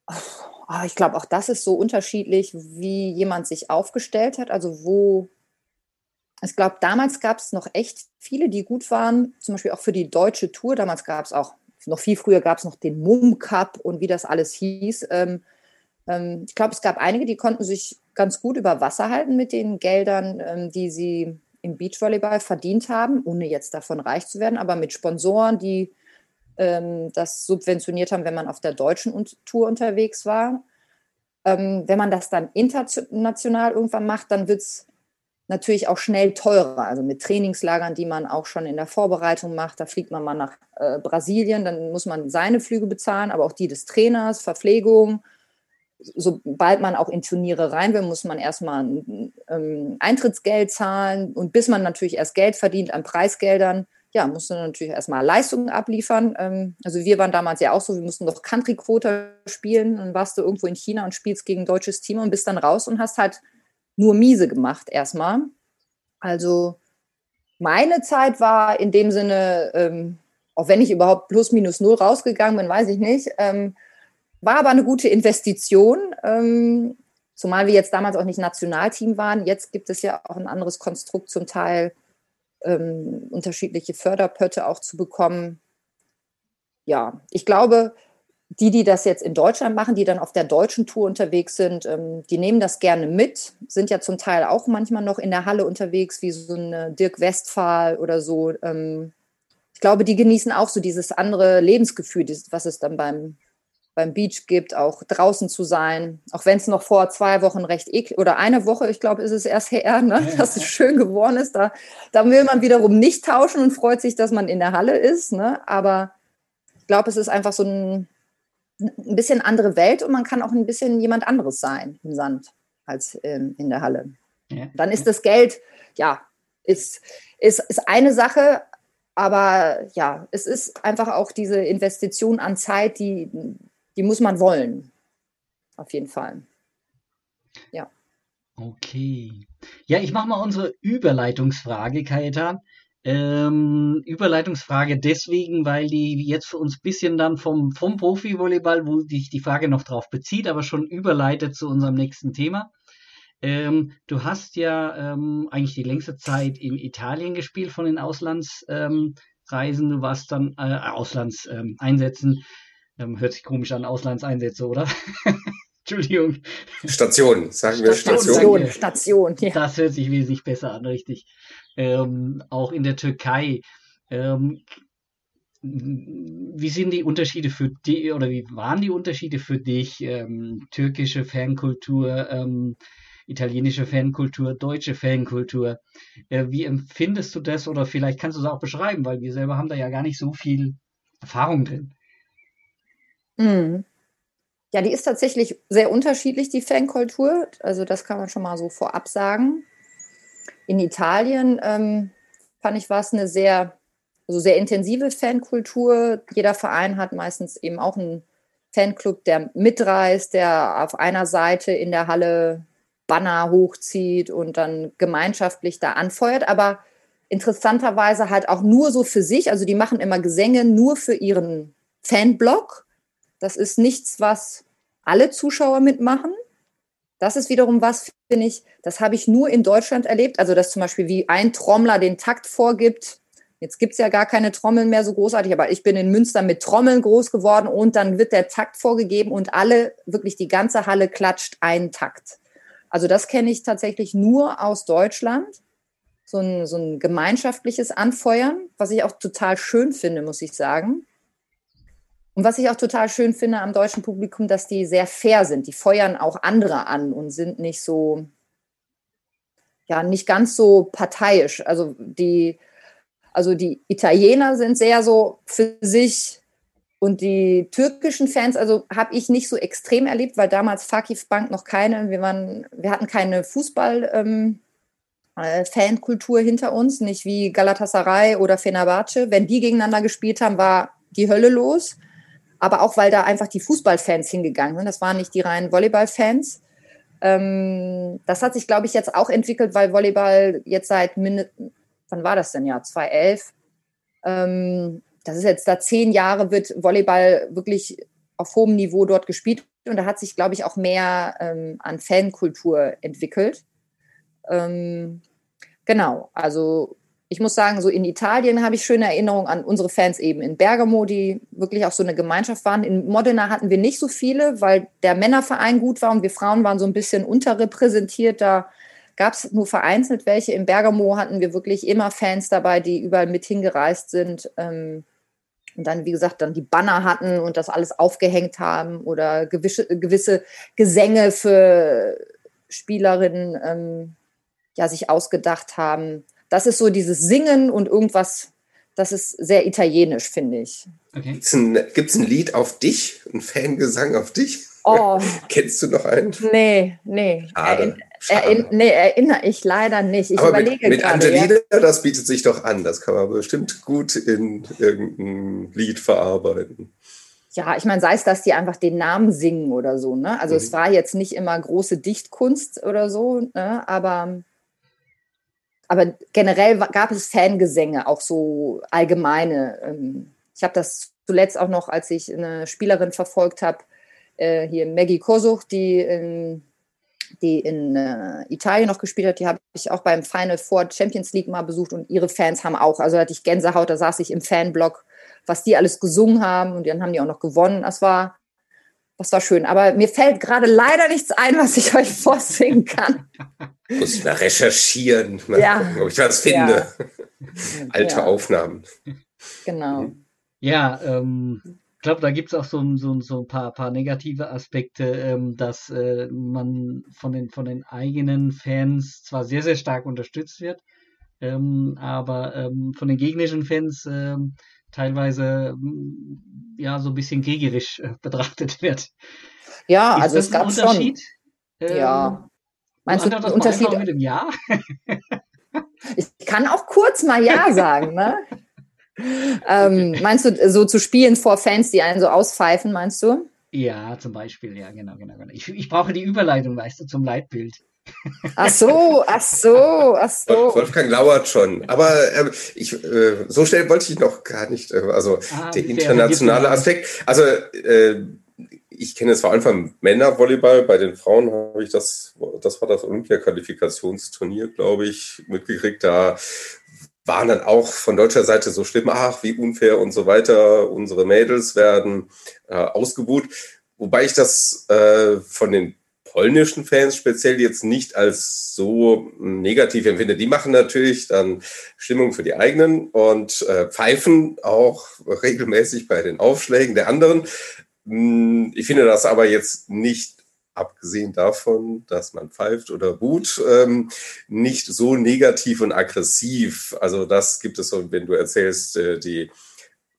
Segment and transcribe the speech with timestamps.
[0.09, 4.51] Oh, ich glaube, auch das ist so unterschiedlich, wie jemand sich aufgestellt hat.
[4.51, 5.29] Also wo,
[6.45, 9.93] ich glaube, damals gab es noch echt viele, die gut waren, zum Beispiel auch für
[9.93, 10.75] die deutsche Tour.
[10.75, 11.55] Damals gab es auch,
[11.87, 15.07] noch viel früher gab es noch den Mum Cup und wie das alles hieß.
[15.11, 15.43] Ähm,
[16.07, 19.53] ähm, ich glaube, es gab einige, die konnten sich ganz gut über Wasser halten mit
[19.53, 24.59] den Geldern, ähm, die sie im Beachvolleyball verdient haben, ohne jetzt davon reich zu werden,
[24.59, 25.93] aber mit Sponsoren, die
[26.57, 29.15] ähm, das subventioniert haben, wenn man auf der deutschen
[29.45, 30.65] Tour unterwegs war.
[31.45, 34.87] Ähm, wenn man das dann international irgendwann macht, dann wird es
[35.53, 36.87] natürlich auch schnell teurer.
[36.87, 39.79] Also mit Trainingslagern, die man auch schon in der Vorbereitung macht.
[39.79, 43.53] Da fliegt man mal nach äh, Brasilien, dann muss man seine Flüge bezahlen, aber auch
[43.53, 45.23] die des Trainers, Verpflegung
[46.15, 51.33] sobald man auch in Turniere rein will, muss man erstmal ein ähm, Eintrittsgeld zahlen.
[51.33, 55.71] Und bis man natürlich erst Geld verdient an Preisgeldern, ja, musst du natürlich erstmal Leistungen
[55.71, 56.35] abliefern.
[56.39, 59.97] Ähm, also wir waren damals ja auch so, wir mussten doch Country-Quota spielen.
[59.97, 62.59] Dann warst du irgendwo in China und spielst gegen ein deutsches Team und bist dann
[62.59, 63.41] raus und hast halt
[63.97, 65.41] nur miese gemacht erstmal.
[66.21, 66.77] Also
[67.59, 70.19] meine Zeit war in dem Sinne, ähm,
[70.55, 73.77] auch wenn ich überhaupt plus minus null rausgegangen bin, weiß ich nicht, ähm,
[74.41, 76.97] war aber eine gute Investition, ähm,
[77.35, 79.47] zumal wir jetzt damals auch nicht Nationalteam waren.
[79.47, 81.93] Jetzt gibt es ja auch ein anderes Konstrukt zum Teil,
[82.65, 85.61] ähm, unterschiedliche Förderpötte auch zu bekommen.
[86.85, 87.95] Ja, ich glaube,
[88.61, 91.87] die, die das jetzt in Deutschland machen, die dann auf der deutschen Tour unterwegs sind,
[91.87, 95.45] ähm, die nehmen das gerne mit, sind ja zum Teil auch manchmal noch in der
[95.45, 98.53] Halle unterwegs, wie so ein Dirk Westphal oder so.
[98.63, 99.13] Ähm,
[99.75, 103.37] ich glaube, die genießen auch so dieses andere Lebensgefühl, was es dann beim
[103.95, 107.89] beim Beach gibt, auch draußen zu sein, auch wenn es noch vor zwei Wochen recht
[107.89, 111.37] eklig oder eine Woche, ich glaube, ist es erst her, ne, dass es schön geworden
[111.37, 111.55] ist.
[111.55, 111.73] Da,
[112.11, 115.33] da will man wiederum nicht tauschen und freut sich, dass man in der Halle ist.
[115.33, 115.61] Ne?
[115.69, 116.13] Aber
[116.79, 118.09] ich glaube, es ist einfach so ein,
[118.83, 122.49] ein bisschen andere Welt und man kann auch ein bisschen jemand anderes sein im Sand
[122.85, 124.15] als in, in der Halle.
[124.51, 124.67] Ja.
[124.75, 125.61] Dann ist das Geld,
[125.97, 126.21] ja,
[126.65, 127.01] ist,
[127.39, 128.63] ist, ist eine Sache,
[129.15, 133.31] aber ja, es ist einfach auch diese Investition an Zeit, die,
[133.97, 134.91] die muss man wollen.
[135.77, 136.43] Auf jeden Fall.
[137.71, 137.91] Ja.
[138.57, 139.47] Okay.
[139.87, 142.61] Ja, ich mache mal unsere Überleitungsfrage, Kajetan.
[143.05, 149.01] Ähm, Überleitungsfrage deswegen, weil die jetzt für uns ein bisschen dann vom, vom Profi-Volleyball, wo
[149.01, 152.71] sich die Frage noch drauf bezieht, aber schon überleitet zu unserem nächsten Thema.
[153.43, 159.17] Ähm, du hast ja ähm, eigentlich die längste Zeit in Italien gespielt von den Auslandsreisen.
[159.85, 162.45] Ähm, du warst dann äh, Auslandseinsätzen.
[162.99, 164.87] Ähm, hört sich komisch an, Auslandseinsätze, oder?
[165.85, 166.37] Entschuldigung.
[166.85, 168.35] Station, sagen wir Station.
[168.35, 169.51] Station, Station ja.
[169.53, 171.27] Das hört sich wesentlich besser an, richtig.
[171.77, 173.61] Ähm, auch in der Türkei.
[174.11, 174.63] Ähm,
[175.63, 180.03] wie sind die Unterschiede für dich oder wie waren die Unterschiede für dich?
[180.03, 182.77] Ähm, türkische Fankultur, ähm,
[183.27, 185.79] italienische Fankultur, deutsche Fankultur.
[186.29, 189.57] Äh, wie empfindest du das oder vielleicht kannst du es auch beschreiben, weil wir selber
[189.57, 190.75] haben da ja gar nicht so viel
[191.21, 191.95] Erfahrung drin.
[193.39, 193.85] Mhm.
[194.73, 197.49] Ja, die ist tatsächlich sehr unterschiedlich, die Fankultur.
[197.61, 199.65] Also das kann man schon mal so vorab sagen.
[200.67, 202.11] In Italien ähm,
[202.61, 203.77] fand ich, war es eine sehr,
[204.29, 206.23] also sehr intensive Fankultur.
[206.35, 208.23] Jeder Verein hat meistens eben auch ein
[208.73, 212.65] Fanclub, der mitreist, der auf einer Seite in der Halle
[213.07, 216.79] Banner hochzieht und dann gemeinschaftlich da anfeuert, aber
[217.29, 219.51] interessanterweise halt auch nur so für sich.
[219.51, 222.87] Also die machen immer Gesänge nur für ihren Fanblog.
[223.39, 224.65] Das ist nichts, was
[225.05, 226.33] alle Zuschauer mitmachen.
[227.23, 230.41] Das ist wiederum was, finde ich, das habe ich nur in Deutschland erlebt.
[230.41, 233.21] Also, dass zum Beispiel wie ein Trommler den Takt vorgibt.
[233.61, 236.43] Jetzt gibt es ja gar keine Trommeln mehr so großartig, aber ich bin in Münster
[236.43, 240.87] mit Trommeln groß geworden und dann wird der Takt vorgegeben und alle, wirklich die ganze
[240.87, 242.41] Halle klatscht einen Takt.
[242.91, 245.47] Also das kenne ich tatsächlich nur aus Deutschland.
[246.25, 251.07] So ein, so ein gemeinschaftliches Anfeuern, was ich auch total schön finde, muss ich sagen.
[252.35, 255.67] Und was ich auch total schön finde am deutschen Publikum, dass die sehr fair sind.
[255.67, 258.27] Die feuern auch andere an und sind nicht so,
[259.87, 261.65] ja, nicht ganz so parteiisch.
[261.67, 262.59] Also die,
[263.33, 266.41] also die Italiener sind sehr so für sich
[266.99, 271.51] und die türkischen Fans, also habe ich nicht so extrem erlebt, weil damals Fakif Bank
[271.51, 274.61] noch keine, wir waren, wir hatten keine Fußball, ähm,
[275.37, 279.31] äh, Fankultur hinter uns, nicht wie Galatasaray oder Fenerbahce.
[279.31, 281.97] Wenn die gegeneinander gespielt haben, war die Hölle los
[282.63, 284.87] aber auch weil da einfach die Fußballfans hingegangen sind.
[284.87, 286.63] Das waren nicht die reinen Volleyballfans.
[287.21, 291.73] Ähm, das hat sich, glaube ich, jetzt auch entwickelt, weil Volleyball jetzt seit mindestens,
[292.09, 292.81] wann war das denn ja?
[292.81, 293.53] 2011.
[294.25, 297.97] Ähm, das ist jetzt da zehn Jahre, wird Volleyball wirklich
[298.37, 299.67] auf hohem Niveau dort gespielt.
[299.89, 303.65] Und da hat sich, glaube ich, auch mehr ähm, an Fankultur entwickelt.
[304.49, 305.21] Ähm,
[305.85, 306.97] genau, also
[307.33, 310.59] ich muss sagen, so in Italien habe ich schöne Erinnerungen an unsere Fans eben in
[310.59, 312.85] Bergamo, die wirklich auch so eine Gemeinschaft waren.
[312.85, 316.63] In Modena hatten wir nicht so viele, weil der Männerverein gut war und wir Frauen
[316.63, 318.43] waren so ein bisschen unterrepräsentiert.
[318.43, 318.69] Da
[319.17, 320.53] gab es nur vereinzelt welche.
[320.53, 324.51] In Bergamo hatten wir wirklich immer Fans dabei, die überall mit hingereist sind.
[324.59, 325.05] Ähm,
[325.75, 329.87] und dann, wie gesagt, dann die Banner hatten und das alles aufgehängt haben oder gewisse,
[329.87, 330.45] gewisse
[330.77, 332.19] Gesänge für
[332.69, 334.17] Spielerinnen ähm,
[334.77, 338.53] ja, sich ausgedacht haben das ist so dieses Singen und irgendwas,
[338.95, 340.85] das ist sehr italienisch, finde ich.
[341.17, 341.33] Okay.
[341.33, 341.77] Gibt es ein,
[342.23, 344.67] ein, Lied auf dich, ein Fangesang auf dich?
[344.85, 345.19] Oh.
[345.49, 346.37] Kennst du noch einen?
[346.53, 347.49] Nee, nee.
[347.57, 347.97] Schade.
[348.29, 350.31] Erinn, nee, erinnere ich leider nicht.
[350.31, 351.81] Ich Aber überlege mit, mit gerade, Angelina, ja.
[351.81, 352.85] das bietet sich doch an.
[352.85, 356.93] Das kann man bestimmt gut in irgendein Lied verarbeiten.
[357.53, 360.17] Ja, ich meine, sei es, dass die einfach den Namen singen oder so.
[360.17, 360.39] Ne?
[360.39, 360.59] Also mhm.
[360.59, 363.89] es war jetzt nicht immer große Dichtkunst oder so, ne?
[363.89, 364.43] aber
[365.93, 369.79] aber generell gab es Fangesänge, auch so allgemeine.
[369.83, 373.81] Ähm, ich habe das zuletzt auch noch, als ich eine Spielerin verfolgt habe,
[374.39, 376.63] äh, hier Maggie Kosuch, die in,
[377.43, 381.35] die in äh, Italien noch gespielt hat, die habe ich auch beim Final Four Champions
[381.35, 384.31] League mal besucht und ihre Fans haben auch, also hatte ich Gänsehaut, da saß ich
[384.31, 385.05] im Fanblock,
[385.45, 387.83] was die alles gesungen haben und dann haben die auch noch gewonnen.
[387.83, 388.39] Das war,
[389.19, 389.67] das war schön.
[389.67, 393.29] Aber mir fällt gerade leider nichts ein, was ich euch vorsingen kann.
[393.99, 395.79] Muss ich mal recherchieren, mal ja.
[395.79, 396.87] gucken, ob ich was finde.
[396.99, 397.87] Ja.
[397.91, 398.25] Alte ja.
[398.25, 398.83] Aufnahmen.
[399.65, 400.13] Genau.
[400.61, 404.51] Ja, ähm, ich glaube, da gibt es auch so, so, so ein paar, paar negative
[404.51, 410.07] Aspekte, ähm, dass äh, man von den, von den eigenen Fans zwar sehr, sehr stark
[410.07, 410.81] unterstützt wird,
[411.41, 414.55] ähm, aber ähm, von den gegnerischen Fans ähm,
[414.91, 415.75] teilweise
[416.77, 419.09] ja so ein bisschen kriegerisch äh, betrachtet wird.
[419.89, 421.15] Ja, Ist also es gab schon.
[421.81, 422.49] ja.
[423.05, 424.49] Meinst du den Unterschied mit dem Ja?
[426.17, 428.37] ich kann auch kurz mal Ja sagen, ne?
[429.69, 433.49] ähm, meinst du, so zu spielen vor Fans, die einen so auspfeifen, meinst du?
[433.71, 435.53] Ja, zum Beispiel, ja, genau, genau, genau.
[435.53, 437.75] Ich, ich brauche die Überleitung, weißt du, zum Leitbild.
[438.57, 440.75] Ach so, ach so, ach so.
[440.75, 441.89] Wolfgang lauert schon.
[441.89, 444.93] Aber äh, ich, äh, so schnell wollte ich noch gar nicht.
[444.93, 447.23] Äh, also ah, der internationale Aspekt.
[447.27, 448.25] Also äh,
[448.99, 450.83] ich kenne es vor allem vom Männervolleyball.
[450.83, 456.05] Bei den Frauen habe ich das, das war das Olympia-Qualifikationsturnier, glaube ich, mitgekriegt.
[456.05, 456.37] Da
[457.25, 460.91] waren dann auch von deutscher Seite so schlimm, ach, wie unfair und so weiter.
[460.91, 462.31] Unsere Mädels werden
[462.69, 463.45] äh, ausgebuht.
[463.97, 465.95] Wobei ich das äh, von den
[466.33, 470.37] polnischen Fans speziell jetzt nicht als so negativ empfinde.
[470.37, 471.63] Die machen natürlich dann
[471.97, 477.47] Stimmung für die eigenen und äh, pfeifen auch regelmäßig bei den Aufschlägen der anderen.
[478.07, 480.43] Hm, ich finde das aber jetzt nicht
[480.75, 484.11] abgesehen davon, dass man pfeift oder buht, ähm,
[484.49, 486.97] nicht so negativ und aggressiv.
[487.01, 489.51] Also das gibt es so, wenn du erzählst, äh, die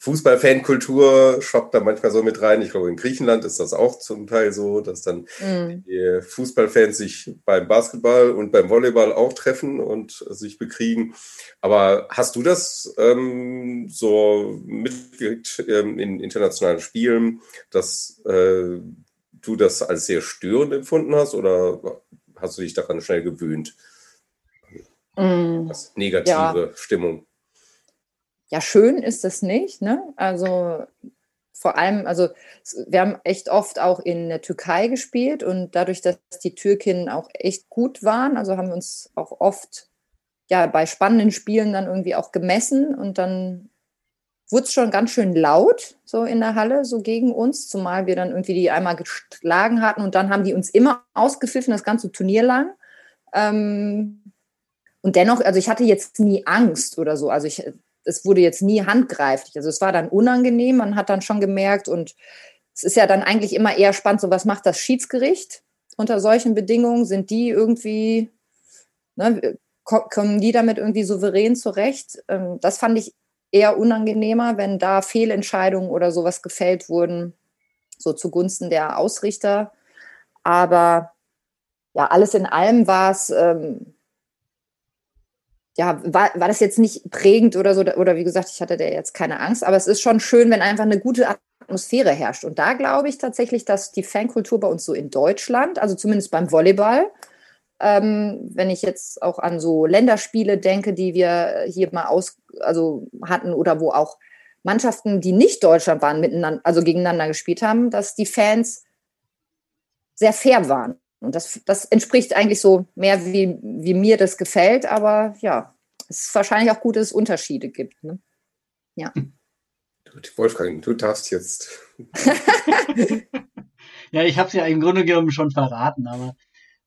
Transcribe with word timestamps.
Fußball-Fankultur 0.04 1.42
schwappt 1.42 1.74
da 1.74 1.80
manchmal 1.80 2.12
so 2.12 2.24
mit 2.24 2.42
rein. 2.42 2.62
Ich 2.62 2.72
glaube, 2.72 2.90
in 2.90 2.98
Griechenland 2.98 3.46
ist 3.46 3.62
das 3.62 3.72
auch 3.72 4.00
zum 4.00 4.28
Teil 4.28 4.52
so, 4.52 4.82
dass 4.82 5.02
dann 5.02 5.28
mhm. 5.40 5.86
die 5.88 6.20
Fußballfans 6.22 6.98
sich 6.98 7.34
beim 7.46 7.70
Basketball 7.70 8.32
und 8.32 8.52
beim 8.52 8.70
Volleyball 8.70 9.14
auch 9.14 9.32
treffen 9.32 9.80
und 9.80 10.12
sich 10.30 10.58
bekriegen. 10.58 11.16
Aber 11.62 12.10
hast 12.10 12.36
du 12.36 12.44
das 12.44 12.94
ähm, 12.98 13.88
so 13.88 14.62
mitgekriegt 14.66 15.64
ähm, 15.70 15.98
in 16.00 16.20
internationalen 16.20 16.82
Spielen, 16.82 17.40
dass 17.72 18.22
äh, 18.26 18.82
du 19.32 19.56
das 19.56 19.84
als 19.84 20.06
sehr 20.06 20.20
störend 20.20 20.74
empfunden 20.74 21.16
hast 21.16 21.34
oder 21.34 22.02
hast 22.36 22.58
du 22.58 22.62
dich 22.62 22.74
daran 22.74 23.00
schnell 23.00 23.24
gewöhnt? 23.24 23.74
Das 25.16 25.94
negative 25.96 26.72
ja. 26.72 26.72
Stimmung. 26.76 27.26
Ja, 28.54 28.62
schön 28.62 29.00
ist 29.00 29.26
es 29.26 29.42
nicht. 29.42 29.82
Ne? 29.82 30.14
Also 30.16 30.84
vor 31.54 31.76
allem, 31.76 32.06
also 32.06 32.30
wir 32.86 33.02
haben 33.02 33.18
echt 33.24 33.50
oft 33.50 33.80
auch 33.80 34.00
in 34.00 34.30
der 34.30 34.42
Türkei 34.42 34.90
gespielt 34.90 35.42
und 35.42 35.74
dadurch, 35.74 36.02
dass 36.02 36.20
die 36.44 36.54
Türkinnen 36.54 37.10
auch 37.10 37.30
echt 37.34 37.68
gut 37.72 38.04
waren, 38.04 38.38
also 38.38 38.56
haben 38.56 38.68
wir 38.68 38.76
uns 38.76 39.10
auch 39.16 39.40
oft 39.40 39.90
ja 40.52 40.68
bei 40.68 40.86
spannenden 40.86 41.32
Spielen 41.32 41.74
dann 41.74 41.88
irgendwie 41.88 42.14
auch 42.14 42.32
gemessen 42.32 42.94
und 42.94 43.18
dann 43.18 43.72
wurde 44.52 44.66
es 44.66 44.74
schon 44.74 44.92
ganz 44.92 45.10
schön 45.10 45.34
laut, 45.36 45.96
so 46.06 46.24
in 46.24 46.40
der 46.40 46.54
Halle, 46.54 46.86
so 46.86 47.02
gegen 47.02 47.34
uns, 47.34 47.68
zumal 47.68 48.06
wir 48.06 48.16
dann 48.16 48.30
irgendwie 48.30 48.54
die 48.54 48.70
einmal 48.70 48.96
geschlagen 48.96 49.82
hatten 49.82 50.04
und 50.04 50.14
dann 50.14 50.30
haben 50.30 50.44
die 50.44 50.54
uns 50.54 50.70
immer 50.70 51.04
ausgepfiffen, 51.16 51.72
das 51.72 51.84
ganze 51.84 52.12
Turnier 52.12 52.44
lang. 52.44 52.76
Ähm, 53.34 54.22
und 55.02 55.16
dennoch, 55.16 55.42
also 55.42 55.58
ich 55.58 55.70
hatte 55.70 55.86
jetzt 55.86 56.20
nie 56.20 56.46
Angst 56.46 57.00
oder 57.00 57.18
so. 57.18 57.32
Also 57.32 57.48
ich, 57.48 57.66
es 58.06 58.26
wurde 58.26 58.42
jetzt 58.42 58.62
nie 58.62 58.86
handgreiflich. 58.86 59.56
Also 59.56 59.70
es 59.70 59.82
war 59.82 59.92
dann 59.92 60.10
unangenehm, 60.10 60.78
man 60.78 60.96
hat 60.96 61.10
dann 61.10 61.22
schon 61.22 61.40
gemerkt 61.40 61.88
und 61.88 62.16
es 62.76 62.84
ist 62.84 62.96
ja 62.96 63.08
dann 63.08 63.24
eigentlich 63.24 63.54
immer 63.54 63.78
eher 63.78 63.94
spannend, 63.94 64.22
so 64.22 64.30
was 64.30 64.46
macht 64.46 64.66
das 64.66 64.80
Schiedsgericht 64.80 65.64
unter 65.98 66.20
solchen 66.20 66.56
Bedingungen? 66.56 67.06
Sind 67.06 67.30
die 67.30 67.50
irgendwie, 67.50 68.32
ne, 69.16 69.58
kommen 69.84 70.42
die 70.42 70.52
damit 70.52 70.78
irgendwie 70.78 71.04
souverän 71.04 71.56
zurecht? 71.56 72.24
Ähm, 72.28 72.60
das 72.62 72.78
fand 72.78 72.98
ich 72.98 73.14
eher 73.52 73.78
unangenehmer, 73.78 74.58
wenn 74.58 74.80
da 74.80 75.02
Fehlentscheidungen 75.02 75.90
oder 75.90 76.12
sowas 76.12 76.42
gefällt 76.42 76.90
wurden, 76.90 77.34
so 78.00 78.14
zugunsten 78.14 78.70
der 78.72 78.98
Ausrichter. 78.98 79.72
Aber 80.44 81.12
ja, 81.94 82.08
alles 82.08 82.34
in 82.34 82.48
allem 82.48 82.88
war 82.88 83.12
es, 83.12 83.30
ähm, 83.30 83.93
ja, 85.76 86.00
war, 86.06 86.30
war 86.36 86.48
das 86.48 86.60
jetzt 86.60 86.78
nicht 86.80 87.10
prägend 87.10 87.56
oder 87.56 87.74
so, 87.74 87.82
oder 87.82 88.16
wie 88.16 88.24
gesagt, 88.24 88.50
ich 88.52 88.62
hatte 88.62 88.78
da 88.78 88.86
jetzt 88.86 89.14
keine 89.14 89.40
Angst, 89.40 89.64
aber 89.64 89.76
es 89.76 89.88
ist 89.88 90.02
schon 90.02 90.20
schön, 90.20 90.52
wenn 90.52 90.62
einfach 90.62 90.84
eine 90.84 91.00
gute 91.00 91.28
Atmosphäre 91.64 92.12
herrscht. 92.12 92.44
Und 92.44 92.60
da 92.60 92.74
glaube 92.74 93.10
ich 93.10 93.18
tatsächlich, 93.18 93.66
dass 93.66 93.92
die 93.92 94.04
Fankultur 94.04 94.60
bei 94.60 94.68
uns 94.68 94.86
so 94.86 94.94
in 94.94 95.10
Deutschland, 95.10 95.80
also 95.80 95.96
zumindest 95.96 96.30
beim 96.30 96.52
Volleyball, 96.52 97.10
ähm, 97.80 98.52
wenn 98.54 98.70
ich 98.70 98.84
jetzt 98.84 99.22
auch 99.22 99.40
an 99.40 99.60
so 99.60 99.86
Länderspiele 99.86 100.58
denke, 100.58 100.94
die 100.94 101.14
wir 101.16 101.66
hier 101.68 101.90
mal 101.92 102.06
aus, 102.06 102.38
also 102.60 103.08
hatten 103.26 103.54
oder 103.54 103.80
wo 103.80 103.92
auch 103.92 104.18
Mannschaften, 104.62 105.22
die 105.22 105.34
nicht 105.34 105.64
Deutschland 105.64 106.02
waren, 106.02 106.22
miteinander, 106.22 106.62
also 106.64 106.82
gegeneinander 106.82 107.28
gespielt 107.28 107.62
haben, 107.62 107.90
dass 107.90 108.16
die 108.16 108.26
Fans 108.26 108.84
sehr 110.16 110.34
fair 110.34 110.70
waren. 110.70 111.00
Und 111.24 111.36
das, 111.36 111.62
das 111.66 111.86
entspricht 111.86 112.36
eigentlich 112.36 112.62
so 112.62 112.88
mehr, 112.96 113.26
wie, 113.26 113.58
wie 113.62 113.94
mir 113.94 114.18
das 114.18 114.38
gefällt, 114.38 114.86
aber 114.86 115.36
ja, 115.42 115.74
es 116.10 116.28
ist 116.28 116.36
wahrscheinlich 116.36 116.72
auch 116.72 116.82
gut, 116.82 116.96
dass 116.96 117.08
es 117.08 117.12
Unterschiede 117.14 117.70
gibt. 117.70 118.04
Ne? 118.04 118.20
Ja. 118.96 119.14
Wolfgang, 120.36 120.84
du 120.84 120.94
darfst 120.94 121.32
jetzt. 121.32 121.80
ja, 124.12 124.24
ich 124.24 124.38
habe 124.38 124.48
es 124.48 124.54
ja 124.54 124.66
im 124.66 124.80
Grunde 124.80 125.06
genommen 125.06 125.32
schon 125.32 125.50
verraten, 125.50 126.08
aber 126.08 126.36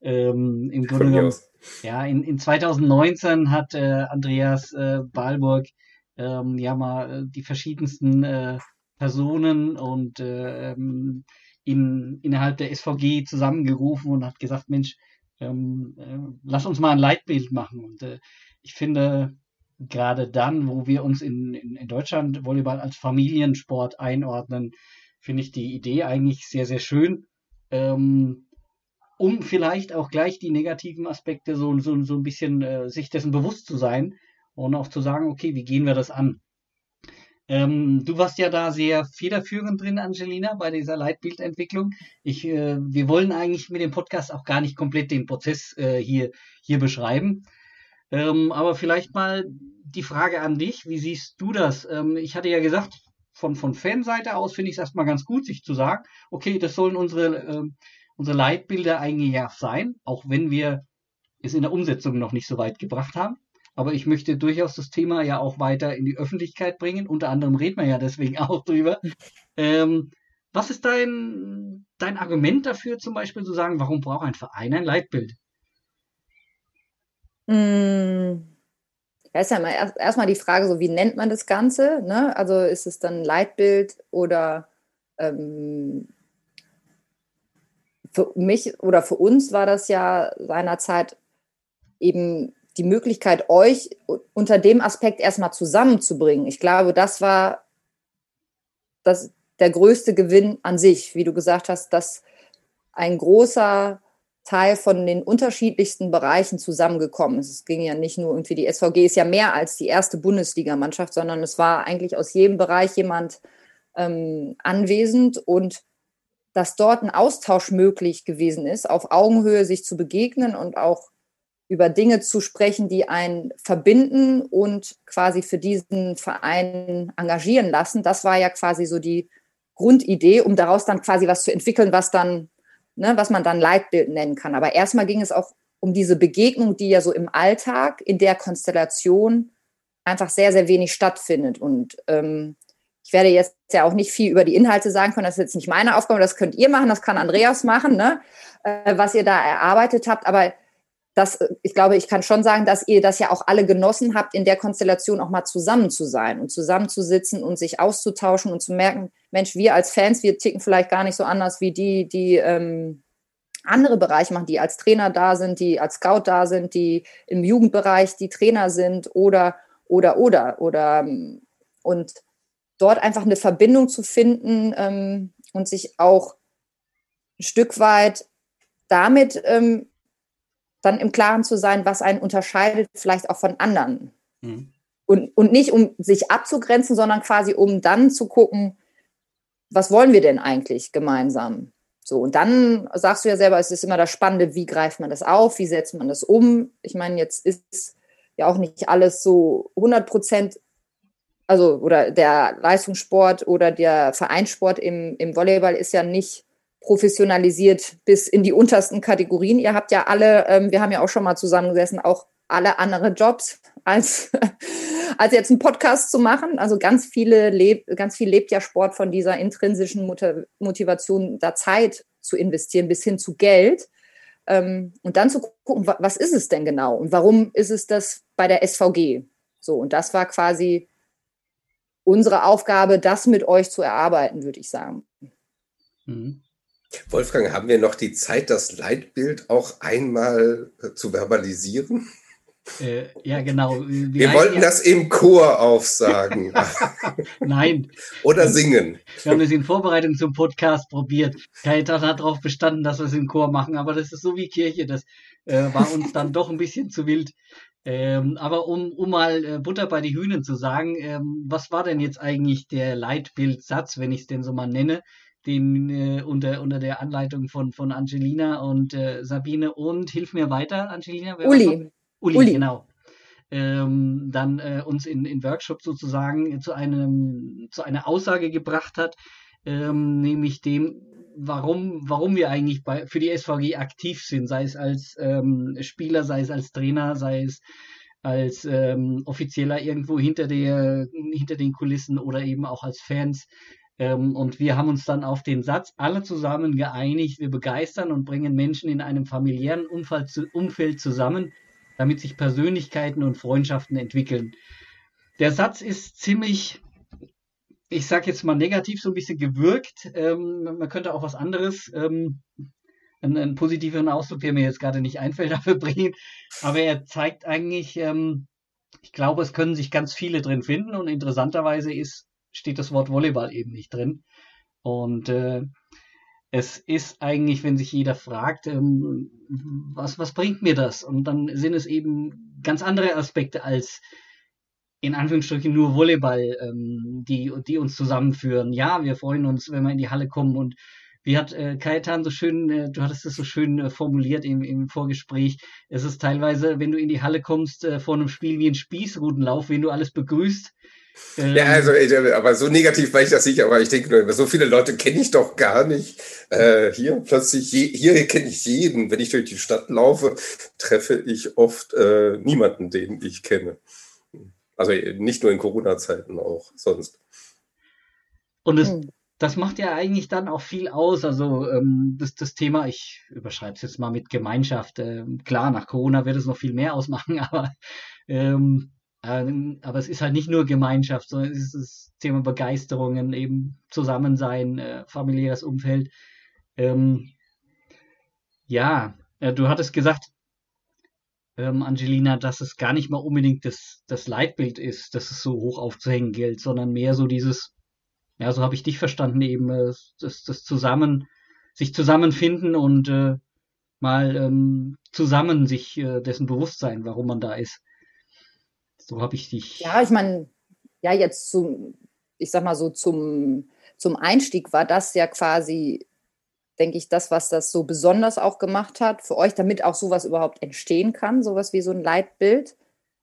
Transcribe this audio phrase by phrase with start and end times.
[0.06, 1.34] ähm, Im Grunde genommen,
[1.82, 5.66] ja, in, in 2019 hat äh, Andreas äh, Balburg
[6.16, 8.58] ähm, ja mal äh, die verschiedensten äh,
[8.98, 11.24] Personen und äh, ähm,
[11.66, 14.96] in, innerhalb der SVG zusammengerufen und hat gesagt, Mensch,
[15.40, 17.84] ähm, äh, lass uns mal ein Leitbild machen.
[17.84, 18.20] Und äh,
[18.62, 19.36] ich finde,
[19.80, 24.70] gerade dann, wo wir uns in, in, in Deutschland Volleyball als Familiensport einordnen,
[25.20, 27.26] finde ich die Idee eigentlich sehr, sehr schön.
[27.70, 28.46] Ähm,
[29.18, 33.32] um vielleicht auch gleich die negativen Aspekte so, so, so ein bisschen äh, sich dessen
[33.32, 34.14] bewusst zu sein
[34.54, 36.40] und auch zu sagen, okay, wie gehen wir das an?
[37.48, 41.90] Ähm, du warst ja da sehr federführend drin, Angelina, bei dieser Leitbildentwicklung.
[42.22, 45.98] Ich, äh, wir wollen eigentlich mit dem Podcast auch gar nicht komplett den Prozess äh,
[45.98, 46.30] hier,
[46.62, 47.44] hier beschreiben.
[48.10, 51.86] Ähm, aber vielleicht mal die Frage an dich, wie siehst du das?
[51.90, 52.94] Ähm, ich hatte ja gesagt,
[53.32, 56.74] von, von Fanseite aus finde ich es erstmal ganz gut, sich zu sagen, okay, das
[56.74, 57.76] sollen unsere ähm,
[58.16, 60.84] unsere Leitbilder eigentlich ja sein, auch wenn wir
[61.40, 63.36] es in der Umsetzung noch nicht so weit gebracht haben.
[63.76, 67.06] Aber ich möchte durchaus das Thema ja auch weiter in die Öffentlichkeit bringen.
[67.06, 69.00] Unter anderem reden wir ja deswegen auch drüber.
[69.56, 70.10] Ähm,
[70.52, 74.84] was ist dein, dein Argument dafür, zum Beispiel zu sagen, warum braucht ein Verein ein
[74.84, 75.34] Leitbild?
[77.46, 78.40] Mmh.
[79.34, 82.02] Ja, ist ja mal erst, erstmal die Frage, so wie nennt man das Ganze?
[82.02, 82.34] Ne?
[82.34, 84.68] Also ist es dann Leitbild oder
[85.18, 86.08] ähm,
[88.12, 91.18] für mich oder für uns war das ja seinerzeit
[92.00, 93.90] eben die Möglichkeit, euch
[94.34, 96.46] unter dem Aspekt erstmal zusammenzubringen.
[96.46, 97.64] Ich glaube, das war
[99.02, 102.22] das, der größte Gewinn an sich, wie du gesagt hast, dass
[102.92, 104.00] ein großer
[104.44, 107.50] Teil von den unterschiedlichsten Bereichen zusammengekommen ist.
[107.50, 111.12] Es ging ja nicht nur irgendwie, die SVG ist ja mehr als die erste Bundesligamannschaft,
[111.12, 113.40] sondern es war eigentlich aus jedem Bereich jemand
[113.96, 115.82] ähm, anwesend und
[116.52, 121.08] dass dort ein Austausch möglich gewesen ist, auf Augenhöhe sich zu begegnen und auch
[121.68, 128.02] über Dinge zu sprechen, die einen verbinden und quasi für diesen Verein engagieren lassen.
[128.02, 129.28] Das war ja quasi so die
[129.74, 132.48] Grundidee, um daraus dann quasi was zu entwickeln, was dann,
[132.94, 134.54] ne, was man dann Leitbild nennen kann.
[134.54, 138.34] Aber erstmal ging es auch um diese Begegnung, die ja so im Alltag in der
[138.34, 139.50] Konstellation
[140.04, 141.58] einfach sehr, sehr wenig stattfindet.
[141.58, 142.56] Und ähm,
[143.04, 145.56] ich werde jetzt ja auch nicht viel über die Inhalte sagen können, das ist jetzt
[145.56, 148.20] nicht meine Aufgabe, das könnt ihr machen, das kann Andreas machen, ne?
[148.64, 150.26] Äh, was ihr da erarbeitet habt.
[150.26, 150.52] Aber
[151.16, 154.34] das, ich glaube, ich kann schon sagen, dass ihr das ja auch alle genossen habt,
[154.34, 158.74] in der Konstellation auch mal zusammen zu sein und zusammenzusitzen und sich auszutauschen und zu
[158.74, 162.36] merken, Mensch, wir als Fans, wir ticken vielleicht gar nicht so anders wie die, die
[162.36, 163.02] ähm,
[163.64, 167.44] andere Bereiche machen, die als Trainer da sind, die als Scout da sind, die im
[167.44, 169.56] Jugendbereich die Trainer sind oder,
[169.86, 171.46] oder, oder, oder, ähm,
[171.82, 172.12] und
[172.76, 176.34] dort einfach eine Verbindung zu finden ähm, und sich auch
[177.40, 178.26] ein Stück weit
[178.88, 179.88] damit ähm,
[180.86, 184.12] dann im Klaren zu sein, was einen unterscheidet, vielleicht auch von anderen.
[184.40, 184.72] Mhm.
[185.04, 188.78] Und, und nicht um sich abzugrenzen, sondern quasi um dann zu gucken,
[189.70, 191.72] was wollen wir denn eigentlich gemeinsam?
[192.04, 195.10] So, und dann sagst du ja selber, es ist immer das Spannende, wie greift man
[195.10, 196.70] das auf, wie setzt man das um?
[196.82, 197.96] Ich meine, jetzt ist
[198.36, 200.60] ja auch nicht alles so 100 Prozent,
[201.48, 206.45] also oder der Leistungssport oder der Vereinssport im, im Volleyball ist ja nicht
[206.86, 209.58] professionalisiert bis in die untersten Kategorien.
[209.58, 213.08] Ihr habt ja alle, ähm, wir haben ja auch schon mal zusammengesessen, auch alle andere
[213.08, 214.30] Jobs als,
[215.18, 216.58] als jetzt einen Podcast zu machen.
[216.58, 220.06] Also ganz viele lebt, ganz viel lebt ja Sport von dieser intrinsischen
[220.60, 223.88] Motivation, da Zeit zu investieren bis hin zu Geld.
[224.46, 228.22] Ähm, und dann zu gucken, was ist es denn genau und warum ist es das
[228.36, 229.24] bei der SVG?
[229.58, 230.88] So, und das war quasi
[232.04, 235.04] unsere Aufgabe, das mit euch zu erarbeiten, würde ich sagen.
[236.04, 236.42] Mhm.
[237.10, 242.08] Wolfgang, haben wir noch die Zeit, das Leitbild auch einmal äh, zu verbalisieren?
[242.80, 243.86] Äh, ja, genau.
[243.86, 246.52] Wir, wir wollten das im Chor aufsagen.
[247.40, 247.90] Nein.
[248.22, 248.98] Oder singen.
[249.22, 251.36] Wir haben es in Vorbereitung zum Podcast probiert.
[251.62, 254.48] Kaitan hat darauf bestanden, dass wir es im Chor machen, aber das ist so wie
[254.48, 254.86] Kirche.
[254.86, 255.04] Das
[255.44, 257.30] äh, war uns dann doch ein bisschen zu wild.
[257.84, 261.84] Ähm, aber um, um mal äh, Butter bei die Hühnen zu sagen, ähm, was war
[261.84, 265.02] denn jetzt eigentlich der Leitbildsatz, wenn ich es denn so mal nenne?
[265.46, 270.50] Den äh, unter, unter der Anleitung von, von Angelina und äh, Sabine und hilf mir
[270.50, 271.36] weiter, Angelina.
[271.36, 271.90] Uli.
[272.20, 272.36] Uli.
[272.36, 272.86] Uli, genau.
[273.50, 279.14] Ähm, dann äh, uns in, in Workshop sozusagen zu einem zu einer Aussage gebracht hat,
[279.64, 281.00] ähm, nämlich dem,
[281.36, 286.24] warum, warum wir eigentlich bei, für die SVG aktiv sind, sei es als ähm, Spieler,
[286.24, 287.60] sei es als Trainer, sei es
[288.22, 293.46] als ähm, Offizieller irgendwo hinter der hinter den Kulissen oder eben auch als Fans.
[293.98, 298.24] Ähm, und wir haben uns dann auf den Satz alle zusammen geeinigt, wir begeistern und
[298.24, 301.52] bringen Menschen in einem familiären Umfeld zusammen,
[301.96, 304.52] damit sich Persönlichkeiten und Freundschaften entwickeln.
[305.38, 306.82] Der Satz ist ziemlich,
[307.88, 310.10] ich sag jetzt mal negativ, so ein bisschen gewirkt.
[310.14, 312.40] Ähm, man könnte auch was anderes, ähm,
[313.22, 316.12] einen, einen, positiveren Ausdruck, der mir jetzt gerade nicht einfällt, dafür bringen.
[316.60, 318.46] Aber er zeigt eigentlich, ähm,
[319.00, 322.26] ich glaube, es können sich ganz viele drin finden und interessanterweise ist
[322.56, 324.24] steht das Wort Volleyball eben nicht drin.
[324.82, 325.62] Und äh,
[326.50, 329.30] es ist eigentlich, wenn sich jeder fragt, ähm,
[329.94, 331.02] was, was bringt mir das?
[331.02, 334.00] Und dann sind es eben ganz andere Aspekte als
[335.00, 338.72] in Anführungsstrichen nur Volleyball, ähm, die, die uns zusammenführen.
[338.72, 340.74] Ja, wir freuen uns, wenn wir in die Halle kommen und
[341.22, 344.62] wie hat äh, Kajetan so schön, äh, du hattest es so schön äh, formuliert im,
[344.62, 348.60] im Vorgespräch, es ist teilweise, wenn du in die Halle kommst, äh, vor einem Spiel
[348.60, 350.72] wie ein Spießrutenlauf, wenn du alles begrüßt,
[351.36, 351.92] ja, also,
[352.34, 355.20] aber so negativ war ich das nicht, aber ich denke nur, so viele Leute kenne
[355.20, 356.20] ich doch gar nicht.
[356.50, 359.10] Äh, hier plötzlich, je, hier kenne ich jeden.
[359.10, 360.34] Wenn ich durch die Stadt laufe,
[360.78, 363.78] treffe ich oft äh, niemanden, den ich kenne.
[364.76, 367.18] Also nicht nur in Corona-Zeiten, auch sonst.
[368.62, 369.10] Und es, hm.
[369.38, 371.24] das macht ja eigentlich dann auch viel aus.
[371.24, 374.98] Also ähm, das, das Thema, ich überschreibe es jetzt mal mit Gemeinschaft.
[374.98, 377.72] Ähm, klar, nach Corona wird es noch viel mehr ausmachen, aber
[378.28, 378.95] ähm, ähm,
[379.26, 384.78] aber es ist halt nicht nur Gemeinschaft, sondern es ist das Thema Begeisterungen, eben Zusammensein,
[384.78, 386.10] äh, familiäres Umfeld.
[386.76, 387.30] Ähm,
[388.66, 390.30] ja, äh, du hattest gesagt,
[391.56, 395.52] ähm, Angelina, dass es gar nicht mal unbedingt das, das Leitbild ist, dass es so
[395.52, 397.74] hoch aufzuhängen gilt, sondern mehr so dieses,
[398.38, 401.26] ja, so habe ich dich verstanden, eben äh, das, das Zusammen,
[401.74, 403.36] sich zusammenfinden und äh,
[404.00, 407.80] mal ähm, zusammen sich äh, dessen bewusst sein, warum man da ist.
[409.06, 409.78] So habe ich dich.
[409.78, 410.48] Ja, ich meine,
[411.00, 411.94] ja, jetzt zum,
[412.38, 416.04] ich sag mal so, zum, zum Einstieg war das ja quasi,
[416.80, 420.24] denke ich, das, was das so besonders auch gemacht hat für euch, damit auch sowas
[420.24, 422.76] überhaupt entstehen kann, sowas wie so ein Leitbild.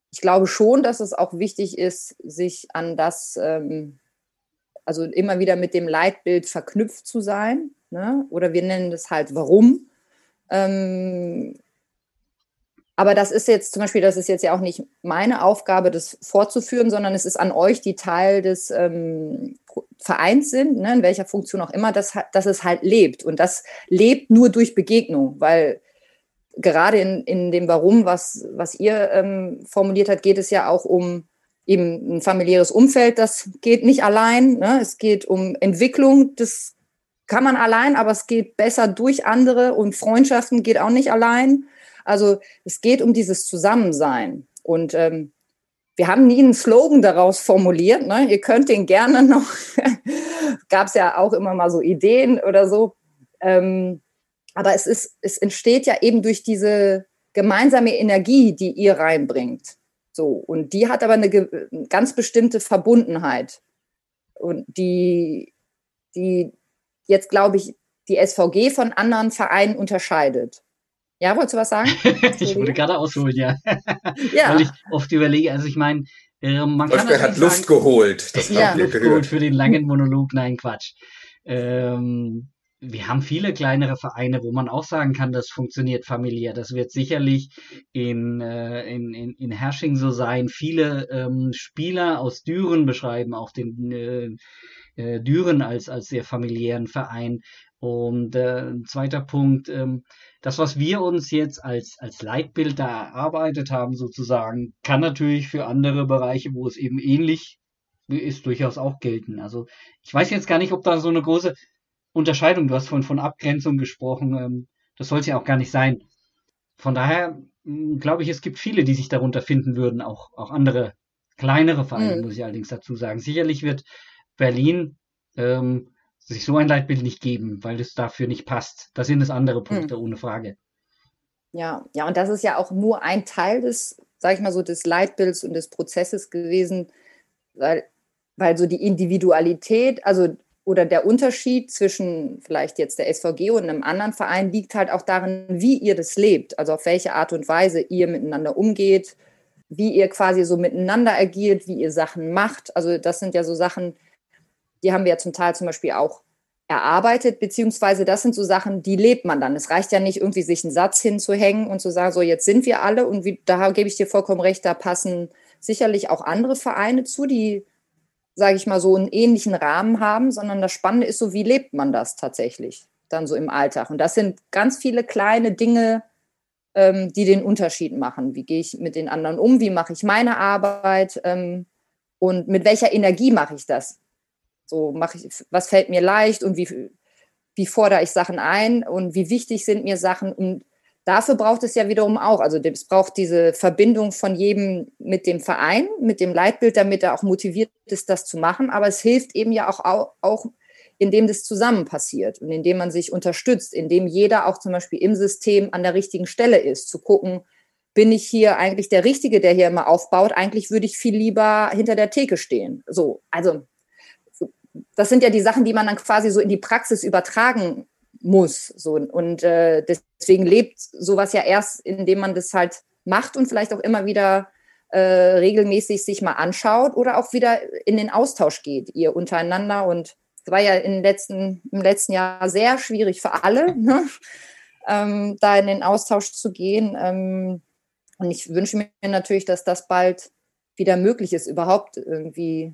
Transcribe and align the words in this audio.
Ich 0.10 0.22
glaube 0.22 0.48
schon, 0.48 0.84
dass 0.84 1.02
es 1.02 1.12
auch 1.12 1.34
wichtig 1.38 1.78
ist, 1.78 2.16
sich 2.24 2.68
an 2.74 2.96
das, 2.96 3.38
ähm, 3.42 4.00
also 4.86 5.04
immer 5.04 5.40
wieder 5.40 5.58
mit 5.58 5.74
dem 5.74 5.90
Leitbild 5.90 6.46
verknüpft 6.46 7.06
zu 7.06 7.20
sein. 7.20 7.72
Ne? 7.90 8.26
Oder 8.30 8.54
wir 8.54 8.64
nennen 8.64 8.90
das 8.90 9.12
halt 9.12 9.36
Warum. 9.36 9.90
Ähm, 10.50 11.60
aber 12.96 13.16
das 13.16 13.32
ist 13.32 13.48
jetzt 13.48 13.74
zum 13.74 13.82
Beispiel, 13.82 14.02
das 14.02 14.18
ist 14.18 14.30
jetzt 14.30 14.44
ja 14.44 14.56
auch 14.56 14.60
nicht 14.60 14.84
meine 15.02 15.44
Aufgabe, 15.44 15.90
das 15.90 16.18
fortzuführen, 16.22 16.92
sondern 16.92 17.16
es 17.16 17.26
ist 17.26 17.40
an 17.40 17.52
euch, 17.52 17.82
die 17.82 17.96
Teil 17.96 18.42
des 18.42 18.70
ähm, 18.70 19.58
Vereins 19.98 20.52
sind, 20.52 20.78
ne, 20.78 20.94
in 20.94 21.02
welcher 21.02 21.26
Funktion 21.26 21.62
auch 21.62 21.72
immer, 21.72 21.92
dass, 21.92 22.14
dass 22.34 22.46
es 22.46 22.64
halt 22.64 22.84
lebt. 22.84 23.24
Und 23.24 23.40
das 23.40 23.64
lebt 23.88 24.30
nur 24.30 24.50
durch 24.50 24.76
Begegnung, 24.76 25.36
weil 25.40 25.82
gerade 26.56 27.00
in, 27.00 27.24
in 27.24 27.52
dem 27.52 27.68
Warum, 27.68 28.06
was, 28.06 28.46
was 28.52 28.76
ihr 28.76 29.10
ähm, 29.12 29.66
formuliert 29.68 30.10
habt, 30.10 30.22
geht 30.22 30.38
es 30.38 30.52
ja 30.52 30.70
auch 30.70 30.86
um 30.86 31.24
eben 31.66 32.18
ein 32.18 32.22
familiäres 32.22 32.70
Umfeld. 32.70 33.18
Das 33.18 33.50
geht 33.62 33.84
nicht 33.84 34.04
allein. 34.04 34.60
Ne? 34.60 34.80
Es 34.82 35.00
geht 35.00 35.26
um 35.26 35.56
Entwicklung. 35.60 36.36
Das 36.36 36.76
kann 37.26 37.44
man 37.44 37.56
allein, 37.56 37.96
aber 37.96 38.12
es 38.12 38.28
geht 38.28 38.56
besser 38.58 38.88
durch 38.88 39.26
andere 39.26 39.74
und 39.74 39.96
Freundschaften 39.96 40.62
geht 40.62 40.78
auch 40.78 40.90
nicht 40.90 41.12
allein. 41.12 41.66
Also 42.06 42.40
es 42.66 42.82
geht 42.82 43.02
um 43.02 43.14
dieses 43.14 43.46
Zusammensein. 43.46 44.48
Und 44.64 44.94
ähm, 44.94 45.34
wir 45.96 46.08
haben 46.08 46.28
nie 46.28 46.40
einen 46.40 46.54
Slogan 46.54 47.02
daraus 47.02 47.40
formuliert. 47.40 48.08
Ne? 48.08 48.28
Ihr 48.30 48.42
könnt 48.42 48.70
den 48.70 48.86
gerne 48.86 49.24
noch, 49.24 49.46
gab 50.70 50.88
es 50.88 50.94
ja 50.96 51.18
auch 51.18 51.34
immer 51.34 51.54
mal 51.54 51.70
so 51.70 51.82
Ideen 51.82 52.40
oder 52.40 52.68
so. 52.68 52.96
Ähm, 53.42 54.02
aber 54.56 54.74
es, 54.74 54.88
ist, 54.88 55.18
es 55.22 55.38
entsteht 55.38 55.86
ja 55.86 56.02
eben 56.02 56.22
durch 56.22 56.44
diese 56.44 57.06
gemeinsame 57.34 57.96
Energie, 57.96 58.56
die 58.56 58.72
ihr 58.72 58.98
reinbringt. 58.98 59.78
So, 60.12 60.28
und 60.30 60.74
die 60.74 60.88
hat 60.88 61.04
aber 61.04 61.14
eine 61.14 61.30
ganz 61.90 62.16
bestimmte 62.16 62.60
Verbundenheit. 62.60 63.62
Und 64.36 64.66
die, 64.68 65.54
die 66.16 66.52
jetzt, 67.08 67.30
glaube 67.30 67.58
ich, 67.58 67.76
die 68.08 68.24
SVG 68.24 68.70
von 68.70 68.92
anderen 68.92 69.32
Vereinen 69.32 69.76
unterscheidet. 69.76 70.63
Ja, 71.24 71.38
wolltest 71.38 71.54
du 71.54 71.58
was 71.58 71.70
sagen? 71.70 71.90
ich 72.42 72.54
wollte 72.58 72.74
gerade 72.74 72.98
ausholen, 72.98 73.34
ja. 73.34 73.56
ja. 74.34 74.50
Weil 74.50 74.64
ich 74.64 74.70
oft 74.92 75.10
überlege, 75.14 75.54
also 75.54 75.66
ich 75.68 75.78
meine, 75.78 76.04
äh, 76.42 76.66
man 76.66 76.90
kann. 76.90 77.08
Er 77.08 77.22
hat 77.22 77.38
Luft 77.38 77.56
sagen, 77.56 77.68
geholt. 77.68 78.36
Das 78.36 78.50
ja. 78.50 78.74
Luft 78.74 78.92
geholt 78.92 79.26
für 79.26 79.40
den 79.40 79.54
langen 79.54 79.84
Monolog. 79.88 80.34
Nein, 80.34 80.58
Quatsch. 80.58 80.92
Ähm, 81.46 82.50
wir 82.82 83.08
haben 83.08 83.22
viele 83.22 83.54
kleinere 83.54 83.96
Vereine, 83.96 84.42
wo 84.44 84.52
man 84.52 84.68
auch 84.68 84.84
sagen 84.84 85.14
kann, 85.14 85.32
das 85.32 85.48
funktioniert 85.48 86.06
familiär. 86.06 86.52
Das 86.52 86.74
wird 86.74 86.92
sicherlich 86.92 87.56
in, 87.94 88.42
äh, 88.42 88.84
in, 88.94 89.14
in, 89.14 89.34
in 89.40 89.52
Hersching 89.52 89.96
so 89.96 90.10
sein. 90.10 90.50
Viele 90.50 91.08
ähm, 91.10 91.52
Spieler 91.54 92.20
aus 92.20 92.44
Düren 92.44 92.86
beschreiben 92.86 93.34
auch 93.34 93.52
den 93.52 93.92
äh, 93.94 94.30
äh, 94.96 95.20
Düren 95.20 95.62
als, 95.62 95.90
als 95.90 96.08
sehr 96.08 96.24
familiären 96.24 96.88
Verein. 96.88 97.40
Und 97.80 98.36
äh, 98.36 98.70
ein 98.70 98.86
zweiter 98.86 99.22
Punkt, 99.22 99.68
ähm, 99.70 100.04
das, 100.42 100.58
was 100.58 100.80
wir 100.80 101.02
uns 101.02 101.32
jetzt 101.32 101.64
als, 101.64 101.98
als 102.00 102.22
Leitbild 102.22 102.80
da 102.80 103.08
erarbeitet 103.08 103.72
haben, 103.72 103.96
sozusagen, 103.96 104.74
kann 104.84 105.02
natürlich 105.02 105.50
für 105.50 105.66
andere 105.66 106.06
Bereiche, 106.06 106.54
wo 106.54 106.68
es 106.68 106.78
eben 106.78 107.00
ähnlich 107.00 107.60
ist, 108.08 108.46
durchaus 108.46 108.78
auch 108.78 109.00
gelten. 109.00 109.40
Also 109.40 109.66
ich 110.02 110.14
weiß 110.14 110.30
jetzt 110.30 110.48
gar 110.48 110.60
nicht, 110.60 110.72
ob 110.72 110.84
da 110.84 110.98
so 110.98 111.10
eine 111.10 111.22
große 111.22 111.56
Unterscheidung, 112.14 112.68
du 112.68 112.76
hast 112.76 112.88
von, 112.88 113.04
von 113.04 113.20
Abgrenzung 113.20 113.78
gesprochen, 113.78 114.38
ähm, 114.38 114.68
das 114.98 115.10
sollte 115.10 115.32
ja 115.32 115.40
auch 115.40 115.44
gar 115.44 115.58
nicht 115.58 115.72
sein. 115.72 116.04
Von 116.78 116.96
daher 116.96 117.42
hm, 117.66 118.00
glaube 118.00 118.24
ich, 118.24 118.30
es 118.30 118.42
gibt 118.42 118.60
viele, 118.60 118.84
die 118.84 118.94
sich 118.94 119.10
darunter 119.10 119.42
finden 119.42 119.76
würden, 119.76 120.02
auch, 120.02 120.30
auch 120.36 120.52
andere 120.52 120.94
kleinere 121.38 121.86
Vereine, 121.86 122.18
mhm. 122.18 122.22
muss 122.24 122.34
ich 122.34 122.44
allerdings 122.44 122.68
dazu 122.68 122.96
sagen. 122.96 123.20
Sicherlich 123.20 123.64
wird 123.64 123.84
Berlin 124.38 124.98
ähm, 125.38 125.90
sich 126.20 126.46
so 126.46 126.58
ein 126.58 126.68
Leitbild 126.68 127.04
nicht 127.04 127.22
geben, 127.22 127.64
weil 127.64 127.80
es 127.80 127.94
dafür 127.94 128.28
nicht 128.28 128.46
passt. 128.46 128.90
Das 128.94 129.08
sind 129.08 129.22
es 129.22 129.30
andere. 129.30 129.64
Punkte, 129.64 129.98
mhm. 129.98 130.04
ohne 130.04 130.18
Frage. 130.18 130.58
Ja, 131.52 131.86
ja, 131.94 132.08
und 132.08 132.18
das 132.18 132.30
ist 132.30 132.44
ja 132.44 132.58
auch 132.58 132.72
nur 132.72 133.04
ein 133.04 133.26
Teil 133.26 133.62
des, 133.62 134.02
sag 134.18 134.34
ich 134.34 134.40
mal 134.40 134.52
so, 134.52 134.64
des 134.64 134.86
Leitbilds 134.86 135.44
und 135.44 135.54
des 135.54 135.70
Prozesses 135.70 136.30
gewesen, 136.30 136.92
weil, 137.54 137.84
weil 138.38 138.58
so 138.58 138.66
die 138.66 138.84
Individualität, 138.84 140.06
also 140.06 140.36
oder 140.66 140.86
der 140.86 141.06
Unterschied 141.06 141.72
zwischen 141.72 142.42
vielleicht 142.42 142.80
jetzt 142.80 142.98
der 142.98 143.14
SVG 143.14 143.52
und 143.52 143.64
einem 143.64 143.84
anderen 143.84 144.14
Verein 144.14 144.52
liegt 144.52 144.76
halt 144.76 144.90
auch 144.90 145.02
darin, 145.02 145.46
wie 145.50 145.78
ihr 145.78 145.94
das 145.94 146.16
lebt, 146.16 146.58
also 146.58 146.74
auf 146.74 146.86
welche 146.86 147.14
Art 147.14 147.34
und 147.34 147.48
Weise 147.48 147.82
ihr 147.82 148.08
miteinander 148.08 148.58
umgeht, 148.58 149.18
wie 149.70 149.94
ihr 149.94 150.08
quasi 150.08 150.46
so 150.46 150.56
miteinander 150.56 151.14
agiert, 151.20 151.68
wie 151.68 151.76
ihr 151.76 151.92
Sachen 151.92 152.32
macht. 152.32 152.76
Also 152.78 152.98
das 152.98 153.20
sind 153.20 153.36
ja 153.36 153.44
so 153.44 153.56
Sachen, 153.56 153.96
die 154.84 154.94
haben 154.94 155.06
wir 155.06 155.12
ja 155.12 155.18
zum 155.18 155.34
Teil 155.34 155.56
zum 155.56 155.68
Beispiel 155.68 155.92
auch 155.92 156.22
erarbeitet, 156.68 157.40
beziehungsweise 157.40 158.06
das 158.06 158.22
sind 158.22 158.36
so 158.36 158.44
Sachen, 158.44 158.82
die 158.82 158.96
lebt 158.96 159.26
man 159.26 159.42
dann. 159.42 159.56
Es 159.56 159.70
reicht 159.70 159.92
ja 159.92 160.00
nicht 160.00 160.22
irgendwie, 160.22 160.44
sich 160.44 160.64
einen 160.64 160.74
Satz 160.74 161.02
hinzuhängen 161.02 161.68
und 161.68 161.80
zu 161.80 161.92
sagen, 161.92 162.14
so 162.14 162.22
jetzt 162.22 162.46
sind 162.46 162.66
wir 162.66 162.82
alle 162.82 163.06
und 163.08 163.26
wie, 163.26 163.42
da 163.46 163.72
gebe 163.72 163.88
ich 163.88 163.96
dir 163.96 164.08
vollkommen 164.08 164.42
recht, 164.42 164.66
da 164.66 164.74
passen 164.74 165.30
sicherlich 165.60 166.10
auch 166.10 166.22
andere 166.22 166.56
Vereine 166.56 167.04
zu, 167.04 167.26
die 167.26 167.66
sage 168.36 168.56
ich 168.56 168.68
mal, 168.68 168.80
so 168.80 168.96
einen 168.96 169.08
ähnlichen 169.10 169.54
Rahmen 169.54 170.00
haben, 170.00 170.32
sondern 170.32 170.62
das 170.62 170.72
Spannende 170.72 171.08
ist 171.08 171.20
so, 171.20 171.34
wie 171.34 171.44
lebt 171.44 171.74
man 171.74 171.92
das 171.92 172.16
tatsächlich 172.16 172.88
dann 173.10 173.28
so 173.28 173.36
im 173.36 173.50
Alltag? 173.50 173.90
Und 173.90 174.00
das 174.00 174.16
sind 174.16 174.40
ganz 174.52 174.78
viele 174.78 175.04
kleine 175.04 175.52
Dinge, 175.52 176.04
ähm, 176.74 177.14
die 177.14 177.26
den 177.26 177.44
Unterschied 177.44 177.96
machen. 177.96 178.34
Wie 178.34 178.44
gehe 178.44 178.60
ich 178.60 178.80
mit 178.80 178.96
den 178.96 179.08
anderen 179.08 179.38
um? 179.38 179.60
Wie 179.60 179.70
mache 179.70 179.94
ich 179.94 180.04
meine 180.04 180.38
Arbeit? 180.38 181.22
Ähm, 181.24 181.68
und 182.18 182.48
mit 182.48 182.66
welcher 182.66 182.92
Energie 182.92 183.32
mache 183.32 183.56
ich 183.56 183.68
das? 183.68 184.00
So 184.74 184.92
mache 184.92 185.20
ich, 185.20 185.46
was 185.52 185.70
fällt 185.70 185.90
mir 185.90 186.02
leicht 186.02 186.44
und 186.44 186.58
wie, 186.58 186.90
wie 187.56 187.68
fordere 187.68 188.02
ich 188.02 188.10
Sachen 188.10 188.40
ein 188.40 188.84
und 188.84 189.14
wie 189.14 189.30
wichtig 189.30 189.66
sind 189.66 189.84
mir 189.84 189.98
Sachen 189.98 190.34
und 190.34 190.66
Dafür 191.06 191.36
braucht 191.36 191.64
es 191.64 191.76
ja 191.76 191.90
wiederum 191.90 192.18
auch, 192.18 192.40
also 192.40 192.58
es 192.60 192.86
braucht 192.86 193.18
diese 193.18 193.52
Verbindung 193.52 194.14
von 194.14 194.36
jedem 194.36 194.88
mit 195.00 195.28
dem 195.28 195.42
Verein, 195.42 195.90
mit 196.00 196.22
dem 196.22 196.34
Leitbild, 196.34 196.78
damit 196.78 197.04
er 197.04 197.14
auch 197.14 197.24
motiviert 197.24 197.72
ist, 197.88 198.10
das 198.10 198.26
zu 198.26 198.38
machen. 198.38 198.70
Aber 198.70 198.88
es 198.88 199.02
hilft 199.02 199.36
eben 199.36 199.52
ja 199.52 199.70
auch, 199.70 200.14
auch 200.22 200.46
indem 201.00 201.28
das 201.28 201.44
zusammen 201.44 201.84
passiert 201.84 202.40
und 202.40 202.50
indem 202.52 202.78
man 202.78 202.90
sich 202.90 203.12
unterstützt, 203.12 203.74
indem 203.74 204.08
jeder 204.08 204.48
auch 204.48 204.60
zum 204.60 204.72
Beispiel 204.72 205.00
im 205.00 205.14
System 205.14 205.68
an 205.74 205.84
der 205.84 205.94
richtigen 205.94 206.26
Stelle 206.26 206.60
ist, 206.60 206.88
zu 206.88 207.00
gucken, 207.00 207.42
bin 207.94 208.14
ich 208.14 208.26
hier 208.26 208.56
eigentlich 208.56 208.88
der 208.88 209.04
Richtige, 209.04 209.42
der 209.42 209.52
hier 209.52 209.68
immer 209.68 209.90
aufbaut? 209.90 210.32
Eigentlich 210.32 210.72
würde 210.72 210.86
ich 210.86 210.98
viel 210.98 211.18
lieber 211.18 211.70
hinter 211.74 211.98
der 211.98 212.12
Theke 212.12 212.38
stehen. 212.38 212.82
So, 212.88 213.24
also 213.30 213.68
das 214.96 215.10
sind 215.10 215.24
ja 215.24 215.30
die 215.30 215.42
Sachen, 215.42 215.66
die 215.66 215.74
man 215.74 215.88
dann 215.88 215.96
quasi 215.96 216.30
so 216.32 216.40
in 216.40 216.50
die 216.50 216.58
Praxis 216.58 217.04
übertragen 217.04 217.88
muss. 218.22 218.68
So. 218.68 218.94
Und 218.94 219.44
äh, 219.44 219.84
deswegen 219.84 220.46
lebt 220.46 220.80
sowas 220.80 221.34
ja 221.34 221.44
erst, 221.44 221.82
indem 221.82 222.20
man 222.20 222.36
das 222.36 222.54
halt 222.54 222.84
macht 223.06 223.38
und 223.38 223.48
vielleicht 223.48 223.74
auch 223.74 223.80
immer 223.80 224.06
wieder 224.06 224.50
äh, 224.90 225.00
regelmäßig 225.00 226.06
sich 226.06 226.22
mal 226.22 226.34
anschaut 226.34 226.96
oder 226.96 227.18
auch 227.18 227.34
wieder 227.34 227.60
in 227.86 227.98
den 227.98 228.10
Austausch 228.10 228.64
geht, 228.64 228.94
ihr 228.94 229.16
untereinander. 229.16 229.86
Und 229.86 230.16
es 230.46 230.52
war 230.52 230.60
ja 230.60 230.76
in 230.76 231.04
letzten, 231.04 231.62
im 231.72 231.82
letzten 231.82 232.14
Jahr 232.14 232.50
sehr 232.50 232.78
schwierig 232.78 233.22
für 233.22 233.44
alle, 233.44 233.76
ne? 233.78 234.08
ähm, 234.88 235.38
da 235.40 235.58
in 235.58 235.68
den 235.68 235.84
Austausch 235.84 236.32
zu 236.32 236.52
gehen. 236.52 236.96
Ähm, 237.00 237.62
und 238.20 238.32
ich 238.32 238.54
wünsche 238.54 238.78
mir 238.78 238.90
natürlich, 239.02 239.46
dass 239.46 239.64
das 239.64 239.88
bald 239.88 240.32
wieder 240.76 240.98
möglich 240.98 241.34
ist, 241.34 241.48
überhaupt 241.48 241.98
irgendwie 241.98 242.74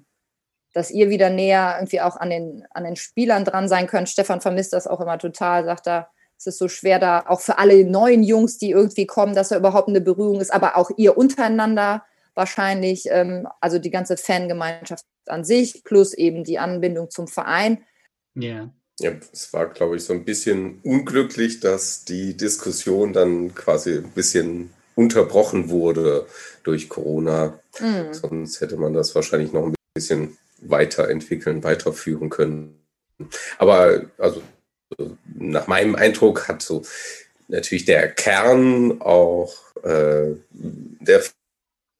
dass 0.80 0.92
ihr 0.92 1.10
wieder 1.10 1.30
näher 1.30 1.76
irgendwie 1.78 2.00
auch 2.00 2.16
an 2.16 2.30
den, 2.30 2.66
an 2.72 2.86
den 2.86 2.96
Spielern 2.96 3.44
dran 3.44 3.68
sein 3.68 3.86
könnt. 3.86 4.08
Stefan 4.08 4.40
vermisst 4.40 4.72
das 4.72 4.88
auch 4.88 5.02
immer 5.02 5.20
total, 5.20 5.66
sagt 5.66 5.88
er, 5.88 6.10
es 6.38 6.48
ist 6.48 6.58
so 6.58 6.70
schwer 6.70 7.00
da, 7.00 7.26
auch 7.28 7.42
für 7.42 7.58
alle 7.58 7.84
neuen 7.84 8.24
Jungs, 8.24 8.58
die 8.58 8.72
irgendwie 8.72 9.06
kommen, 9.06 9.36
dass 9.36 9.50
da 9.50 9.58
überhaupt 9.58 9.90
eine 9.90 10.00
Berührung 10.00 10.40
ist, 10.40 10.54
aber 10.54 10.78
auch 10.78 10.90
ihr 10.96 11.18
untereinander 11.18 12.06
wahrscheinlich, 12.34 13.08
ähm, 13.10 13.46
also 13.60 13.78
die 13.78 13.90
ganze 13.90 14.16
Fangemeinschaft 14.16 15.04
an 15.28 15.44
sich, 15.44 15.84
plus 15.84 16.14
eben 16.14 16.46
die 16.46 16.60
Anbindung 16.60 17.10
zum 17.10 17.28
Verein. 17.28 17.84
Ja. 18.36 18.70
Ja, 19.02 19.12
es 19.34 19.52
war, 19.52 19.68
glaube 19.68 19.98
ich, 19.98 20.04
so 20.04 20.14
ein 20.14 20.24
bisschen 20.24 20.80
unglücklich, 20.84 21.60
dass 21.60 22.06
die 22.06 22.38
Diskussion 22.38 23.12
dann 23.12 23.54
quasi 23.54 23.98
ein 23.98 24.12
bisschen 24.12 24.72
unterbrochen 24.96 25.70
wurde 25.70 26.26
durch 26.64 26.88
Corona. 26.88 27.60
Mhm. 27.80 28.14
Sonst 28.14 28.62
hätte 28.62 28.78
man 28.78 28.94
das 28.94 29.14
wahrscheinlich 29.16 29.52
noch 29.52 29.66
ein 29.66 29.74
bisschen 29.94 30.38
weiterentwickeln, 30.62 31.64
weiterführen 31.64 32.30
können. 32.30 32.80
Aber 33.58 34.06
also 34.18 34.42
nach 35.36 35.68
meinem 35.68 35.96
Eindruck 35.96 36.48
hat 36.48 36.62
so 36.62 36.84
natürlich 37.48 37.86
der 37.86 38.10
Kern 38.10 39.02
auch 39.02 39.56
äh, 39.84 40.36
der 40.52 41.24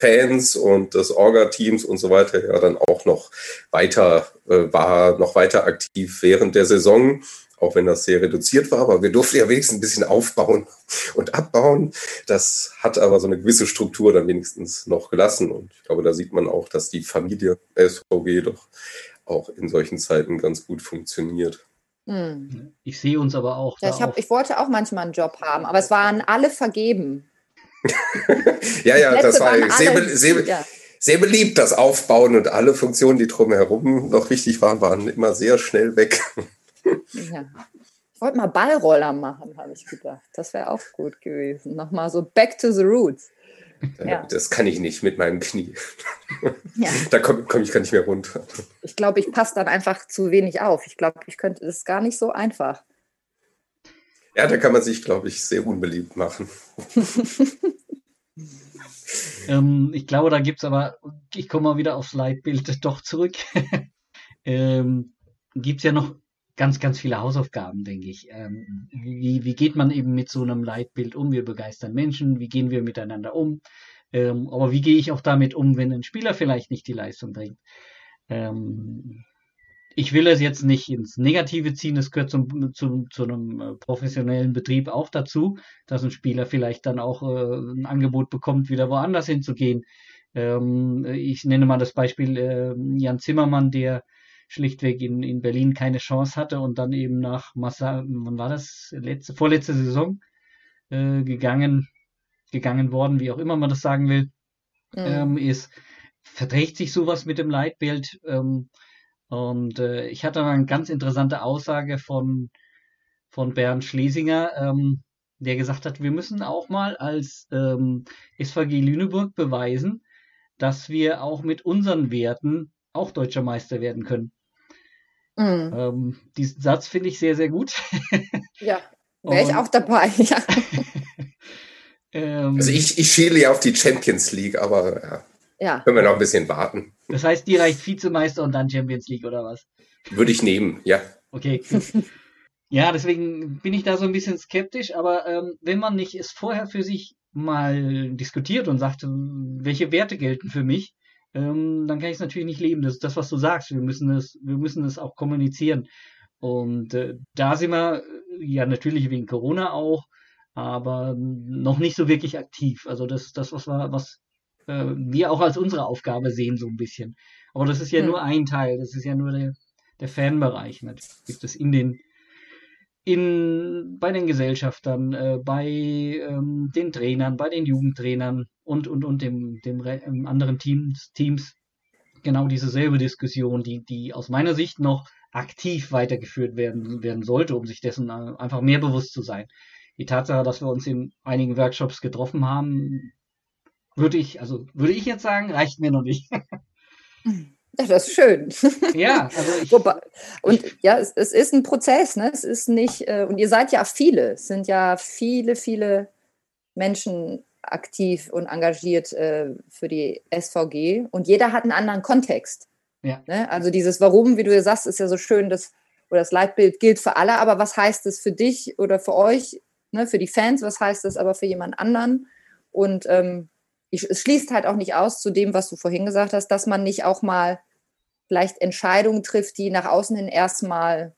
Fans 0.00 0.56
und 0.56 0.94
des 0.94 1.10
Orga-Teams 1.10 1.84
und 1.84 1.98
so 1.98 2.08
weiter 2.08 2.42
ja 2.42 2.58
dann 2.58 2.78
auch 2.78 3.04
noch 3.04 3.30
weiter, 3.70 4.32
äh, 4.48 4.72
war 4.72 5.18
noch 5.18 5.34
weiter 5.34 5.64
aktiv 5.64 6.22
während 6.22 6.54
der 6.54 6.64
Saison 6.64 7.22
auch 7.60 7.74
wenn 7.74 7.86
das 7.86 8.04
sehr 8.04 8.22
reduziert 8.22 8.70
war, 8.70 8.80
aber 8.80 9.02
wir 9.02 9.12
durften 9.12 9.36
ja 9.36 9.48
wenigstens 9.48 9.76
ein 9.76 9.80
bisschen 9.80 10.04
aufbauen 10.04 10.66
und 11.14 11.34
abbauen. 11.34 11.92
Das 12.26 12.72
hat 12.78 12.98
aber 12.98 13.20
so 13.20 13.26
eine 13.26 13.38
gewisse 13.38 13.66
Struktur 13.66 14.12
dann 14.12 14.26
wenigstens 14.26 14.86
noch 14.86 15.10
gelassen. 15.10 15.52
Und 15.52 15.70
ich 15.72 15.84
glaube, 15.84 16.02
da 16.02 16.12
sieht 16.12 16.32
man 16.32 16.48
auch, 16.48 16.68
dass 16.68 16.88
die 16.88 17.02
Familie 17.02 17.58
SVG 17.76 18.42
doch 18.42 18.68
auch 19.26 19.50
in 19.50 19.68
solchen 19.68 19.98
Zeiten 19.98 20.38
ganz 20.38 20.66
gut 20.66 20.82
funktioniert. 20.82 21.66
Hm. 22.06 22.72
Ich 22.82 22.98
sehe 22.98 23.20
uns 23.20 23.34
aber 23.34 23.56
auch. 23.56 23.78
Ja, 23.80 23.90
ich, 23.90 24.00
hab, 24.00 24.18
ich 24.18 24.30
wollte 24.30 24.58
auch 24.58 24.68
manchmal 24.68 25.04
einen 25.04 25.12
Job 25.12 25.38
haben, 25.42 25.66
aber 25.66 25.78
es 25.78 25.90
waren 25.90 26.22
alle 26.22 26.50
vergeben. 26.50 27.30
ja, 28.84 28.96
ja, 28.96 29.20
das 29.20 29.38
war 29.38 29.54
sehr, 29.70 29.92
alle, 29.92 30.16
sehr, 30.16 30.44
ja. 30.44 30.64
sehr 30.98 31.18
beliebt, 31.18 31.56
das 31.56 31.72
Aufbauen 31.72 32.36
und 32.36 32.48
alle 32.48 32.74
Funktionen, 32.74 33.18
die 33.18 33.26
drumherum 33.26 34.10
noch 34.10 34.28
wichtig 34.30 34.60
waren, 34.60 34.80
waren 34.80 35.08
immer 35.08 35.34
sehr 35.34 35.58
schnell 35.58 35.96
weg. 35.96 36.20
Ja. 37.12 37.46
Ich 38.14 38.20
wollte 38.20 38.36
mal 38.36 38.48
Ballroller 38.48 39.14
machen, 39.14 39.56
habe 39.56 39.72
ich 39.72 39.86
gedacht. 39.86 40.28
Das 40.34 40.52
wäre 40.52 40.70
auch 40.70 40.80
gut 40.92 41.20
gewesen. 41.20 41.74
Nochmal 41.74 42.10
so 42.10 42.22
back 42.22 42.58
to 42.58 42.70
the 42.70 42.82
roots. 42.82 43.30
Ja. 44.04 44.26
Das 44.28 44.50
kann 44.50 44.66
ich 44.66 44.78
nicht 44.78 45.02
mit 45.02 45.16
meinem 45.16 45.40
Knie. 45.40 45.74
Ja. 46.76 46.90
Da 47.10 47.18
komme 47.18 47.44
komm 47.44 47.62
ich 47.62 47.72
gar 47.72 47.80
nicht 47.80 47.92
mehr 47.92 48.04
runter. 48.04 48.46
Ich 48.82 48.94
glaube, 48.94 49.20
ich 49.20 49.32
passe 49.32 49.54
dann 49.54 49.68
einfach 49.68 50.06
zu 50.06 50.30
wenig 50.30 50.60
auf. 50.60 50.86
Ich 50.86 50.96
glaube, 50.96 51.20
ich 51.26 51.38
könnte, 51.38 51.64
das 51.64 51.78
ist 51.78 51.86
gar 51.86 52.00
nicht 52.00 52.18
so 52.18 52.30
einfach. 52.30 52.84
Ja, 54.36 54.46
da 54.46 54.58
kann 54.58 54.72
man 54.72 54.82
sich, 54.82 55.02
glaube 55.02 55.28
ich, 55.28 55.44
sehr 55.44 55.66
unbeliebt 55.66 56.16
machen. 56.16 56.48
ähm, 59.48 59.90
ich 59.94 60.06
glaube, 60.06 60.30
da 60.30 60.40
gibt's 60.40 60.64
aber, 60.64 60.98
ich 61.34 61.48
komme 61.48 61.70
mal 61.70 61.76
wieder 61.76 61.96
aufs 61.96 62.12
Leitbild 62.12 62.84
doch 62.84 63.00
zurück. 63.00 63.34
ähm, 64.44 65.14
gibt's 65.54 65.82
ja 65.82 65.92
noch 65.92 66.14
ganz, 66.60 66.78
ganz 66.78 67.00
viele 67.00 67.18
Hausaufgaben, 67.18 67.84
denke 67.84 68.10
ich. 68.10 68.28
Ähm, 68.30 68.86
wie, 68.92 69.44
wie 69.44 69.54
geht 69.54 69.76
man 69.76 69.90
eben 69.90 70.12
mit 70.12 70.28
so 70.28 70.42
einem 70.42 70.62
Leitbild 70.62 71.16
um? 71.16 71.32
Wir 71.32 71.42
begeistern 71.42 71.94
Menschen, 71.94 72.38
wie 72.38 72.50
gehen 72.50 72.70
wir 72.70 72.82
miteinander 72.82 73.34
um? 73.34 73.62
Ähm, 74.12 74.46
aber 74.50 74.70
wie 74.70 74.82
gehe 74.82 74.98
ich 74.98 75.10
auch 75.10 75.22
damit 75.22 75.54
um, 75.54 75.78
wenn 75.78 75.90
ein 75.90 76.02
Spieler 76.02 76.34
vielleicht 76.34 76.70
nicht 76.70 76.86
die 76.86 76.92
Leistung 76.92 77.32
bringt? 77.32 77.56
Ähm, 78.28 79.24
ich 79.96 80.12
will 80.12 80.26
es 80.26 80.38
jetzt 80.42 80.62
nicht 80.62 80.90
ins 80.90 81.16
Negative 81.16 81.72
ziehen, 81.72 81.96
es 81.96 82.10
gehört 82.10 82.28
zum, 82.28 82.74
zum, 82.74 83.10
zu 83.10 83.22
einem 83.22 83.60
äh, 83.62 83.74
professionellen 83.76 84.52
Betrieb 84.52 84.88
auch 84.88 85.08
dazu, 85.08 85.56
dass 85.86 86.04
ein 86.04 86.10
Spieler 86.10 86.44
vielleicht 86.44 86.84
dann 86.84 86.98
auch 86.98 87.22
äh, 87.22 87.54
ein 87.72 87.86
Angebot 87.86 88.28
bekommt, 88.28 88.68
wieder 88.68 88.90
woanders 88.90 89.24
hinzugehen. 89.24 89.86
Ähm, 90.34 91.06
ich 91.06 91.46
nenne 91.46 91.64
mal 91.64 91.78
das 91.78 91.94
Beispiel 91.94 92.36
äh, 92.36 92.74
Jan 92.98 93.18
Zimmermann, 93.18 93.70
der 93.70 94.04
schlichtweg 94.50 95.00
in, 95.00 95.22
in 95.22 95.40
Berlin 95.40 95.74
keine 95.74 95.98
Chance 95.98 96.34
hatte 96.34 96.58
und 96.58 96.78
dann 96.78 96.92
eben 96.92 97.20
nach 97.20 97.54
Massa, 97.54 98.02
wann 98.06 98.36
war 98.36 98.48
das? 98.48 98.88
Letzte, 98.90 99.32
vorletzte 99.32 99.74
Saison 99.74 100.20
äh, 100.90 101.22
gegangen, 101.22 101.88
gegangen 102.50 102.90
worden, 102.90 103.20
wie 103.20 103.30
auch 103.30 103.38
immer 103.38 103.56
man 103.56 103.70
das 103.70 103.80
sagen 103.80 104.08
will, 104.08 104.24
mhm. 104.92 105.04
ähm, 105.06 105.38
ist, 105.38 105.70
verträgt 106.22 106.76
sich 106.76 106.92
sowas 106.92 107.26
mit 107.26 107.38
dem 107.38 107.48
Leitbild? 107.48 108.18
Ähm, 108.26 108.70
und 109.28 109.78
äh, 109.78 110.08
ich 110.08 110.24
hatte 110.24 110.44
eine 110.44 110.66
ganz 110.66 110.88
interessante 110.88 111.42
Aussage 111.42 111.98
von, 111.98 112.50
von 113.28 113.54
Bernd 113.54 113.84
Schlesinger, 113.84 114.50
ähm, 114.56 115.04
der 115.38 115.54
gesagt 115.54 115.86
hat, 115.86 116.02
wir 116.02 116.10
müssen 116.10 116.42
auch 116.42 116.68
mal 116.68 116.96
als 116.96 117.46
ähm, 117.52 118.04
SVG 118.36 118.80
Lüneburg 118.80 119.36
beweisen, 119.36 120.02
dass 120.58 120.88
wir 120.88 121.22
auch 121.22 121.42
mit 121.42 121.62
unseren 121.62 122.10
Werten 122.10 122.72
auch 122.92 123.12
deutscher 123.12 123.42
Meister 123.42 123.80
werden 123.80 124.04
können. 124.04 124.32
Mhm. 125.36 125.72
Ähm, 125.74 126.20
diesen 126.36 126.60
Satz 126.60 126.86
finde 126.86 127.08
ich 127.08 127.18
sehr, 127.18 127.34
sehr 127.36 127.48
gut. 127.48 127.72
ja, 128.60 128.80
wäre 129.22 129.42
ich 129.42 129.54
auch 129.54 129.68
dabei. 129.68 130.10
Ja. 130.18 130.42
ähm, 132.12 132.56
also 132.56 132.70
ich, 132.70 132.98
ich 132.98 133.12
schiele 133.12 133.38
ja 133.38 133.50
auf 133.50 133.60
die 133.60 133.74
Champions 133.74 134.32
League, 134.32 134.58
aber 134.60 135.02
ja. 135.02 135.24
Ja. 135.60 135.80
Können 135.80 135.96
wir 135.96 136.02
noch 136.02 136.14
ein 136.14 136.18
bisschen 136.18 136.48
warten. 136.48 136.94
Das 137.08 137.22
heißt, 137.22 137.46
die 137.46 137.56
reicht 137.56 137.86
Vizemeister 137.86 138.42
und 138.42 138.52
dann 138.52 138.70
Champions 138.70 139.08
League 139.08 139.26
oder 139.26 139.44
was? 139.44 139.66
Würde 140.10 140.32
ich 140.32 140.42
nehmen, 140.42 140.80
ja. 140.84 141.02
Okay. 141.32 141.62
ja, 142.70 142.90
deswegen 142.92 143.60
bin 143.60 143.74
ich 143.74 143.82
da 143.82 143.98
so 143.98 144.06
ein 144.06 144.12
bisschen 144.12 144.38
skeptisch, 144.38 144.94
aber 144.94 145.26
ähm, 145.26 145.58
wenn 145.60 145.78
man 145.78 145.96
nicht 145.96 146.14
es 146.14 146.30
vorher 146.30 146.66
für 146.66 146.82
sich 146.82 147.14
mal 147.32 148.10
diskutiert 148.12 148.68
und 148.68 148.78
sagt, 148.78 149.02
welche 149.04 149.92
Werte 149.92 150.16
gelten 150.16 150.48
für 150.48 150.64
mich, 150.64 150.94
ähm, 151.34 151.86
dann 151.86 151.98
kann 151.98 152.08
ich 152.08 152.14
es 152.14 152.20
natürlich 152.20 152.46
nicht 152.46 152.60
leben. 152.60 152.82
Das 152.82 152.94
ist 152.94 153.04
das, 153.04 153.16
was 153.16 153.28
du 153.28 153.36
sagst. 153.36 153.70
Wir 153.70 153.80
müssen 153.80 154.10
es, 154.10 154.38
wir 154.42 154.56
müssen 154.56 154.84
es 154.84 154.98
auch 154.98 155.14
kommunizieren. 155.14 155.86
Und 156.38 156.94
äh, 156.94 157.14
da 157.34 157.56
sind 157.56 157.70
wir 157.70 158.02
ja 158.40 158.66
natürlich 158.66 159.10
wegen 159.10 159.26
Corona 159.26 159.72
auch, 159.72 160.06
aber 160.54 161.14
noch 161.16 161.78
nicht 161.78 161.96
so 161.96 162.08
wirklich 162.08 162.38
aktiv. 162.38 162.86
Also 162.86 163.06
das, 163.06 163.32
das 163.32 163.52
was 163.52 163.66
wir, 163.66 163.92
was 163.92 164.18
äh, 164.66 164.86
wir 164.96 165.30
auch 165.30 165.40
als 165.40 165.56
unsere 165.56 165.84
Aufgabe 165.84 166.30
sehen, 166.30 166.56
so 166.56 166.66
ein 166.66 166.76
bisschen. 166.76 167.14
Aber 167.54 167.66
das 167.66 167.80
ist 167.80 167.92
ja 167.92 168.00
hm. 168.00 168.06
nur 168.06 168.22
ein 168.22 168.46
Teil, 168.46 168.78
das 168.78 168.94
ist 168.94 169.04
ja 169.04 169.14
nur 169.14 169.32
der, 169.32 169.52
der 170.00 170.08
Fanbereich. 170.08 170.82
Natürlich 170.82 171.24
gibt 171.26 171.44
es 171.44 171.54
in 171.54 171.72
den 171.72 171.98
in, 173.12 173.98
bei 173.98 174.12
den 174.12 174.26
Gesellschaftern, 174.26 175.12
äh, 175.12 175.38
bei 175.42 175.66
ähm, 175.66 176.70
den 176.74 176.92
Trainern, 176.92 177.36
bei 177.36 177.48
den 177.48 177.66
Jugendtrainern 177.66 178.46
und, 178.64 178.88
und, 178.88 179.04
und 179.04 179.22
dem, 179.22 179.60
dem, 179.64 179.82
dem 179.82 180.26
anderen 180.26 180.58
Teams, 180.58 181.10
Teams 181.12 181.54
genau 182.22 182.48
dieselbe 182.48 182.98
Diskussion, 182.98 183.62
die, 183.62 183.82
die 183.84 184.14
aus 184.14 184.28
meiner 184.28 184.54
Sicht 184.54 184.78
noch 184.78 185.08
aktiv 185.32 185.92
weitergeführt 185.92 186.56
werden, 186.56 187.02
werden 187.02 187.22
sollte, 187.22 187.56
um 187.56 187.66
sich 187.66 187.80
dessen 187.80 188.08
äh, 188.08 188.34
einfach 188.38 188.60
mehr 188.60 188.78
bewusst 188.78 189.12
zu 189.12 189.22
sein. 189.22 189.46
Die 189.98 190.06
Tatsache, 190.06 190.42
dass 190.42 190.60
wir 190.62 190.68
uns 190.68 190.86
in 190.86 191.12
einigen 191.24 191.56
Workshops 191.56 192.00
getroffen 192.00 192.44
haben, 192.44 193.12
würde 193.96 194.18
ich, 194.18 194.40
also 194.40 194.66
würde 194.72 194.92
ich 194.92 195.04
jetzt 195.04 195.22
sagen, 195.22 195.50
reicht 195.50 195.80
mir 195.80 195.90
noch 195.90 196.02
nicht. 196.02 196.30
Ja, 197.80 197.86
das 197.86 198.08
ist 198.08 198.14
schön. 198.14 198.48
Ja, 198.94 199.28
also 199.36 199.52
ich, 199.62 199.72
und 200.42 200.64
ja, 200.82 200.98
es, 200.98 201.12
es, 201.14 201.32
ist 201.32 201.52
ein 201.52 201.62
Prozess, 201.62 202.16
ne? 202.16 202.30
Es 202.32 202.44
ist 202.44 202.68
nicht, 202.68 203.08
äh, 203.08 203.26
und 203.28 203.38
ihr 203.38 203.48
seid 203.48 203.72
ja 203.72 203.84
viele, 203.84 204.32
es 204.32 204.46
sind 204.46 204.66
ja 204.66 204.96
viele, 204.96 205.56
viele 205.56 206.08
Menschen 206.74 207.44
aktiv 207.62 208.30
und 208.32 208.46
engagiert 208.46 209.12
äh, 209.12 209.50
für 209.68 209.88
die 209.88 210.22
SVG 210.34 211.06
und 211.10 211.28
jeder 211.28 211.52
hat 211.52 211.64
einen 211.64 211.72
anderen 211.72 212.02
Kontext. 212.02 212.68
Ja. 213.02 213.22
Ne? 213.26 213.50
Also 213.50 213.70
dieses 213.70 214.00
Warum, 214.00 214.36
wie 214.36 214.44
du 214.44 214.54
ja 214.54 214.62
sagst, 214.62 214.86
ist 214.86 214.98
ja 214.98 215.08
so 215.08 215.16
schön, 215.16 215.50
dass, 215.50 215.72
oder 216.10 216.20
das 216.20 216.32
Leitbild 216.32 216.80
gilt 216.80 216.98
für 216.98 217.16
alle, 217.16 217.38
aber 217.38 217.58
was 217.58 217.76
heißt 217.76 218.06
es 218.06 218.20
für 218.20 218.32
dich 218.32 218.78
oder 218.78 218.98
für 218.98 219.14
euch, 219.14 219.60
ne? 219.92 220.06
für 220.06 220.18
die 220.18 220.26
Fans, 220.26 220.62
was 220.62 220.80
heißt 220.80 221.04
es 221.04 221.16
aber 221.16 221.34
für 221.34 221.46
jemand 221.46 221.78
anderen? 221.78 222.28
Und 222.72 223.06
ähm, 223.08 223.48
ich, 223.90 224.08
es 224.08 224.20
schließt 224.20 224.50
halt 224.50 224.66
auch 224.66 224.76
nicht 224.76 224.94
aus 224.94 225.20
zu 225.20 225.30
dem, 225.30 225.54
was 225.54 225.68
du 225.68 225.76
vorhin 225.76 226.06
gesagt 226.06 226.32
hast, 226.32 226.48
dass 226.48 226.66
man 226.66 226.82
nicht 226.82 227.04
auch 227.04 227.22
mal 227.22 227.60
vielleicht 228.30 228.62
Entscheidungen 228.62 229.24
trifft, 229.24 229.58
die 229.58 229.70
nach 229.70 229.86
außen 229.86 230.16
hin 230.16 230.28
erstmal 230.28 231.12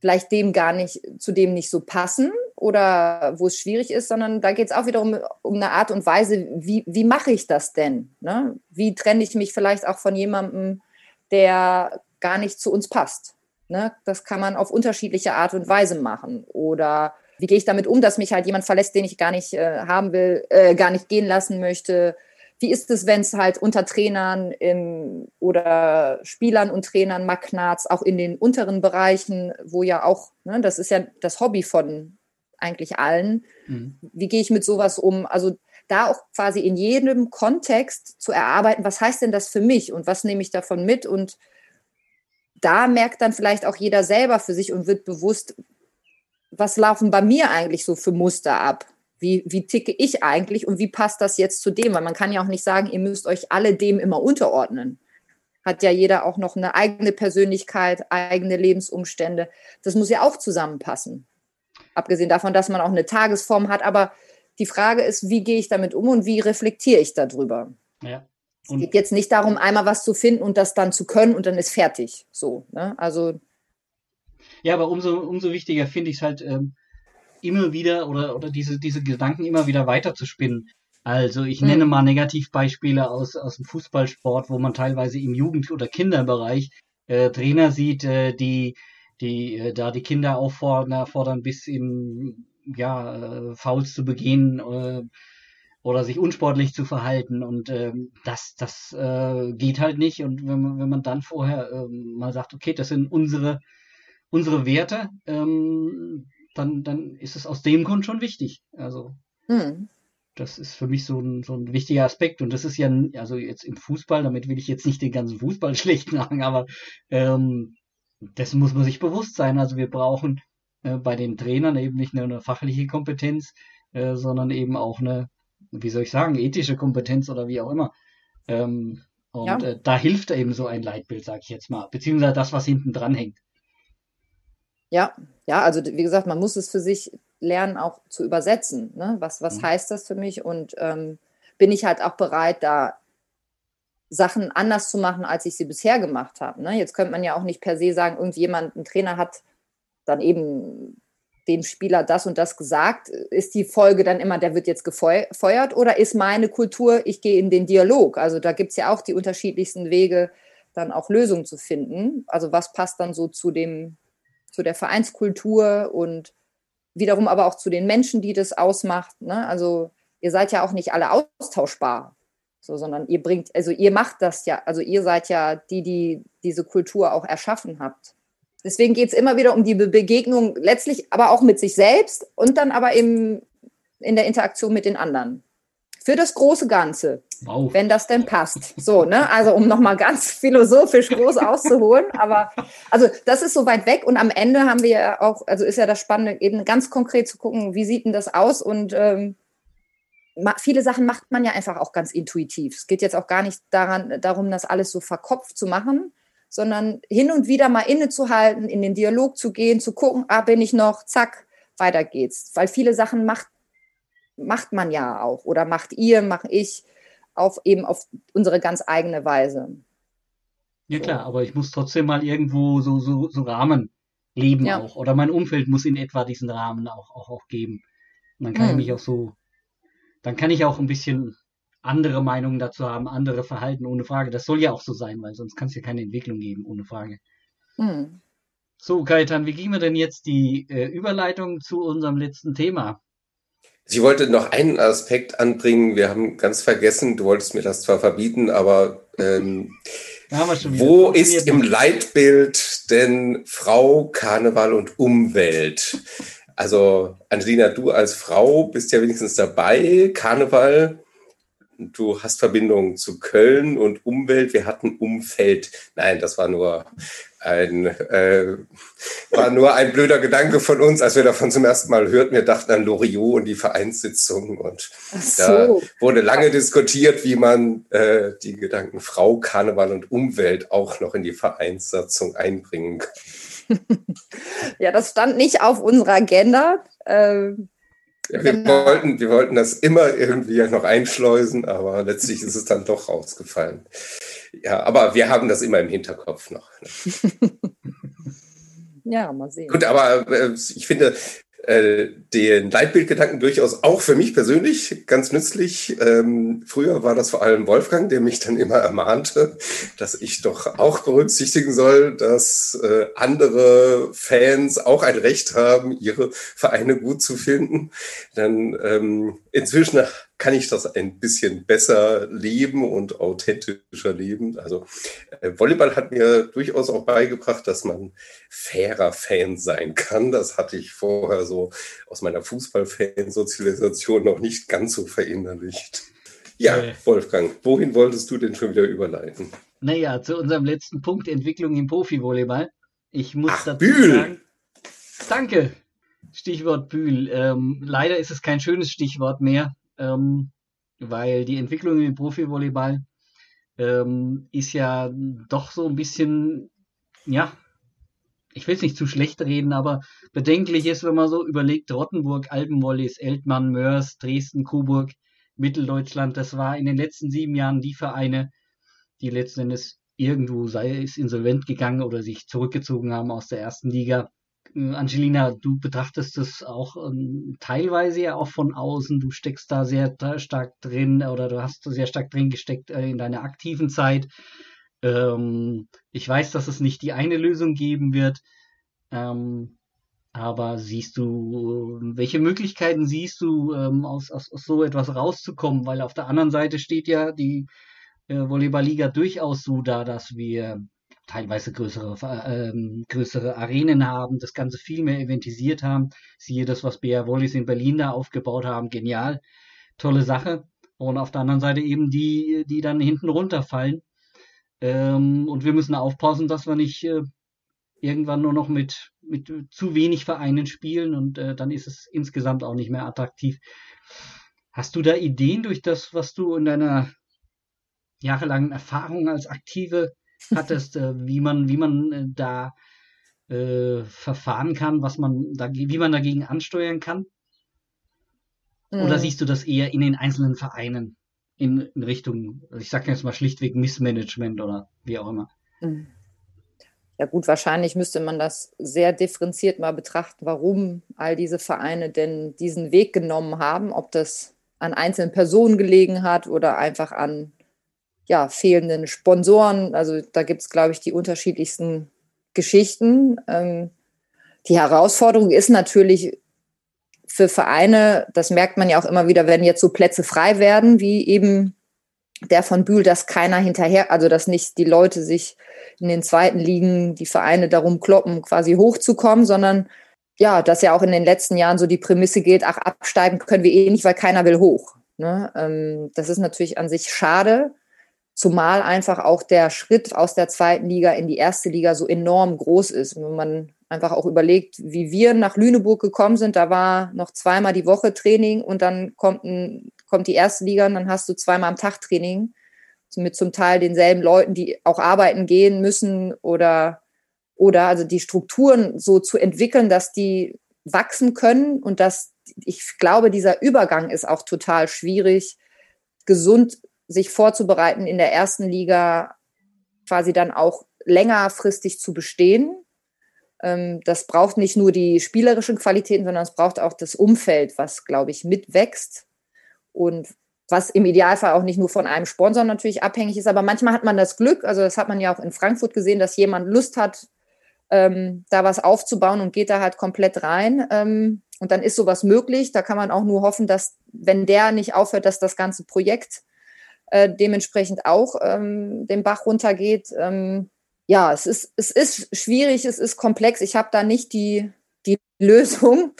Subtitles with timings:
[0.00, 4.42] vielleicht dem gar nicht, zu dem nicht so passen oder wo es schwierig ist, sondern
[4.42, 7.46] da geht es auch wieder um, um eine Art und Weise, wie, wie mache ich
[7.46, 8.14] das denn?
[8.20, 8.54] Ne?
[8.68, 10.82] Wie trenne ich mich vielleicht auch von jemandem,
[11.30, 13.34] der gar nicht zu uns passt?
[13.68, 13.92] Ne?
[14.04, 16.44] Das kann man auf unterschiedliche Art und Weise machen.
[16.48, 19.54] Oder wie gehe ich damit um, dass mich halt jemand verlässt, den ich gar nicht
[19.54, 22.14] äh, haben will, äh, gar nicht gehen lassen möchte?
[22.60, 28.02] Wie ist es, wenn es halt unter Trainern im, oder Spielern und Trainern knarzt, auch
[28.02, 32.18] in den unteren Bereichen, wo ja auch, ne, das ist ja das Hobby von
[32.58, 33.46] eigentlich allen.
[33.66, 33.98] Mhm.
[34.02, 35.26] Wie gehe ich mit sowas um?
[35.26, 35.56] Also
[35.88, 40.06] da auch quasi in jedem Kontext zu erarbeiten, was heißt denn das für mich und
[40.06, 41.06] was nehme ich davon mit?
[41.06, 41.36] Und
[42.54, 45.56] da merkt dann vielleicht auch jeder selber für sich und wird bewusst,
[46.50, 48.86] was laufen bei mir eigentlich so für Muster ab?
[49.20, 51.94] Wie, wie ticke ich eigentlich und wie passt das jetzt zu dem?
[51.94, 54.98] Weil man kann ja auch nicht sagen, ihr müsst euch alle dem immer unterordnen.
[55.64, 59.50] Hat ja jeder auch noch eine eigene Persönlichkeit, eigene Lebensumstände.
[59.82, 61.26] Das muss ja auch zusammenpassen.
[61.94, 63.82] Abgesehen davon, dass man auch eine Tagesform hat.
[63.82, 64.12] Aber
[64.58, 67.72] die Frage ist, wie gehe ich damit um und wie reflektiere ich darüber?
[68.02, 68.26] Ja.
[68.62, 71.44] es geht jetzt nicht darum, einmal was zu finden und das dann zu können und
[71.44, 72.26] dann ist fertig.
[72.32, 72.94] So, ne?
[72.98, 73.38] Also
[74.62, 76.74] ja, aber umso, umso wichtiger finde ich es halt ähm,
[77.42, 80.68] immer wieder oder, oder diese, diese Gedanken immer wieder weiter zu spinnen.
[81.02, 81.68] Also ich mhm.
[81.68, 86.70] nenne mal Negativbeispiele aus, aus dem Fußballsport, wo man teilweise im Jugend- oder Kinderbereich
[87.06, 88.76] äh, Trainer sieht, äh, die,
[89.20, 95.02] die äh, da die Kinder auffordern, fordern, bis in ja, äh, Fouls zu begehen äh,
[95.82, 97.42] oder sich unsportlich zu verhalten.
[97.42, 100.22] Und ähm, das, das äh, geht halt nicht.
[100.22, 103.60] Und wenn man, wenn man dann vorher äh, mal sagt, okay, das sind unsere
[104.30, 106.26] unsere Werte, ähm,
[106.60, 108.62] dann, dann ist es aus dem Grund schon wichtig.
[108.76, 109.14] Also
[109.46, 109.88] hm.
[110.34, 112.42] das ist für mich so ein, so ein wichtiger Aspekt.
[112.42, 115.38] Und das ist ja, also jetzt im Fußball, damit will ich jetzt nicht den ganzen
[115.38, 116.66] Fußball schlecht machen, aber
[117.10, 117.74] ähm,
[118.20, 119.58] dessen muss man sich bewusst sein.
[119.58, 120.40] Also wir brauchen
[120.82, 123.52] äh, bei den Trainern eben nicht nur eine fachliche Kompetenz,
[123.92, 125.28] äh, sondern eben auch eine
[125.72, 127.92] wie soll ich sagen, ethische Kompetenz oder wie auch immer.
[128.48, 129.02] Ähm,
[129.32, 129.58] und Ja.
[129.58, 132.92] äh, da hilft eben so ein Leitbild, sage ich jetzt mal, beziehungsweise das, was hinten
[132.92, 133.38] dran hängt.
[134.90, 135.14] Ja,
[135.46, 138.92] ja, also wie gesagt, man muss es für sich lernen, auch zu übersetzen.
[138.94, 139.16] Ne?
[139.20, 139.62] Was, was Mhm.
[139.62, 140.44] heißt das für mich?
[140.44, 141.18] Und ähm,
[141.58, 142.98] bin ich halt auch bereit, da
[144.10, 146.60] Sachen anders zu machen, als ich sie bisher gemacht habe.
[146.62, 146.76] Ne?
[146.76, 149.42] Jetzt könnte man ja auch nicht per se sagen, irgendjemand, ein Trainer hat
[150.04, 151.00] dann eben
[151.46, 153.08] dem Spieler das und das gesagt.
[153.08, 157.20] Ist die Folge dann immer, der wird jetzt gefeu- gefeuert oder ist meine Kultur, ich
[157.20, 158.18] gehe in den Dialog?
[158.18, 160.30] Also da gibt es ja auch die unterschiedlichsten Wege,
[160.74, 162.24] dann auch Lösungen zu finden.
[162.26, 163.96] Also was passt dann so zu dem,
[164.50, 166.34] zu der Vereinskultur und
[166.94, 169.20] wiederum aber auch zu den Menschen, die das ausmacht.
[169.20, 169.46] Ne?
[169.46, 169.90] Also
[170.20, 172.16] ihr seid ja auch nicht alle austauschbar,
[172.60, 176.24] so, sondern ihr bringt, also ihr macht das ja, also ihr seid ja die, die
[176.42, 178.14] diese Kultur auch erschaffen habt.
[178.62, 182.26] Deswegen geht es immer wieder um die Be Begegnung, letztlich aber auch mit sich selbst
[182.34, 183.40] und dann aber eben
[184.00, 185.42] in der Interaktion mit den anderen.
[186.04, 187.72] Für das große Ganze Wow.
[187.72, 188.74] wenn das denn passt.
[188.76, 189.30] So, ne?
[189.30, 192.50] Also um nochmal ganz philosophisch groß auszuholen, aber
[192.90, 195.76] also das ist so weit weg und am Ende haben wir ja auch, also ist
[195.76, 199.36] ja das Spannende, eben ganz konkret zu gucken, wie sieht denn das aus und ähm,
[200.58, 202.76] viele Sachen macht man ja einfach auch ganz intuitiv.
[202.76, 206.12] Es geht jetzt auch gar nicht daran, darum, das alles so verkopft zu machen,
[206.48, 210.60] sondern hin und wieder mal innezuhalten, in den Dialog zu gehen, zu gucken, ah, bin
[210.60, 211.46] ich noch, zack,
[211.78, 212.52] weiter geht's.
[212.54, 213.46] Weil viele Sachen macht,
[214.44, 216.84] macht man ja auch oder macht ihr, mache ich
[217.34, 219.68] auf eben auf unsere ganz eigene Weise.
[220.88, 223.90] Ja klar, aber ich muss trotzdem mal irgendwo so, so, so Rahmen
[224.34, 224.78] leben Ja.
[224.78, 224.96] auch.
[224.96, 227.80] Oder mein Umfeld muss in etwa diesen Rahmen auch, auch, auch geben.
[228.38, 228.76] Und dann kann ich Hm.
[228.76, 229.32] mich auch so,
[230.22, 231.36] dann kann ich auch ein bisschen
[231.82, 234.30] andere Meinungen dazu haben, andere Verhalten, ohne Frage.
[234.30, 236.84] Das soll ja auch so sein, weil sonst kann es ja keine Entwicklung geben, ohne
[236.84, 237.18] Frage.
[237.76, 238.20] Hm.
[238.78, 243.00] So, Gaetan, wie kriegen wir denn jetzt die äh, Überleitung zu unserem letzten Thema?
[243.92, 245.96] Ich wollte noch einen Aspekt anbringen.
[245.96, 249.76] Wir haben ganz vergessen, du wolltest mir das zwar verbieten, aber ähm,
[250.30, 255.98] wo ist im Leitbild denn Frau, Karneval und Umwelt?
[256.54, 260.12] Also Angelina, du als Frau bist ja wenigstens dabei.
[260.14, 261.02] Karneval,
[261.78, 264.52] du hast Verbindung zu Köln und Umwelt.
[264.52, 265.72] Wir hatten Umfeld.
[265.96, 266.84] Nein, das war nur
[267.40, 268.56] ein äh,
[269.30, 272.34] war nur ein blöder Gedanke von uns, als wir davon zum ersten Mal hörten.
[272.34, 275.82] Wir dachten an Loriot und die Vereinssitzung und Ach da so.
[276.00, 281.22] wurde lange diskutiert, wie man äh, die Gedanken Frau, Karneval und Umwelt auch noch in
[281.22, 283.10] die Vereinssatzung einbringen kann.
[284.78, 286.82] Ja, das stand nicht auf unserer Agenda.
[287.06, 287.68] Ähm,
[288.32, 288.84] Ja, wir, Genau.
[288.84, 293.86] wollten, wir wollten das immer irgendwie noch einschleusen, aber letztlich ist es dann doch rausgefallen.
[294.62, 296.68] Ja, aber wir haben das immer im Hinterkopf noch.
[296.80, 297.50] ne?
[299.04, 299.68] ja, mal sehen.
[299.68, 301.14] Gut, aber äh, ich finde
[301.70, 305.96] äh, den Leitbildgedanken durchaus auch für mich persönlich ganz nützlich.
[306.00, 309.56] Ähm, früher war das vor allem Wolfgang, der mich dann immer ermahnte,
[309.96, 316.30] dass ich doch auch berücksichtigen soll, dass äh, andere Fans auch ein Recht haben, ihre
[316.32, 317.92] Vereine gut zu finden.
[318.34, 320.04] Dann ähm, inzwischen
[320.40, 324.58] kann ich das ein bisschen besser leben und authentischer leben.
[324.58, 324.86] Also
[325.42, 328.12] äh, Volleyball hat mir durchaus auch beigebracht, dass man
[328.48, 330.32] fairer Fan sein kann.
[330.32, 331.70] Das hatte ich vorher so
[332.06, 336.04] aus meiner Fußball-Fan-Sozialisation noch nicht ganz so verinnerlicht.
[336.56, 336.82] Ja.
[337.04, 339.50] Wolfgang, wohin wolltest du denn schon wieder überleiten?
[339.82, 342.70] Naja, zu unserem letzten Punkt, Entwicklung im Profivolleyball.
[343.10, 344.14] Ich muss Ach, dazu Bühl.
[344.14, 344.40] sagen,
[345.28, 345.70] danke.
[346.32, 347.28] Stichwort Bühl.
[347.30, 350.50] Ähm, leider ist es kein schönes Stichwort mehr, ähm,
[350.98, 353.00] weil die Entwicklung im Profivolleyball
[353.78, 355.10] ähm, ist ja
[355.48, 356.70] doch so ein bisschen,
[357.26, 357.52] ja,
[358.52, 360.00] ich will es nicht zu schlecht reden, aber
[360.32, 365.12] bedenklich ist, wenn man so überlegt, Rottenburg, Alpenwollis, Eltmann, Mörs, Dresden, Coburg,
[365.56, 368.50] Mitteldeutschland, das war in den letzten sieben Jahren die Vereine,
[369.20, 373.90] die letzten Endes irgendwo sei es insolvent gegangen oder sich zurückgezogen haben aus der ersten
[373.90, 374.28] Liga.
[374.74, 379.20] Äh, Angelina, du betrachtest das auch ähm, teilweise ja auch von außen.
[379.20, 383.18] Du steckst da sehr stark drin oder du hast sehr stark drin gesteckt äh, in
[383.18, 384.28] deiner aktiven Zeit.
[385.02, 388.40] Ähm, ich weiß, dass es nicht die eine Lösung geben wird.
[389.10, 389.76] Ähm,
[390.32, 395.86] aber siehst du, welche Möglichkeiten siehst du, ähm, aus, aus, aus so etwas rauszukommen?
[395.86, 397.66] Weil auf der anderen Seite steht ja die
[398.28, 400.80] äh, Volleyballliga durchaus so da, dass wir
[401.30, 402.16] teilweise größere,
[402.46, 406.10] ähm, größere Arenen haben, das Ganze viel mehr eventisiert haben.
[406.38, 409.40] Siehe das, was BR Volleys in Berlin da aufgebaut haben, genial,
[409.96, 410.64] tolle Sache.
[410.98, 414.02] Und auf der anderen Seite eben die, die dann hinten runterfallen.
[414.80, 417.22] Ähm, und wir müssen aufpassen, dass wir nicht äh,
[418.00, 422.64] irgendwann nur noch mit, mit zu wenig Vereinen spielen und äh, dann ist es insgesamt
[422.64, 423.58] auch nicht mehr attraktiv.
[424.72, 427.10] Hast du da Ideen durch das, was du in deiner
[428.22, 430.12] jahrelangen Erfahrung als Aktive
[430.54, 432.74] hattest, äh, wie man, wie man äh, da
[433.48, 437.26] äh, verfahren kann, was man da, wie man dagegen ansteuern kann?
[438.92, 439.20] Oder Mhm.
[439.20, 441.16] siehst du das eher in den einzelnen Vereinen
[441.56, 445.48] in, in Richtung, ich sag jetzt mal schlichtweg Missmanagement oder wie auch immer?
[445.80, 446.06] Mhm.
[447.18, 452.56] Ja gut, wahrscheinlich müsste man das sehr differenziert mal betrachten, warum all diese Vereine denn
[452.56, 457.52] diesen Weg genommen haben, ob das an einzelnen Personen gelegen hat oder einfach an
[458.30, 459.96] ja, fehlenden Sponsoren.
[459.96, 462.12] Also da gibt es, glaube ich, die unterschiedlichsten
[462.54, 463.38] Geschichten.
[463.48, 463.90] Ähm,
[464.68, 466.38] die Herausforderung ist natürlich
[467.26, 471.00] für Vereine, das merkt man ja auch immer wieder, wenn jetzt so Plätze frei werden,
[471.00, 471.74] wie eben
[472.40, 475.56] der von Bühl, dass keiner hinterher, also dass nicht die Leute sich
[475.98, 479.88] in den zweiten Ligen, die Vereine darum kloppen, quasi hochzukommen, sondern
[480.38, 483.64] ja, dass ja auch in den letzten Jahren so die Prämisse gilt, ach, absteigen können
[483.64, 484.94] wir eh nicht, weil keiner will hoch.
[485.16, 485.50] Ne?
[485.56, 487.74] Ähm, das ist natürlich an sich schade,
[488.34, 492.56] zumal einfach auch der Schritt aus der zweiten Liga in die erste Liga so enorm
[492.56, 493.14] groß ist.
[493.14, 497.32] Und wenn man einfach auch überlegt, wie wir nach Lüneburg gekommen sind, da war noch
[497.32, 501.28] zweimal die Woche Training und dann kommt, ein, kommt die erste Liga und dann hast
[501.28, 502.54] du zweimal am Tag Training
[503.16, 507.02] mit zum Teil denselben Leuten, die auch arbeiten gehen müssen oder,
[507.56, 513.30] oder also die Strukturen so zu entwickeln, dass die wachsen können und dass ich glaube,
[513.30, 515.58] dieser Übergang ist auch total schwierig,
[516.26, 516.78] gesund
[517.10, 519.34] sich vorzubereiten, in der ersten Liga
[520.06, 522.84] quasi dann auch längerfristig zu bestehen.
[523.62, 528.04] Ähm, das braucht nicht nur die spielerischen Qualitäten, sondern es braucht auch das Umfeld, was,
[528.04, 529.26] glaube ich, mitwächst
[529.92, 530.28] und
[530.68, 533.48] was im Idealfall auch nicht nur von einem Sponsor natürlich abhängig ist.
[533.48, 536.20] Aber manchmal hat man das Glück, also das hat man ja auch in Frankfurt gesehen,
[536.20, 537.26] dass jemand Lust hat,
[537.90, 540.86] ähm, da was aufzubauen und geht da halt komplett rein.
[540.92, 542.70] Ähm, und dann ist sowas möglich.
[542.70, 546.44] Da kann man auch nur hoffen, dass, wenn der nicht aufhört, dass das ganze Projekt
[547.10, 550.08] äh, dementsprechend auch ähm, den Bach runtergeht.
[550.18, 550.70] Ähm,
[551.06, 553.60] ja, es ist, es ist schwierig, es ist komplex.
[553.60, 554.72] Ich habe da nicht die,
[555.06, 556.12] die Lösung.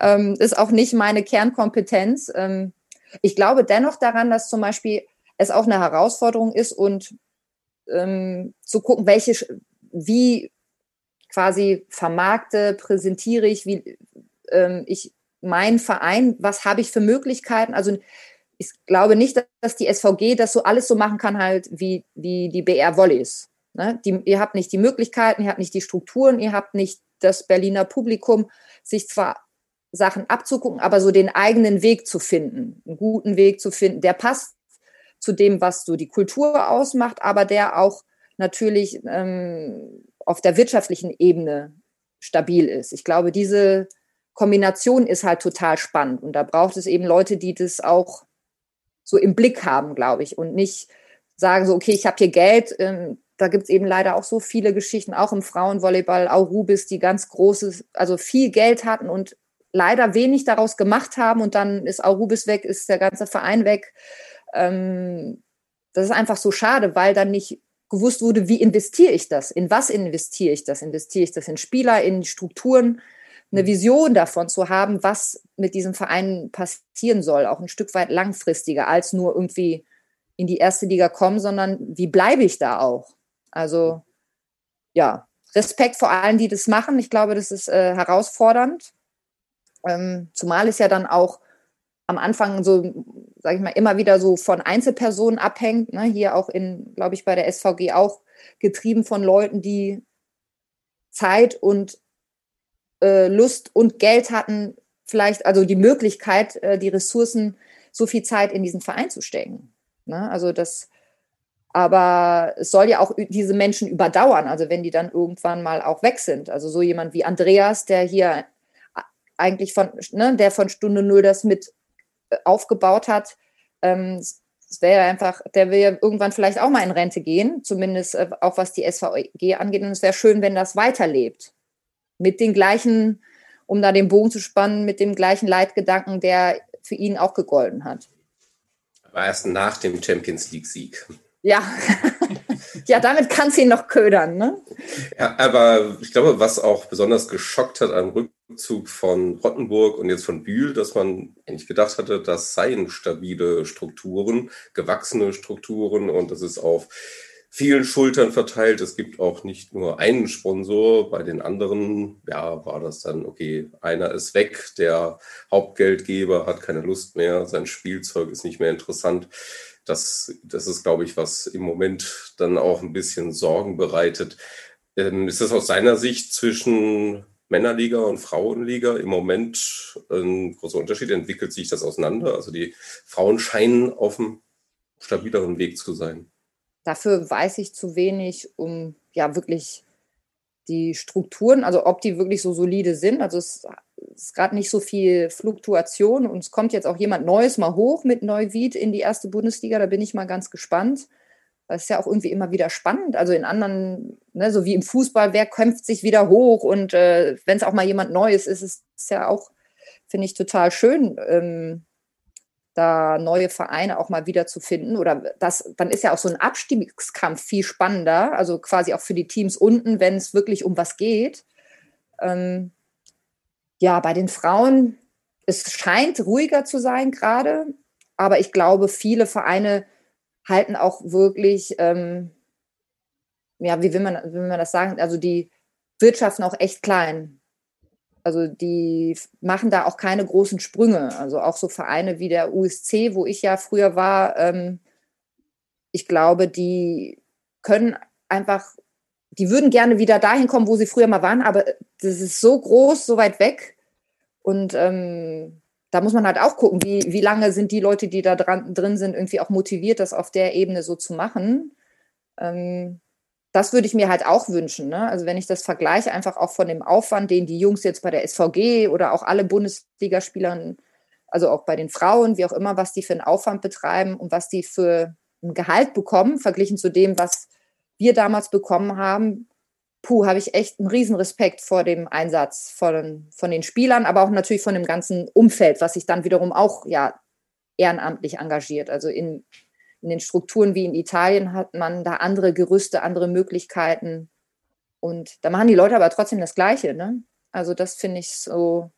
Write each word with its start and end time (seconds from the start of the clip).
Ähm, 0.00 0.34
ist 0.38 0.58
auch 0.58 0.70
nicht 0.70 0.92
meine 0.94 1.22
Kernkompetenz. 1.22 2.30
Ähm, 2.34 2.72
ich 3.20 3.36
glaube 3.36 3.64
dennoch 3.64 3.96
daran, 3.96 4.30
dass 4.30 4.48
zum 4.48 4.60
Beispiel 4.60 5.02
es 5.38 5.50
auch 5.50 5.64
eine 5.64 5.80
Herausforderung 5.80 6.52
ist 6.52 6.72
und 6.72 7.14
ähm, 7.88 8.54
zu 8.62 8.80
gucken, 8.80 9.06
welche, 9.06 9.60
wie 9.92 10.50
quasi 11.32 11.86
vermarkte, 11.88 12.74
präsentiere 12.74 13.46
ich, 13.46 13.66
wie 13.66 13.96
ähm, 14.50 14.84
ich 14.86 15.12
mein 15.40 15.78
Verein, 15.78 16.36
was 16.38 16.64
habe 16.64 16.80
ich 16.80 16.90
für 16.90 17.00
Möglichkeiten? 17.00 17.74
Also 17.74 17.98
ich 18.62 18.86
glaube 18.86 19.16
nicht, 19.16 19.44
dass 19.60 19.76
die 19.76 19.92
SVG 19.92 20.36
das 20.36 20.52
so 20.52 20.62
alles 20.62 20.86
so 20.88 20.94
machen 20.94 21.18
kann, 21.18 21.38
halt 21.38 21.68
wie, 21.70 22.04
wie 22.14 22.48
die 22.48 22.62
BR 22.62 22.96
Volleys. 22.96 23.48
Ne? 23.74 24.00
Die, 24.04 24.20
ihr 24.24 24.38
habt 24.38 24.54
nicht 24.54 24.72
die 24.72 24.78
Möglichkeiten, 24.78 25.42
ihr 25.42 25.48
habt 25.48 25.58
nicht 25.58 25.74
die 25.74 25.80
Strukturen, 25.80 26.38
ihr 26.38 26.52
habt 26.52 26.74
nicht 26.74 27.00
das 27.20 27.46
Berliner 27.46 27.84
Publikum, 27.84 28.50
sich 28.82 29.08
zwar 29.08 29.44
Sachen 29.92 30.28
abzugucken, 30.30 30.80
aber 30.80 31.00
so 31.00 31.10
den 31.10 31.28
eigenen 31.28 31.82
Weg 31.82 32.06
zu 32.06 32.18
finden, 32.18 32.82
einen 32.86 32.96
guten 32.96 33.36
Weg 33.36 33.60
zu 33.60 33.70
finden, 33.70 34.00
der 34.00 34.14
passt 34.14 34.54
zu 35.18 35.32
dem, 35.32 35.60
was 35.60 35.84
so 35.84 35.96
die 35.96 36.08
Kultur 36.08 36.70
ausmacht, 36.70 37.22
aber 37.22 37.44
der 37.44 37.78
auch 37.78 38.02
natürlich 38.38 39.00
ähm, 39.06 40.04
auf 40.24 40.40
der 40.40 40.56
wirtschaftlichen 40.56 41.14
Ebene 41.18 41.74
stabil 42.20 42.68
ist. 42.68 42.92
Ich 42.92 43.04
glaube, 43.04 43.32
diese 43.32 43.88
Kombination 44.34 45.06
ist 45.06 45.24
halt 45.24 45.42
total 45.42 45.76
spannend 45.76 46.22
und 46.22 46.32
da 46.32 46.42
braucht 46.42 46.76
es 46.76 46.86
eben 46.86 47.04
Leute, 47.04 47.36
die 47.36 47.54
das 47.54 47.80
auch 47.80 48.24
so 49.04 49.16
im 49.16 49.34
Blick 49.34 49.64
haben, 49.64 49.94
glaube 49.94 50.22
ich, 50.22 50.38
und 50.38 50.54
nicht 50.54 50.88
sagen 51.36 51.66
so, 51.66 51.74
okay, 51.74 51.92
ich 51.92 52.06
habe 52.06 52.16
hier 52.18 52.28
Geld. 52.28 52.74
Ähm, 52.78 53.18
da 53.36 53.48
gibt 53.48 53.64
es 53.64 53.70
eben 53.70 53.86
leider 53.86 54.16
auch 54.16 54.22
so 54.22 54.38
viele 54.40 54.72
Geschichten, 54.72 55.14
auch 55.14 55.32
im 55.32 55.42
Frauenvolleyball, 55.42 56.28
auch 56.28 56.50
Rubis, 56.50 56.86
die 56.86 56.98
ganz 56.98 57.28
großes, 57.28 57.86
also 57.92 58.16
viel 58.16 58.50
Geld 58.50 58.84
hatten 58.84 59.08
und 59.08 59.36
leider 59.72 60.14
wenig 60.14 60.44
daraus 60.44 60.76
gemacht 60.76 61.16
haben 61.16 61.40
und 61.40 61.54
dann 61.54 61.86
ist 61.86 62.04
auch 62.04 62.18
Rubis 62.18 62.46
weg, 62.46 62.64
ist 62.64 62.88
der 62.88 62.98
ganze 62.98 63.26
Verein 63.26 63.64
weg. 63.64 63.94
Ähm, 64.54 65.42
das 65.94 66.06
ist 66.06 66.12
einfach 66.12 66.36
so 66.36 66.50
schade, 66.50 66.94
weil 66.94 67.14
dann 67.14 67.30
nicht 67.30 67.60
gewusst 67.88 68.22
wurde, 68.22 68.48
wie 68.48 68.60
investiere 68.60 69.12
ich 69.12 69.28
das? 69.28 69.50
In 69.50 69.70
was 69.70 69.90
investiere 69.90 70.52
ich 70.52 70.64
das? 70.64 70.80
Investiere 70.80 71.24
ich 71.24 71.32
das 71.32 71.48
in 71.48 71.56
Spieler, 71.56 72.02
in 72.02 72.22
Strukturen? 72.22 73.00
Eine 73.52 73.66
Vision 73.66 74.14
davon 74.14 74.48
zu 74.48 74.68
haben, 74.70 75.02
was 75.02 75.42
mit 75.56 75.74
diesem 75.74 75.94
Verein 75.94 76.50
passieren 76.52 77.22
soll, 77.22 77.46
auch 77.46 77.60
ein 77.60 77.68
Stück 77.68 77.94
weit 77.94 78.10
langfristiger 78.10 78.88
als 78.88 79.12
nur 79.12 79.34
irgendwie 79.34 79.84
in 80.36 80.46
die 80.46 80.56
erste 80.56 80.86
Liga 80.86 81.08
kommen, 81.08 81.38
sondern 81.38 81.78
wie 81.80 82.06
bleibe 82.06 82.42
ich 82.42 82.58
da 82.58 82.80
auch? 82.80 83.14
Also 83.50 84.02
ja, 84.94 85.28
Respekt 85.54 85.96
vor 85.96 86.10
allen, 86.10 86.38
die 86.38 86.48
das 86.48 86.66
machen. 86.66 86.98
Ich 86.98 87.10
glaube, 87.10 87.34
das 87.34 87.50
ist 87.50 87.68
äh, 87.68 87.94
herausfordernd. 87.94 88.92
Ähm, 89.86 90.30
zumal 90.32 90.68
es 90.68 90.78
ja 90.78 90.88
dann 90.88 91.06
auch 91.06 91.40
am 92.06 92.18
Anfang 92.18 92.64
so, 92.64 92.82
sage 93.36 93.56
ich 93.56 93.62
mal, 93.62 93.70
immer 93.70 93.96
wieder 93.96 94.18
so 94.18 94.36
von 94.36 94.60
Einzelpersonen 94.60 95.38
abhängt. 95.38 95.92
Ne? 95.92 96.02
Hier 96.04 96.36
auch 96.36 96.48
in, 96.48 96.94
glaube 96.94 97.14
ich, 97.14 97.24
bei 97.24 97.34
der 97.34 97.50
SVG 97.50 97.92
auch 97.92 98.20
getrieben 98.58 99.04
von 99.04 99.22
Leuten, 99.22 99.62
die 99.62 100.02
Zeit 101.10 101.54
und 101.54 101.98
äh, 103.02 103.28
Lust 103.28 103.70
und 103.74 103.98
Geld 103.98 104.30
hatten, 104.30 104.76
vielleicht 105.04 105.44
also 105.44 105.64
die 105.64 105.76
Möglichkeit, 105.76 106.56
äh, 106.62 106.78
die 106.78 106.88
Ressourcen, 106.88 107.56
so 107.90 108.06
viel 108.06 108.22
Zeit 108.22 108.52
in 108.52 108.62
diesen 108.62 108.80
Verein 108.80 109.10
zu 109.10 109.20
stecken. 109.20 109.74
Ne? 110.06 110.30
Also 110.30 110.52
das, 110.52 110.88
aber 111.74 112.54
es 112.56 112.70
soll 112.70 112.88
ja 112.88 113.00
auch 113.00 113.12
diese 113.16 113.54
Menschen 113.54 113.88
überdauern, 113.88 114.46
also 114.46 114.70
wenn 114.70 114.82
die 114.82 114.90
dann 114.90 115.10
irgendwann 115.10 115.62
mal 115.62 115.82
auch 115.82 116.02
weg 116.02 116.18
sind. 116.18 116.48
Also 116.48 116.68
so 116.68 116.80
jemand 116.80 117.12
wie 117.12 117.24
Andreas, 117.24 117.84
der 117.84 118.02
hier 118.02 118.46
eigentlich 119.36 119.74
von, 119.74 119.90
ne, 120.12 120.36
der 120.36 120.50
von 120.50 120.68
Stunde 120.68 121.02
Null 121.02 121.22
das 121.22 121.44
mit 121.44 121.72
aufgebaut 122.44 123.08
hat, 123.08 123.36
ähm, 123.82 124.18
es 124.72 124.80
wäre 124.80 125.02
einfach, 125.02 125.42
der 125.54 125.70
will 125.70 125.78
ja 125.78 125.90
irgendwann 126.00 126.32
vielleicht 126.32 126.58
auch 126.58 126.70
mal 126.70 126.82
in 126.82 126.90
Rente 126.90 127.20
gehen, 127.20 127.62
zumindest 127.62 128.14
äh, 128.14 128.30
auch 128.40 128.56
was 128.56 128.72
die 128.72 128.90
SVG 128.90 129.56
angeht. 129.56 129.82
Und 129.82 129.90
es 129.90 130.02
wäre 130.02 130.14
schön, 130.14 130.40
wenn 130.40 130.54
das 130.54 130.76
weiterlebt. 130.76 131.52
Mit 132.22 132.40
den 132.40 132.54
gleichen, 132.54 133.20
um 133.66 133.82
da 133.82 133.92
den 133.92 134.08
Bogen 134.08 134.30
zu 134.30 134.38
spannen, 134.38 134.84
mit 134.84 135.00
dem 135.00 135.14
gleichen 135.14 135.48
Leitgedanken, 135.48 136.20
der 136.20 136.60
für 136.82 136.94
ihn 136.94 137.18
auch 137.18 137.34
gegolten 137.34 137.84
hat. 137.84 138.08
Aber 139.02 139.26
erst 139.26 139.46
nach 139.46 139.76
dem 139.76 140.02
Champions 140.02 140.52
League-Sieg. 140.52 141.06
Ja, 141.42 141.60
ja, 142.86 143.00
damit 143.00 143.28
kannst 143.28 143.56
du 143.56 143.62
ihn 143.62 143.68
noch 143.68 143.88
ködern, 143.88 144.36
ne? 144.36 144.60
Ja, 145.18 145.36
aber 145.38 145.96
ich 146.00 146.12
glaube, 146.12 146.38
was 146.38 146.60
auch 146.60 146.86
besonders 146.86 147.28
geschockt 147.28 147.80
hat 147.80 147.90
am 147.90 148.10
Rückzug 148.10 148.88
von 148.88 149.38
Rottenburg 149.38 149.98
und 149.98 150.08
jetzt 150.08 150.24
von 150.24 150.44
Bühl, 150.44 150.72
dass 150.72 150.94
man 150.94 151.34
eigentlich 151.46 151.66
gedacht 151.66 151.98
hatte, 151.98 152.22
das 152.22 152.54
seien 152.54 152.88
stabile 152.88 153.66
Strukturen, 153.66 154.50
gewachsene 154.72 155.32
Strukturen 155.32 156.10
und 156.10 156.30
das 156.30 156.42
ist 156.42 156.58
auf 156.58 156.88
vielen 157.54 157.84
Schultern 157.84 158.32
verteilt. 158.32 158.80
Es 158.80 158.96
gibt 158.96 159.20
auch 159.20 159.44
nicht 159.44 159.74
nur 159.74 160.00
einen 160.00 160.26
Sponsor. 160.26 161.10
Bei 161.10 161.22
den 161.22 161.42
anderen, 161.42 162.22
ja, 162.26 162.64
war 162.64 162.80
das 162.80 163.02
dann, 163.02 163.26
okay, 163.26 163.70
einer 163.82 164.10
ist 164.12 164.34
weg, 164.34 164.70
der 164.78 165.18
Hauptgeldgeber 165.50 166.46
hat 166.46 166.62
keine 166.62 166.80
Lust 166.80 167.14
mehr, 167.14 167.44
sein 167.44 167.66
Spielzeug 167.66 168.30
ist 168.30 168.44
nicht 168.44 168.58
mehr 168.58 168.70
interessant. 168.70 169.28
Das, 169.84 170.34
das 170.42 170.66
ist, 170.66 170.82
glaube 170.82 171.04
ich, 171.04 171.18
was 171.18 171.46
im 171.46 171.60
Moment 171.60 172.34
dann 172.38 172.56
auch 172.56 172.82
ein 172.82 172.94
bisschen 172.94 173.32
Sorgen 173.32 173.76
bereitet. 173.76 174.38
Ähm, 174.96 175.28
ist 175.28 175.42
das 175.42 175.52
aus 175.52 175.66
seiner 175.66 175.96
Sicht 175.96 176.32
zwischen 176.32 177.26
Männerliga 177.50 177.98
und 177.98 178.16
Frauenliga 178.16 178.96
im 178.96 179.08
Moment 179.08 179.98
ein 180.08 180.56
großer 180.56 180.78
Unterschied? 180.78 181.10
Entwickelt 181.10 181.52
sich 181.52 181.68
das 181.68 181.82
auseinander? 181.82 182.34
Also 182.34 182.50
die 182.50 182.74
Frauen 183.04 183.38
scheinen 183.38 183.92
auf 183.92 184.18
einem 184.18 184.40
stabileren 185.00 185.58
Weg 185.58 185.76
zu 185.76 185.92
sein. 185.92 186.31
Dafür 186.84 187.28
weiß 187.28 187.58
ich 187.58 187.74
zu 187.74 187.94
wenig, 187.94 188.50
um 188.56 188.94
ja 189.12 189.34
wirklich 189.34 189.84
die 190.68 190.94
Strukturen, 190.94 191.64
also 191.64 191.86
ob 191.86 192.00
die 192.00 192.18
wirklich 192.18 192.42
so 192.42 192.52
solide 192.52 192.94
sind. 192.94 193.20
Also 193.20 193.38
es 193.38 193.64
ist 194.14 194.34
gerade 194.34 194.54
nicht 194.54 194.70
so 194.70 194.80
viel 194.80 195.30
Fluktuation 195.30 196.26
und 196.26 196.38
es 196.38 196.50
kommt 196.50 196.72
jetzt 196.72 196.86
auch 196.86 196.96
jemand 196.96 197.26
Neues 197.26 197.58
mal 197.58 197.74
hoch 197.74 198.04
mit 198.04 198.22
Neuwied 198.22 198.74
in 198.74 198.92
die 198.92 199.00
erste 199.00 199.28
Bundesliga. 199.28 199.78
Da 199.78 199.86
bin 199.86 200.00
ich 200.00 200.14
mal 200.14 200.26
ganz 200.26 200.50
gespannt. 200.50 201.08
Das 201.68 201.82
ist 201.82 201.88
ja 201.88 202.00
auch 202.00 202.06
irgendwie 202.06 202.30
immer 202.30 202.50
wieder 202.50 202.70
spannend. 202.70 203.16
Also 203.16 203.32
in 203.32 203.44
anderen, 203.44 204.18
ne, 204.32 204.52
so 204.52 204.64
wie 204.64 204.74
im 204.74 204.82
Fußball, 204.82 205.32
wer 205.32 205.46
kämpft 205.46 205.84
sich 205.86 206.02
wieder 206.02 206.28
hoch 206.28 206.62
und 206.62 206.92
äh, 206.94 207.36
wenn 207.46 207.56
es 207.56 207.62
auch 207.62 207.72
mal 207.72 207.86
jemand 207.86 208.12
Neues 208.12 208.46
ist, 208.46 208.62
ist 208.62 208.84
es 208.96 209.08
ja 209.08 209.28
auch, 209.28 209.50
finde 210.06 210.26
ich, 210.26 210.34
total 210.34 210.70
schön. 210.70 211.16
Ähm, 211.26 211.84
da 212.74 213.18
neue 213.18 213.48
Vereine 213.48 213.98
auch 213.98 214.08
mal 214.08 214.26
wieder 214.26 214.46
zu 214.46 214.60
finden. 214.60 214.96
Oder 214.96 215.34
das, 215.38 215.72
dann 215.76 215.90
ist 215.90 216.02
ja 216.02 216.12
auch 216.12 216.18
so 216.18 216.28
ein 216.28 216.36
Abstiegskampf 216.36 217.42
viel 217.42 217.62
spannender, 217.62 218.36
also 218.36 218.58
quasi 218.58 218.94
auch 218.94 219.00
für 219.00 219.14
die 219.14 219.26
Teams 219.26 219.56
unten, 219.56 220.00
wenn 220.00 220.16
es 220.16 220.34
wirklich 220.34 220.64
um 220.64 220.76
was 220.76 220.96
geht. 220.96 221.44
Ähm, 222.20 222.72
ja, 223.80 224.00
bei 224.00 224.14
den 224.14 224.28
Frauen, 224.28 224.98
es 225.46 225.70
scheint 225.72 226.24
ruhiger 226.24 226.64
zu 226.64 226.78
sein 226.78 227.10
gerade, 227.10 227.66
aber 228.16 228.38
ich 228.38 228.52
glaube, 228.52 228.88
viele 228.88 229.26
Vereine 229.26 229.84
halten 230.48 230.76
auch 230.76 231.02
wirklich, 231.04 231.74
ähm, 231.78 232.30
ja, 233.58 233.82
wie 233.82 233.92
will 233.92 234.00
man, 234.00 234.14
will 234.32 234.48
man 234.48 234.58
das 234.58 234.72
sagen? 234.72 235.00
Also 235.00 235.16
die 235.16 235.50
wirtschaften 235.98 236.42
auch 236.42 236.54
echt 236.58 236.82
klein. 236.82 237.41
Also 238.24 238.46
die 238.46 239.18
machen 239.40 239.70
da 239.70 239.84
auch 239.84 239.96
keine 239.96 240.24
großen 240.24 240.60
Sprünge. 240.60 241.16
Also 241.18 241.40
auch 241.40 241.56
so 241.56 241.68
Vereine 241.68 242.18
wie 242.18 242.28
der 242.28 242.54
USC, 242.54 243.14
wo 243.14 243.26
ich 243.26 243.42
ja 243.42 243.56
früher 243.56 243.96
war, 243.96 244.38
ähm, 244.38 244.78
ich 245.92 246.08
glaube, 246.08 246.48
die 246.48 247.22
können 247.62 247.96
einfach, 248.28 248.64
die 249.30 249.50
würden 249.50 249.70
gerne 249.70 249.98
wieder 249.98 250.18
dahin 250.18 250.46
kommen, 250.46 250.66
wo 250.66 250.76
sie 250.76 250.86
früher 250.86 251.06
mal 251.06 251.22
waren, 251.22 251.42
aber 251.42 251.64
das 252.00 252.20
ist 252.20 252.40
so 252.40 252.60
groß, 252.60 253.06
so 253.06 253.16
weit 253.16 253.38
weg. 253.38 253.76
Und 254.42 254.74
ähm, 254.74 255.60
da 255.90 256.00
muss 256.00 256.14
man 256.14 256.26
halt 256.26 256.38
auch 256.40 256.56
gucken, 256.56 256.82
wie, 256.82 257.04
wie 257.12 257.20
lange 257.20 257.52
sind 257.52 257.70
die 257.70 257.80
Leute, 257.80 258.08
die 258.08 258.22
da 258.22 258.34
dran, 258.34 258.72
drin 258.74 258.96
sind, 258.96 259.14
irgendwie 259.14 259.40
auch 259.40 259.50
motiviert, 259.50 260.00
das 260.00 260.14
auf 260.14 260.30
der 260.30 260.54
Ebene 260.54 260.82
so 260.82 260.96
zu 260.96 261.12
machen. 261.12 261.72
Ähm, 262.38 263.00
das 263.52 263.72
würde 263.74 263.86
ich 263.86 263.94
mir 263.94 264.08
halt 264.08 264.24
auch 264.26 264.48
wünschen. 264.48 264.88
Ne? 264.88 265.08
Also 265.08 265.26
wenn 265.26 265.36
ich 265.36 265.46
das 265.46 265.62
vergleiche, 265.62 266.12
einfach 266.12 266.36
auch 266.36 266.50
von 266.50 266.66
dem 266.66 266.82
Aufwand, 266.82 267.30
den 267.30 267.46
die 267.46 267.58
Jungs 267.58 267.84
jetzt 267.84 268.02
bei 268.02 268.10
der 268.10 268.26
SVG 268.26 268.88
oder 268.88 269.12
auch 269.12 269.22
alle 269.22 269.44
Bundesligaspielern, 269.44 270.78
also 271.28 271.50
auch 271.50 271.64
bei 271.64 271.76
den 271.76 271.90
Frauen, 271.90 272.38
wie 272.38 272.44
auch 272.46 272.52
immer, 272.52 272.76
was 272.76 272.92
die 272.92 273.02
für 273.02 273.12
einen 273.12 273.20
Aufwand 273.20 273.60
betreiben 273.60 274.14
und 274.16 274.32
was 274.32 274.48
die 274.48 274.62
für 274.62 275.14
ein 275.42 275.54
Gehalt 275.54 275.92
bekommen, 275.92 276.38
verglichen 276.38 276.78
zu 276.78 276.90
dem, 276.90 277.18
was 277.18 277.48
wir 277.98 278.14
damals 278.14 278.50
bekommen 278.50 278.96
haben, 278.96 279.48
puh, 280.02 280.26
habe 280.26 280.38
ich 280.38 280.54
echt 280.54 280.80
einen 280.80 280.88
riesen 280.88 281.16
Respekt 281.16 281.60
vor 281.60 281.84
dem 281.84 282.08
Einsatz 282.08 282.70
von, 282.70 283.28
von 283.34 283.50
den 283.50 283.62
Spielern, 283.62 284.06
aber 284.06 284.22
auch 284.22 284.30
natürlich 284.30 284.62
von 284.62 284.74
dem 284.74 284.84
ganzen 284.84 285.28
Umfeld, 285.34 285.80
was 285.80 285.94
sich 285.94 286.06
dann 286.06 286.24
wiederum 286.24 286.52
auch 286.52 286.86
ja 286.86 287.20
ehrenamtlich 287.76 288.38
engagiert. 288.38 288.90
Also 288.90 289.08
in 289.08 289.44
in 290.02 290.10
den 290.10 290.20
Strukturen 290.20 290.74
wie 290.74 290.84
in 290.84 290.94
Italien 290.94 291.52
hat 291.52 291.74
man 291.74 292.04
da 292.04 292.14
andere 292.14 292.52
Gerüste, 292.52 293.02
andere 293.02 293.28
Möglichkeiten. 293.28 294.28
Und 295.00 295.44
da 295.44 295.50
machen 295.50 295.68
die 295.68 295.74
Leute 295.74 295.96
aber 295.96 296.10
trotzdem 296.10 296.40
das 296.40 296.54
Gleiche. 296.54 296.94
Ne? 296.94 297.22
Also 297.52 297.72
das 297.74 297.94
finde 297.94 298.18
ich 298.18 298.30
so, 298.30 298.90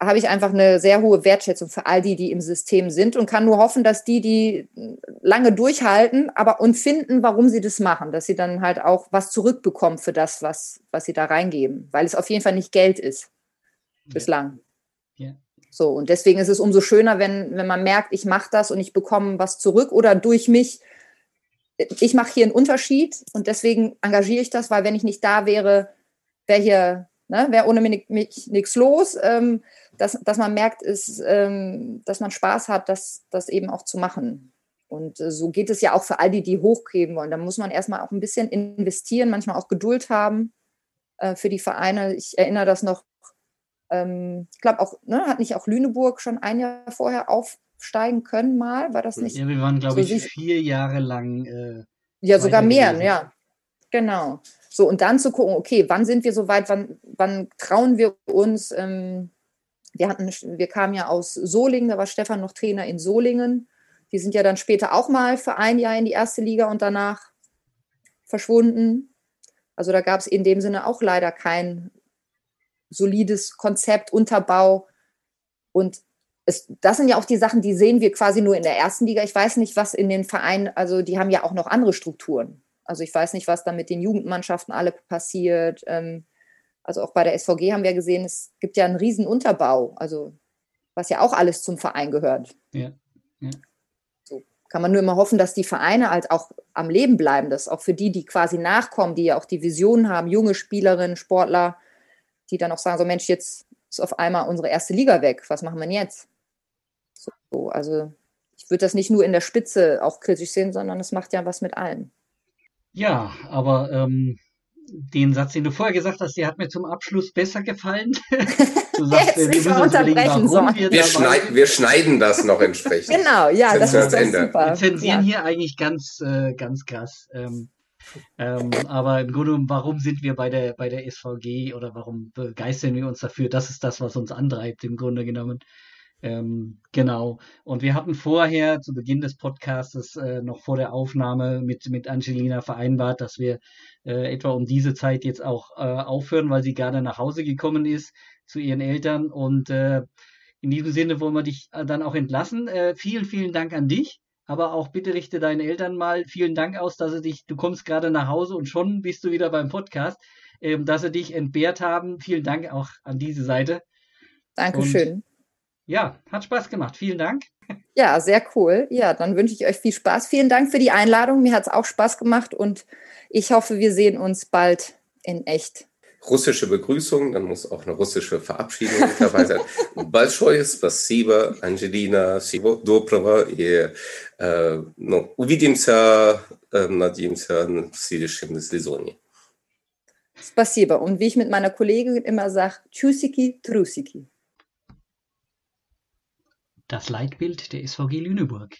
habe 0.00 0.18
ich 0.18 0.28
einfach 0.28 0.52
eine 0.52 0.78
sehr 0.78 1.00
hohe 1.00 1.24
Wertschätzung 1.24 1.68
für 1.68 1.86
all 1.86 2.02
die, 2.02 2.16
die 2.16 2.30
im 2.30 2.40
System 2.40 2.90
sind 2.90 3.16
und 3.16 3.26
kann 3.26 3.44
nur 3.44 3.58
hoffen, 3.58 3.84
dass 3.84 4.04
die, 4.04 4.20
die 4.20 4.68
lange 5.20 5.52
durchhalten, 5.52 6.30
aber 6.34 6.60
und 6.60 6.74
finden, 6.74 7.22
warum 7.22 7.48
sie 7.48 7.60
das 7.60 7.80
machen, 7.80 8.12
dass 8.12 8.26
sie 8.26 8.36
dann 8.36 8.60
halt 8.60 8.80
auch 8.80 9.08
was 9.10 9.30
zurückbekommen 9.30 9.98
für 9.98 10.12
das, 10.12 10.42
was, 10.42 10.80
was 10.90 11.04
sie 11.04 11.12
da 11.12 11.24
reingeben, 11.24 11.88
weil 11.92 12.04
es 12.04 12.14
auf 12.14 12.28
jeden 12.30 12.42
Fall 12.42 12.54
nicht 12.54 12.72
Geld 12.72 12.98
ist. 12.98 13.30
Bislang. 14.04 14.58
So, 15.74 15.88
und 15.88 16.10
deswegen 16.10 16.38
ist 16.38 16.48
es 16.48 16.60
umso 16.60 16.82
schöner, 16.82 17.18
wenn, 17.18 17.56
wenn 17.56 17.66
man 17.66 17.82
merkt, 17.82 18.12
ich 18.12 18.26
mache 18.26 18.50
das 18.52 18.70
und 18.70 18.78
ich 18.78 18.92
bekomme 18.92 19.38
was 19.38 19.58
zurück 19.58 19.90
oder 19.90 20.14
durch 20.14 20.46
mich, 20.46 20.80
ich 21.78 22.12
mache 22.12 22.30
hier 22.30 22.44
einen 22.44 22.52
Unterschied 22.52 23.24
und 23.32 23.46
deswegen 23.46 23.96
engagiere 24.02 24.42
ich 24.42 24.50
das, 24.50 24.70
weil 24.70 24.84
wenn 24.84 24.94
ich 24.94 25.02
nicht 25.02 25.24
da 25.24 25.46
wäre, 25.46 25.88
wäre 26.46 26.60
hier, 26.60 27.08
ne, 27.28 27.46
wäre 27.48 27.66
ohne 27.66 27.80
mich, 27.80 28.04
mich 28.10 28.48
nichts 28.48 28.74
los. 28.76 29.16
Ähm, 29.22 29.62
dass, 29.96 30.18
dass 30.22 30.36
man 30.36 30.52
merkt, 30.52 30.82
ist, 30.82 31.22
ähm, 31.26 32.02
dass 32.04 32.20
man 32.20 32.30
Spaß 32.30 32.68
hat, 32.68 32.90
das, 32.90 33.24
das 33.30 33.48
eben 33.48 33.70
auch 33.70 33.84
zu 33.84 33.96
machen. 33.96 34.52
Und 34.88 35.20
äh, 35.20 35.30
so 35.30 35.48
geht 35.48 35.70
es 35.70 35.80
ja 35.80 35.94
auch 35.94 36.02
für 36.02 36.20
all 36.20 36.30
die, 36.30 36.42
die 36.42 36.58
hochgeben 36.58 37.16
wollen. 37.16 37.30
Da 37.30 37.38
muss 37.38 37.56
man 37.56 37.70
erstmal 37.70 38.00
auch 38.00 38.10
ein 38.10 38.20
bisschen 38.20 38.50
investieren, 38.50 39.30
manchmal 39.30 39.56
auch 39.56 39.68
Geduld 39.68 40.10
haben 40.10 40.52
äh, 41.16 41.34
für 41.34 41.48
die 41.48 41.58
Vereine. 41.58 42.14
Ich 42.14 42.36
erinnere 42.36 42.66
das 42.66 42.82
noch 42.82 43.04
ähm, 43.92 44.48
ich 44.52 44.60
glaube 44.60 44.80
auch, 44.80 44.94
ne, 45.04 45.26
hat 45.26 45.38
nicht 45.38 45.54
auch 45.54 45.66
Lüneburg 45.66 46.20
schon 46.20 46.38
ein 46.38 46.58
Jahr 46.58 46.90
vorher 46.90 47.30
aufsteigen 47.30 48.24
können 48.24 48.58
mal? 48.58 48.92
War 48.94 49.02
das 49.02 49.18
nicht? 49.18 49.36
Ja, 49.36 49.46
wir 49.46 49.60
waren, 49.60 49.78
glaube 49.78 50.02
so 50.02 50.14
ich, 50.14 50.24
vier 50.24 50.60
Jahre 50.60 50.98
lang. 50.98 51.44
Äh, 51.44 51.84
ja, 52.20 52.38
sogar 52.38 52.62
mehr, 52.62 52.92
gewesen. 52.92 53.06
ja. 53.06 53.32
Genau. 53.90 54.40
So, 54.70 54.88
und 54.88 55.02
dann 55.02 55.18
zu 55.18 55.30
gucken, 55.30 55.54
okay, 55.54 55.84
wann 55.88 56.06
sind 56.06 56.24
wir 56.24 56.32
so 56.32 56.48
weit, 56.48 56.68
wann, 56.70 56.98
wann 57.02 57.50
trauen 57.58 57.98
wir 57.98 58.16
uns? 58.24 58.72
Ähm, 58.72 59.30
wir, 59.92 60.08
hatten, 60.08 60.26
wir 60.28 60.66
kamen 60.66 60.94
ja 60.94 61.08
aus 61.08 61.34
Solingen, 61.34 61.90
da 61.90 61.98
war 61.98 62.06
Stefan 62.06 62.40
noch 62.40 62.52
Trainer 62.52 62.86
in 62.86 62.98
Solingen. 62.98 63.68
Die 64.10 64.18
sind 64.18 64.34
ja 64.34 64.42
dann 64.42 64.56
später 64.56 64.94
auch 64.94 65.10
mal 65.10 65.36
für 65.36 65.58
ein 65.58 65.78
Jahr 65.78 65.96
in 65.96 66.06
die 66.06 66.12
erste 66.12 66.40
Liga 66.40 66.70
und 66.70 66.80
danach 66.80 67.32
verschwunden. 68.24 69.14
Also 69.76 69.92
da 69.92 70.00
gab 70.00 70.20
es 70.20 70.26
in 70.26 70.44
dem 70.44 70.62
Sinne 70.62 70.86
auch 70.86 71.02
leider 71.02 71.32
kein 71.32 71.90
solides 72.92 73.56
Konzept, 73.56 74.12
Unterbau. 74.12 74.88
Und 75.72 76.02
es, 76.44 76.72
das 76.80 76.96
sind 76.96 77.08
ja 77.08 77.16
auch 77.16 77.24
die 77.24 77.36
Sachen, 77.36 77.62
die 77.62 77.74
sehen 77.74 78.00
wir 78.00 78.12
quasi 78.12 78.40
nur 78.40 78.56
in 78.56 78.62
der 78.62 78.76
ersten 78.76 79.06
Liga. 79.06 79.22
Ich 79.22 79.34
weiß 79.34 79.56
nicht, 79.56 79.76
was 79.76 79.94
in 79.94 80.08
den 80.08 80.24
Vereinen, 80.24 80.68
also 80.74 81.02
die 81.02 81.18
haben 81.18 81.30
ja 81.30 81.44
auch 81.44 81.52
noch 81.52 81.66
andere 81.66 81.92
Strukturen. 81.92 82.62
Also 82.84 83.02
ich 83.02 83.14
weiß 83.14 83.32
nicht, 83.34 83.46
was 83.46 83.64
da 83.64 83.72
mit 83.72 83.90
den 83.90 84.02
Jugendmannschaften 84.02 84.74
alle 84.74 84.92
passiert. 85.08 85.82
Ähm, 85.86 86.26
also 86.82 87.02
auch 87.02 87.12
bei 87.12 87.24
der 87.24 87.38
SVG 87.38 87.72
haben 87.72 87.84
wir 87.84 87.94
gesehen, 87.94 88.24
es 88.24 88.52
gibt 88.60 88.76
ja 88.76 88.84
einen 88.84 88.96
riesen 88.96 89.26
Unterbau, 89.26 89.94
also 89.96 90.36
was 90.94 91.08
ja 91.08 91.20
auch 91.20 91.32
alles 91.32 91.62
zum 91.62 91.78
Verein 91.78 92.10
gehört. 92.10 92.54
Ja. 92.72 92.92
ja. 93.40 93.50
So 94.24 94.42
kann 94.68 94.82
man 94.82 94.90
nur 94.90 95.00
immer 95.00 95.16
hoffen, 95.16 95.38
dass 95.38 95.54
die 95.54 95.64
Vereine 95.64 96.10
halt 96.10 96.30
auch 96.30 96.50
am 96.74 96.90
Leben 96.90 97.16
bleiben, 97.16 97.50
dass 97.50 97.68
auch 97.68 97.80
für 97.80 97.94
die, 97.94 98.10
die 98.10 98.24
quasi 98.24 98.58
nachkommen, 98.58 99.14
die 99.14 99.24
ja 99.24 99.38
auch 99.38 99.44
die 99.44 99.62
Vision 99.62 100.08
haben, 100.08 100.26
junge 100.26 100.54
Spielerinnen, 100.54 101.16
Sportler, 101.16 101.76
die 102.52 102.58
dann 102.58 102.70
auch 102.70 102.78
sagen, 102.78 102.98
so 102.98 103.04
Mensch, 103.04 103.28
jetzt 103.28 103.66
ist 103.90 104.00
auf 104.00 104.18
einmal 104.18 104.48
unsere 104.48 104.68
erste 104.68 104.92
Liga 104.92 105.22
weg, 105.22 105.42
was 105.48 105.62
machen 105.62 105.80
wir 105.80 105.90
jetzt? 105.90 106.28
So, 107.14 107.68
also 107.68 108.12
ich 108.56 108.70
würde 108.70 108.84
das 108.84 108.94
nicht 108.94 109.10
nur 109.10 109.24
in 109.24 109.32
der 109.32 109.40
Spitze 109.40 110.00
auch 110.02 110.20
kritisch 110.20 110.52
sehen, 110.52 110.72
sondern 110.72 111.00
es 111.00 111.12
macht 111.12 111.32
ja 111.32 111.44
was 111.44 111.60
mit 111.60 111.76
allen. 111.76 112.12
Ja, 112.92 113.32
aber 113.48 113.90
ähm, 113.90 114.38
den 114.88 115.34
Satz, 115.34 115.54
den 115.54 115.64
du 115.64 115.70
vorher 115.70 115.94
gesagt 115.94 116.20
hast, 116.20 116.36
der 116.36 116.46
hat 116.46 116.58
mir 116.58 116.68
zum 116.68 116.84
Abschluss 116.84 117.32
besser 117.32 117.62
gefallen. 117.62 118.12
Du 118.94 119.06
sagst, 119.06 119.38
wir 119.38 119.48
müssen 119.48 119.72
uns 119.72 119.94
überlegen, 119.94 120.52
warum 120.52 120.74
wir, 120.76 120.92
wir, 120.92 121.02
schneid, 121.02 121.54
wir 121.54 121.66
schneiden 121.66 122.20
das 122.20 122.44
noch 122.44 122.60
entsprechend. 122.60 123.16
genau, 123.16 123.48
ja, 123.48 123.78
das 123.78 123.94
ist 123.94 124.12
das 124.12 124.26
super. 124.26 124.66
Wir 124.66 124.74
zensieren 124.74 125.20
ja. 125.20 125.26
hier 125.26 125.44
eigentlich 125.44 125.78
ganz, 125.78 126.20
äh, 126.20 126.52
ganz 126.52 126.84
krass. 126.84 127.26
Ähm, 127.32 127.70
ähm, 128.38 128.70
aber 128.88 129.20
im 129.20 129.32
Grunde, 129.32 129.58
warum 129.68 129.98
sind 129.98 130.22
wir 130.22 130.34
bei 130.34 130.50
der, 130.50 130.74
bei 130.74 130.88
der 130.88 131.10
SVG 131.10 131.74
oder 131.74 131.94
warum 131.94 132.32
begeistern 132.34 132.94
wir 132.94 133.06
uns 133.06 133.20
dafür? 133.20 133.48
Das 133.48 133.70
ist 133.70 133.84
das, 133.84 134.00
was 134.00 134.16
uns 134.16 134.32
antreibt, 134.32 134.84
im 134.84 134.96
Grunde 134.96 135.24
genommen. 135.24 135.58
Ähm, 136.22 136.80
genau. 136.92 137.38
Und 137.64 137.82
wir 137.82 137.94
hatten 137.94 138.14
vorher 138.14 138.80
zu 138.80 138.94
Beginn 138.94 139.20
des 139.20 139.36
Podcasts 139.36 140.16
äh, 140.16 140.40
noch 140.40 140.60
vor 140.60 140.76
der 140.76 140.92
Aufnahme 140.92 141.60
mit, 141.62 141.88
mit 141.90 142.08
Angelina 142.08 142.60
vereinbart, 142.60 143.20
dass 143.20 143.38
wir 143.38 143.58
äh, 144.04 144.32
etwa 144.32 144.50
um 144.50 144.64
diese 144.64 144.94
Zeit 144.94 145.24
jetzt 145.24 145.44
auch 145.44 145.70
äh, 145.76 145.82
aufhören, 145.82 146.48
weil 146.48 146.62
sie 146.62 146.74
gerade 146.74 147.02
nach 147.02 147.18
Hause 147.18 147.42
gekommen 147.42 147.86
ist 147.86 148.12
zu 148.46 148.60
ihren 148.60 148.80
Eltern. 148.80 149.32
Und 149.32 149.68
äh, 149.70 150.02
in 150.60 150.70
diesem 150.70 150.92
Sinne 150.92 151.20
wollen 151.20 151.34
wir 151.34 151.42
dich 151.42 151.68
äh, 151.72 151.84
dann 151.84 152.02
auch 152.02 152.14
entlassen. 152.14 152.68
Äh, 152.68 152.94
vielen, 152.94 153.24
vielen 153.24 153.52
Dank 153.52 153.72
an 153.72 153.88
dich 153.88 154.20
aber 154.52 154.74
auch 154.74 154.88
bitte 154.88 155.14
richte 155.14 155.40
deinen 155.40 155.60
Eltern 155.60 155.96
mal 155.96 156.24
vielen 156.24 156.54
Dank 156.54 156.76
aus, 156.76 156.98
dass 156.98 157.12
sie 157.12 157.22
dich, 157.22 157.46
du 157.46 157.56
kommst 157.56 157.86
gerade 157.86 158.10
nach 158.10 158.28
Hause 158.28 158.54
und 158.54 158.66
schon 158.66 159.00
bist 159.00 159.24
du 159.24 159.30
wieder 159.30 159.48
beim 159.48 159.70
Podcast, 159.70 160.20
ähm, 160.60 160.84
dass 160.84 161.00
sie 161.00 161.10
dich 161.10 161.34
entbehrt 161.34 161.80
haben. 161.80 162.20
Vielen 162.20 162.44
Dank 162.44 162.70
auch 162.70 162.90
an 163.02 163.18
diese 163.18 163.44
Seite. 163.44 163.82
Dankeschön. 164.54 165.12
Und 165.14 165.24
ja, 165.86 166.18
hat 166.30 166.44
Spaß 166.44 166.68
gemacht. 166.68 166.96
Vielen 166.96 167.18
Dank. 167.18 167.44
Ja, 167.94 168.20
sehr 168.20 168.42
cool. 168.54 168.86
Ja, 168.90 169.14
dann 169.14 169.36
wünsche 169.36 169.54
ich 169.54 169.66
euch 169.66 169.76
viel 169.76 169.92
Spaß. 169.92 170.26
Vielen 170.26 170.48
Dank 170.48 170.70
für 170.70 170.78
die 170.78 170.90
Einladung. 170.90 171.42
Mir 171.42 171.54
hat 171.54 171.66
es 171.66 171.72
auch 171.72 171.84
Spaß 171.84 172.18
gemacht 172.18 172.54
und 172.54 172.86
ich 173.28 173.52
hoffe, 173.52 173.78
wir 173.78 173.92
sehen 173.92 174.18
uns 174.18 174.46
bald 174.46 174.98
in 175.22 175.46
echt 175.46 175.86
Russische 176.29 176.67
Begrüßung, 176.67 177.31
dann 177.31 177.43
muss 177.43 177.69
auch 177.71 177.85
eine 177.85 177.93
russische 177.93 178.39
Verabschiedung 178.41 179.09
dabei 179.19 179.45
sein. 179.45 179.61
Большое 179.95 180.65
спасибо, 180.65 181.55
Angelina, 181.61 182.39
всего 182.39 182.75
доброго 182.75 183.47
и 183.47 183.89
э, 184.39 184.83
ну, 184.97 185.33
увидимся, 185.37 186.41
э, 186.71 186.87
надеемся, 186.87 187.65
в 187.65 187.95
следующем 187.95 188.59
сезоне. 188.59 189.17
Spasiba. 190.39 190.95
Und 190.95 191.19
wie 191.19 191.27
ich 191.27 191.35
mit 191.35 191.49
meiner 191.49 191.69
Kollegin 191.69 192.17
immer 192.17 192.49
sage, 192.49 192.75
Tschüssiki, 192.91 193.59
Trusiki. 193.63 194.27
Das 196.87 197.09
Leitbild 197.09 197.73
der 197.73 197.85
SVG 197.87 198.19
Lüneburg. 198.19 198.75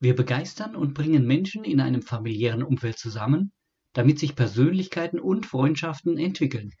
Wir 0.00 0.16
begeistern 0.16 0.74
und 0.74 0.94
bringen 0.94 1.26
Menschen 1.26 1.64
in 1.64 1.80
einem 1.80 2.02
familiären 2.02 2.62
Umfeld 2.62 2.98
zusammen, 2.98 3.52
damit 3.95 4.19
sich 4.19 4.35
Persönlichkeiten 4.35 5.19
und 5.19 5.47
Freundschaften 5.47 6.17
entwickeln. 6.19 6.71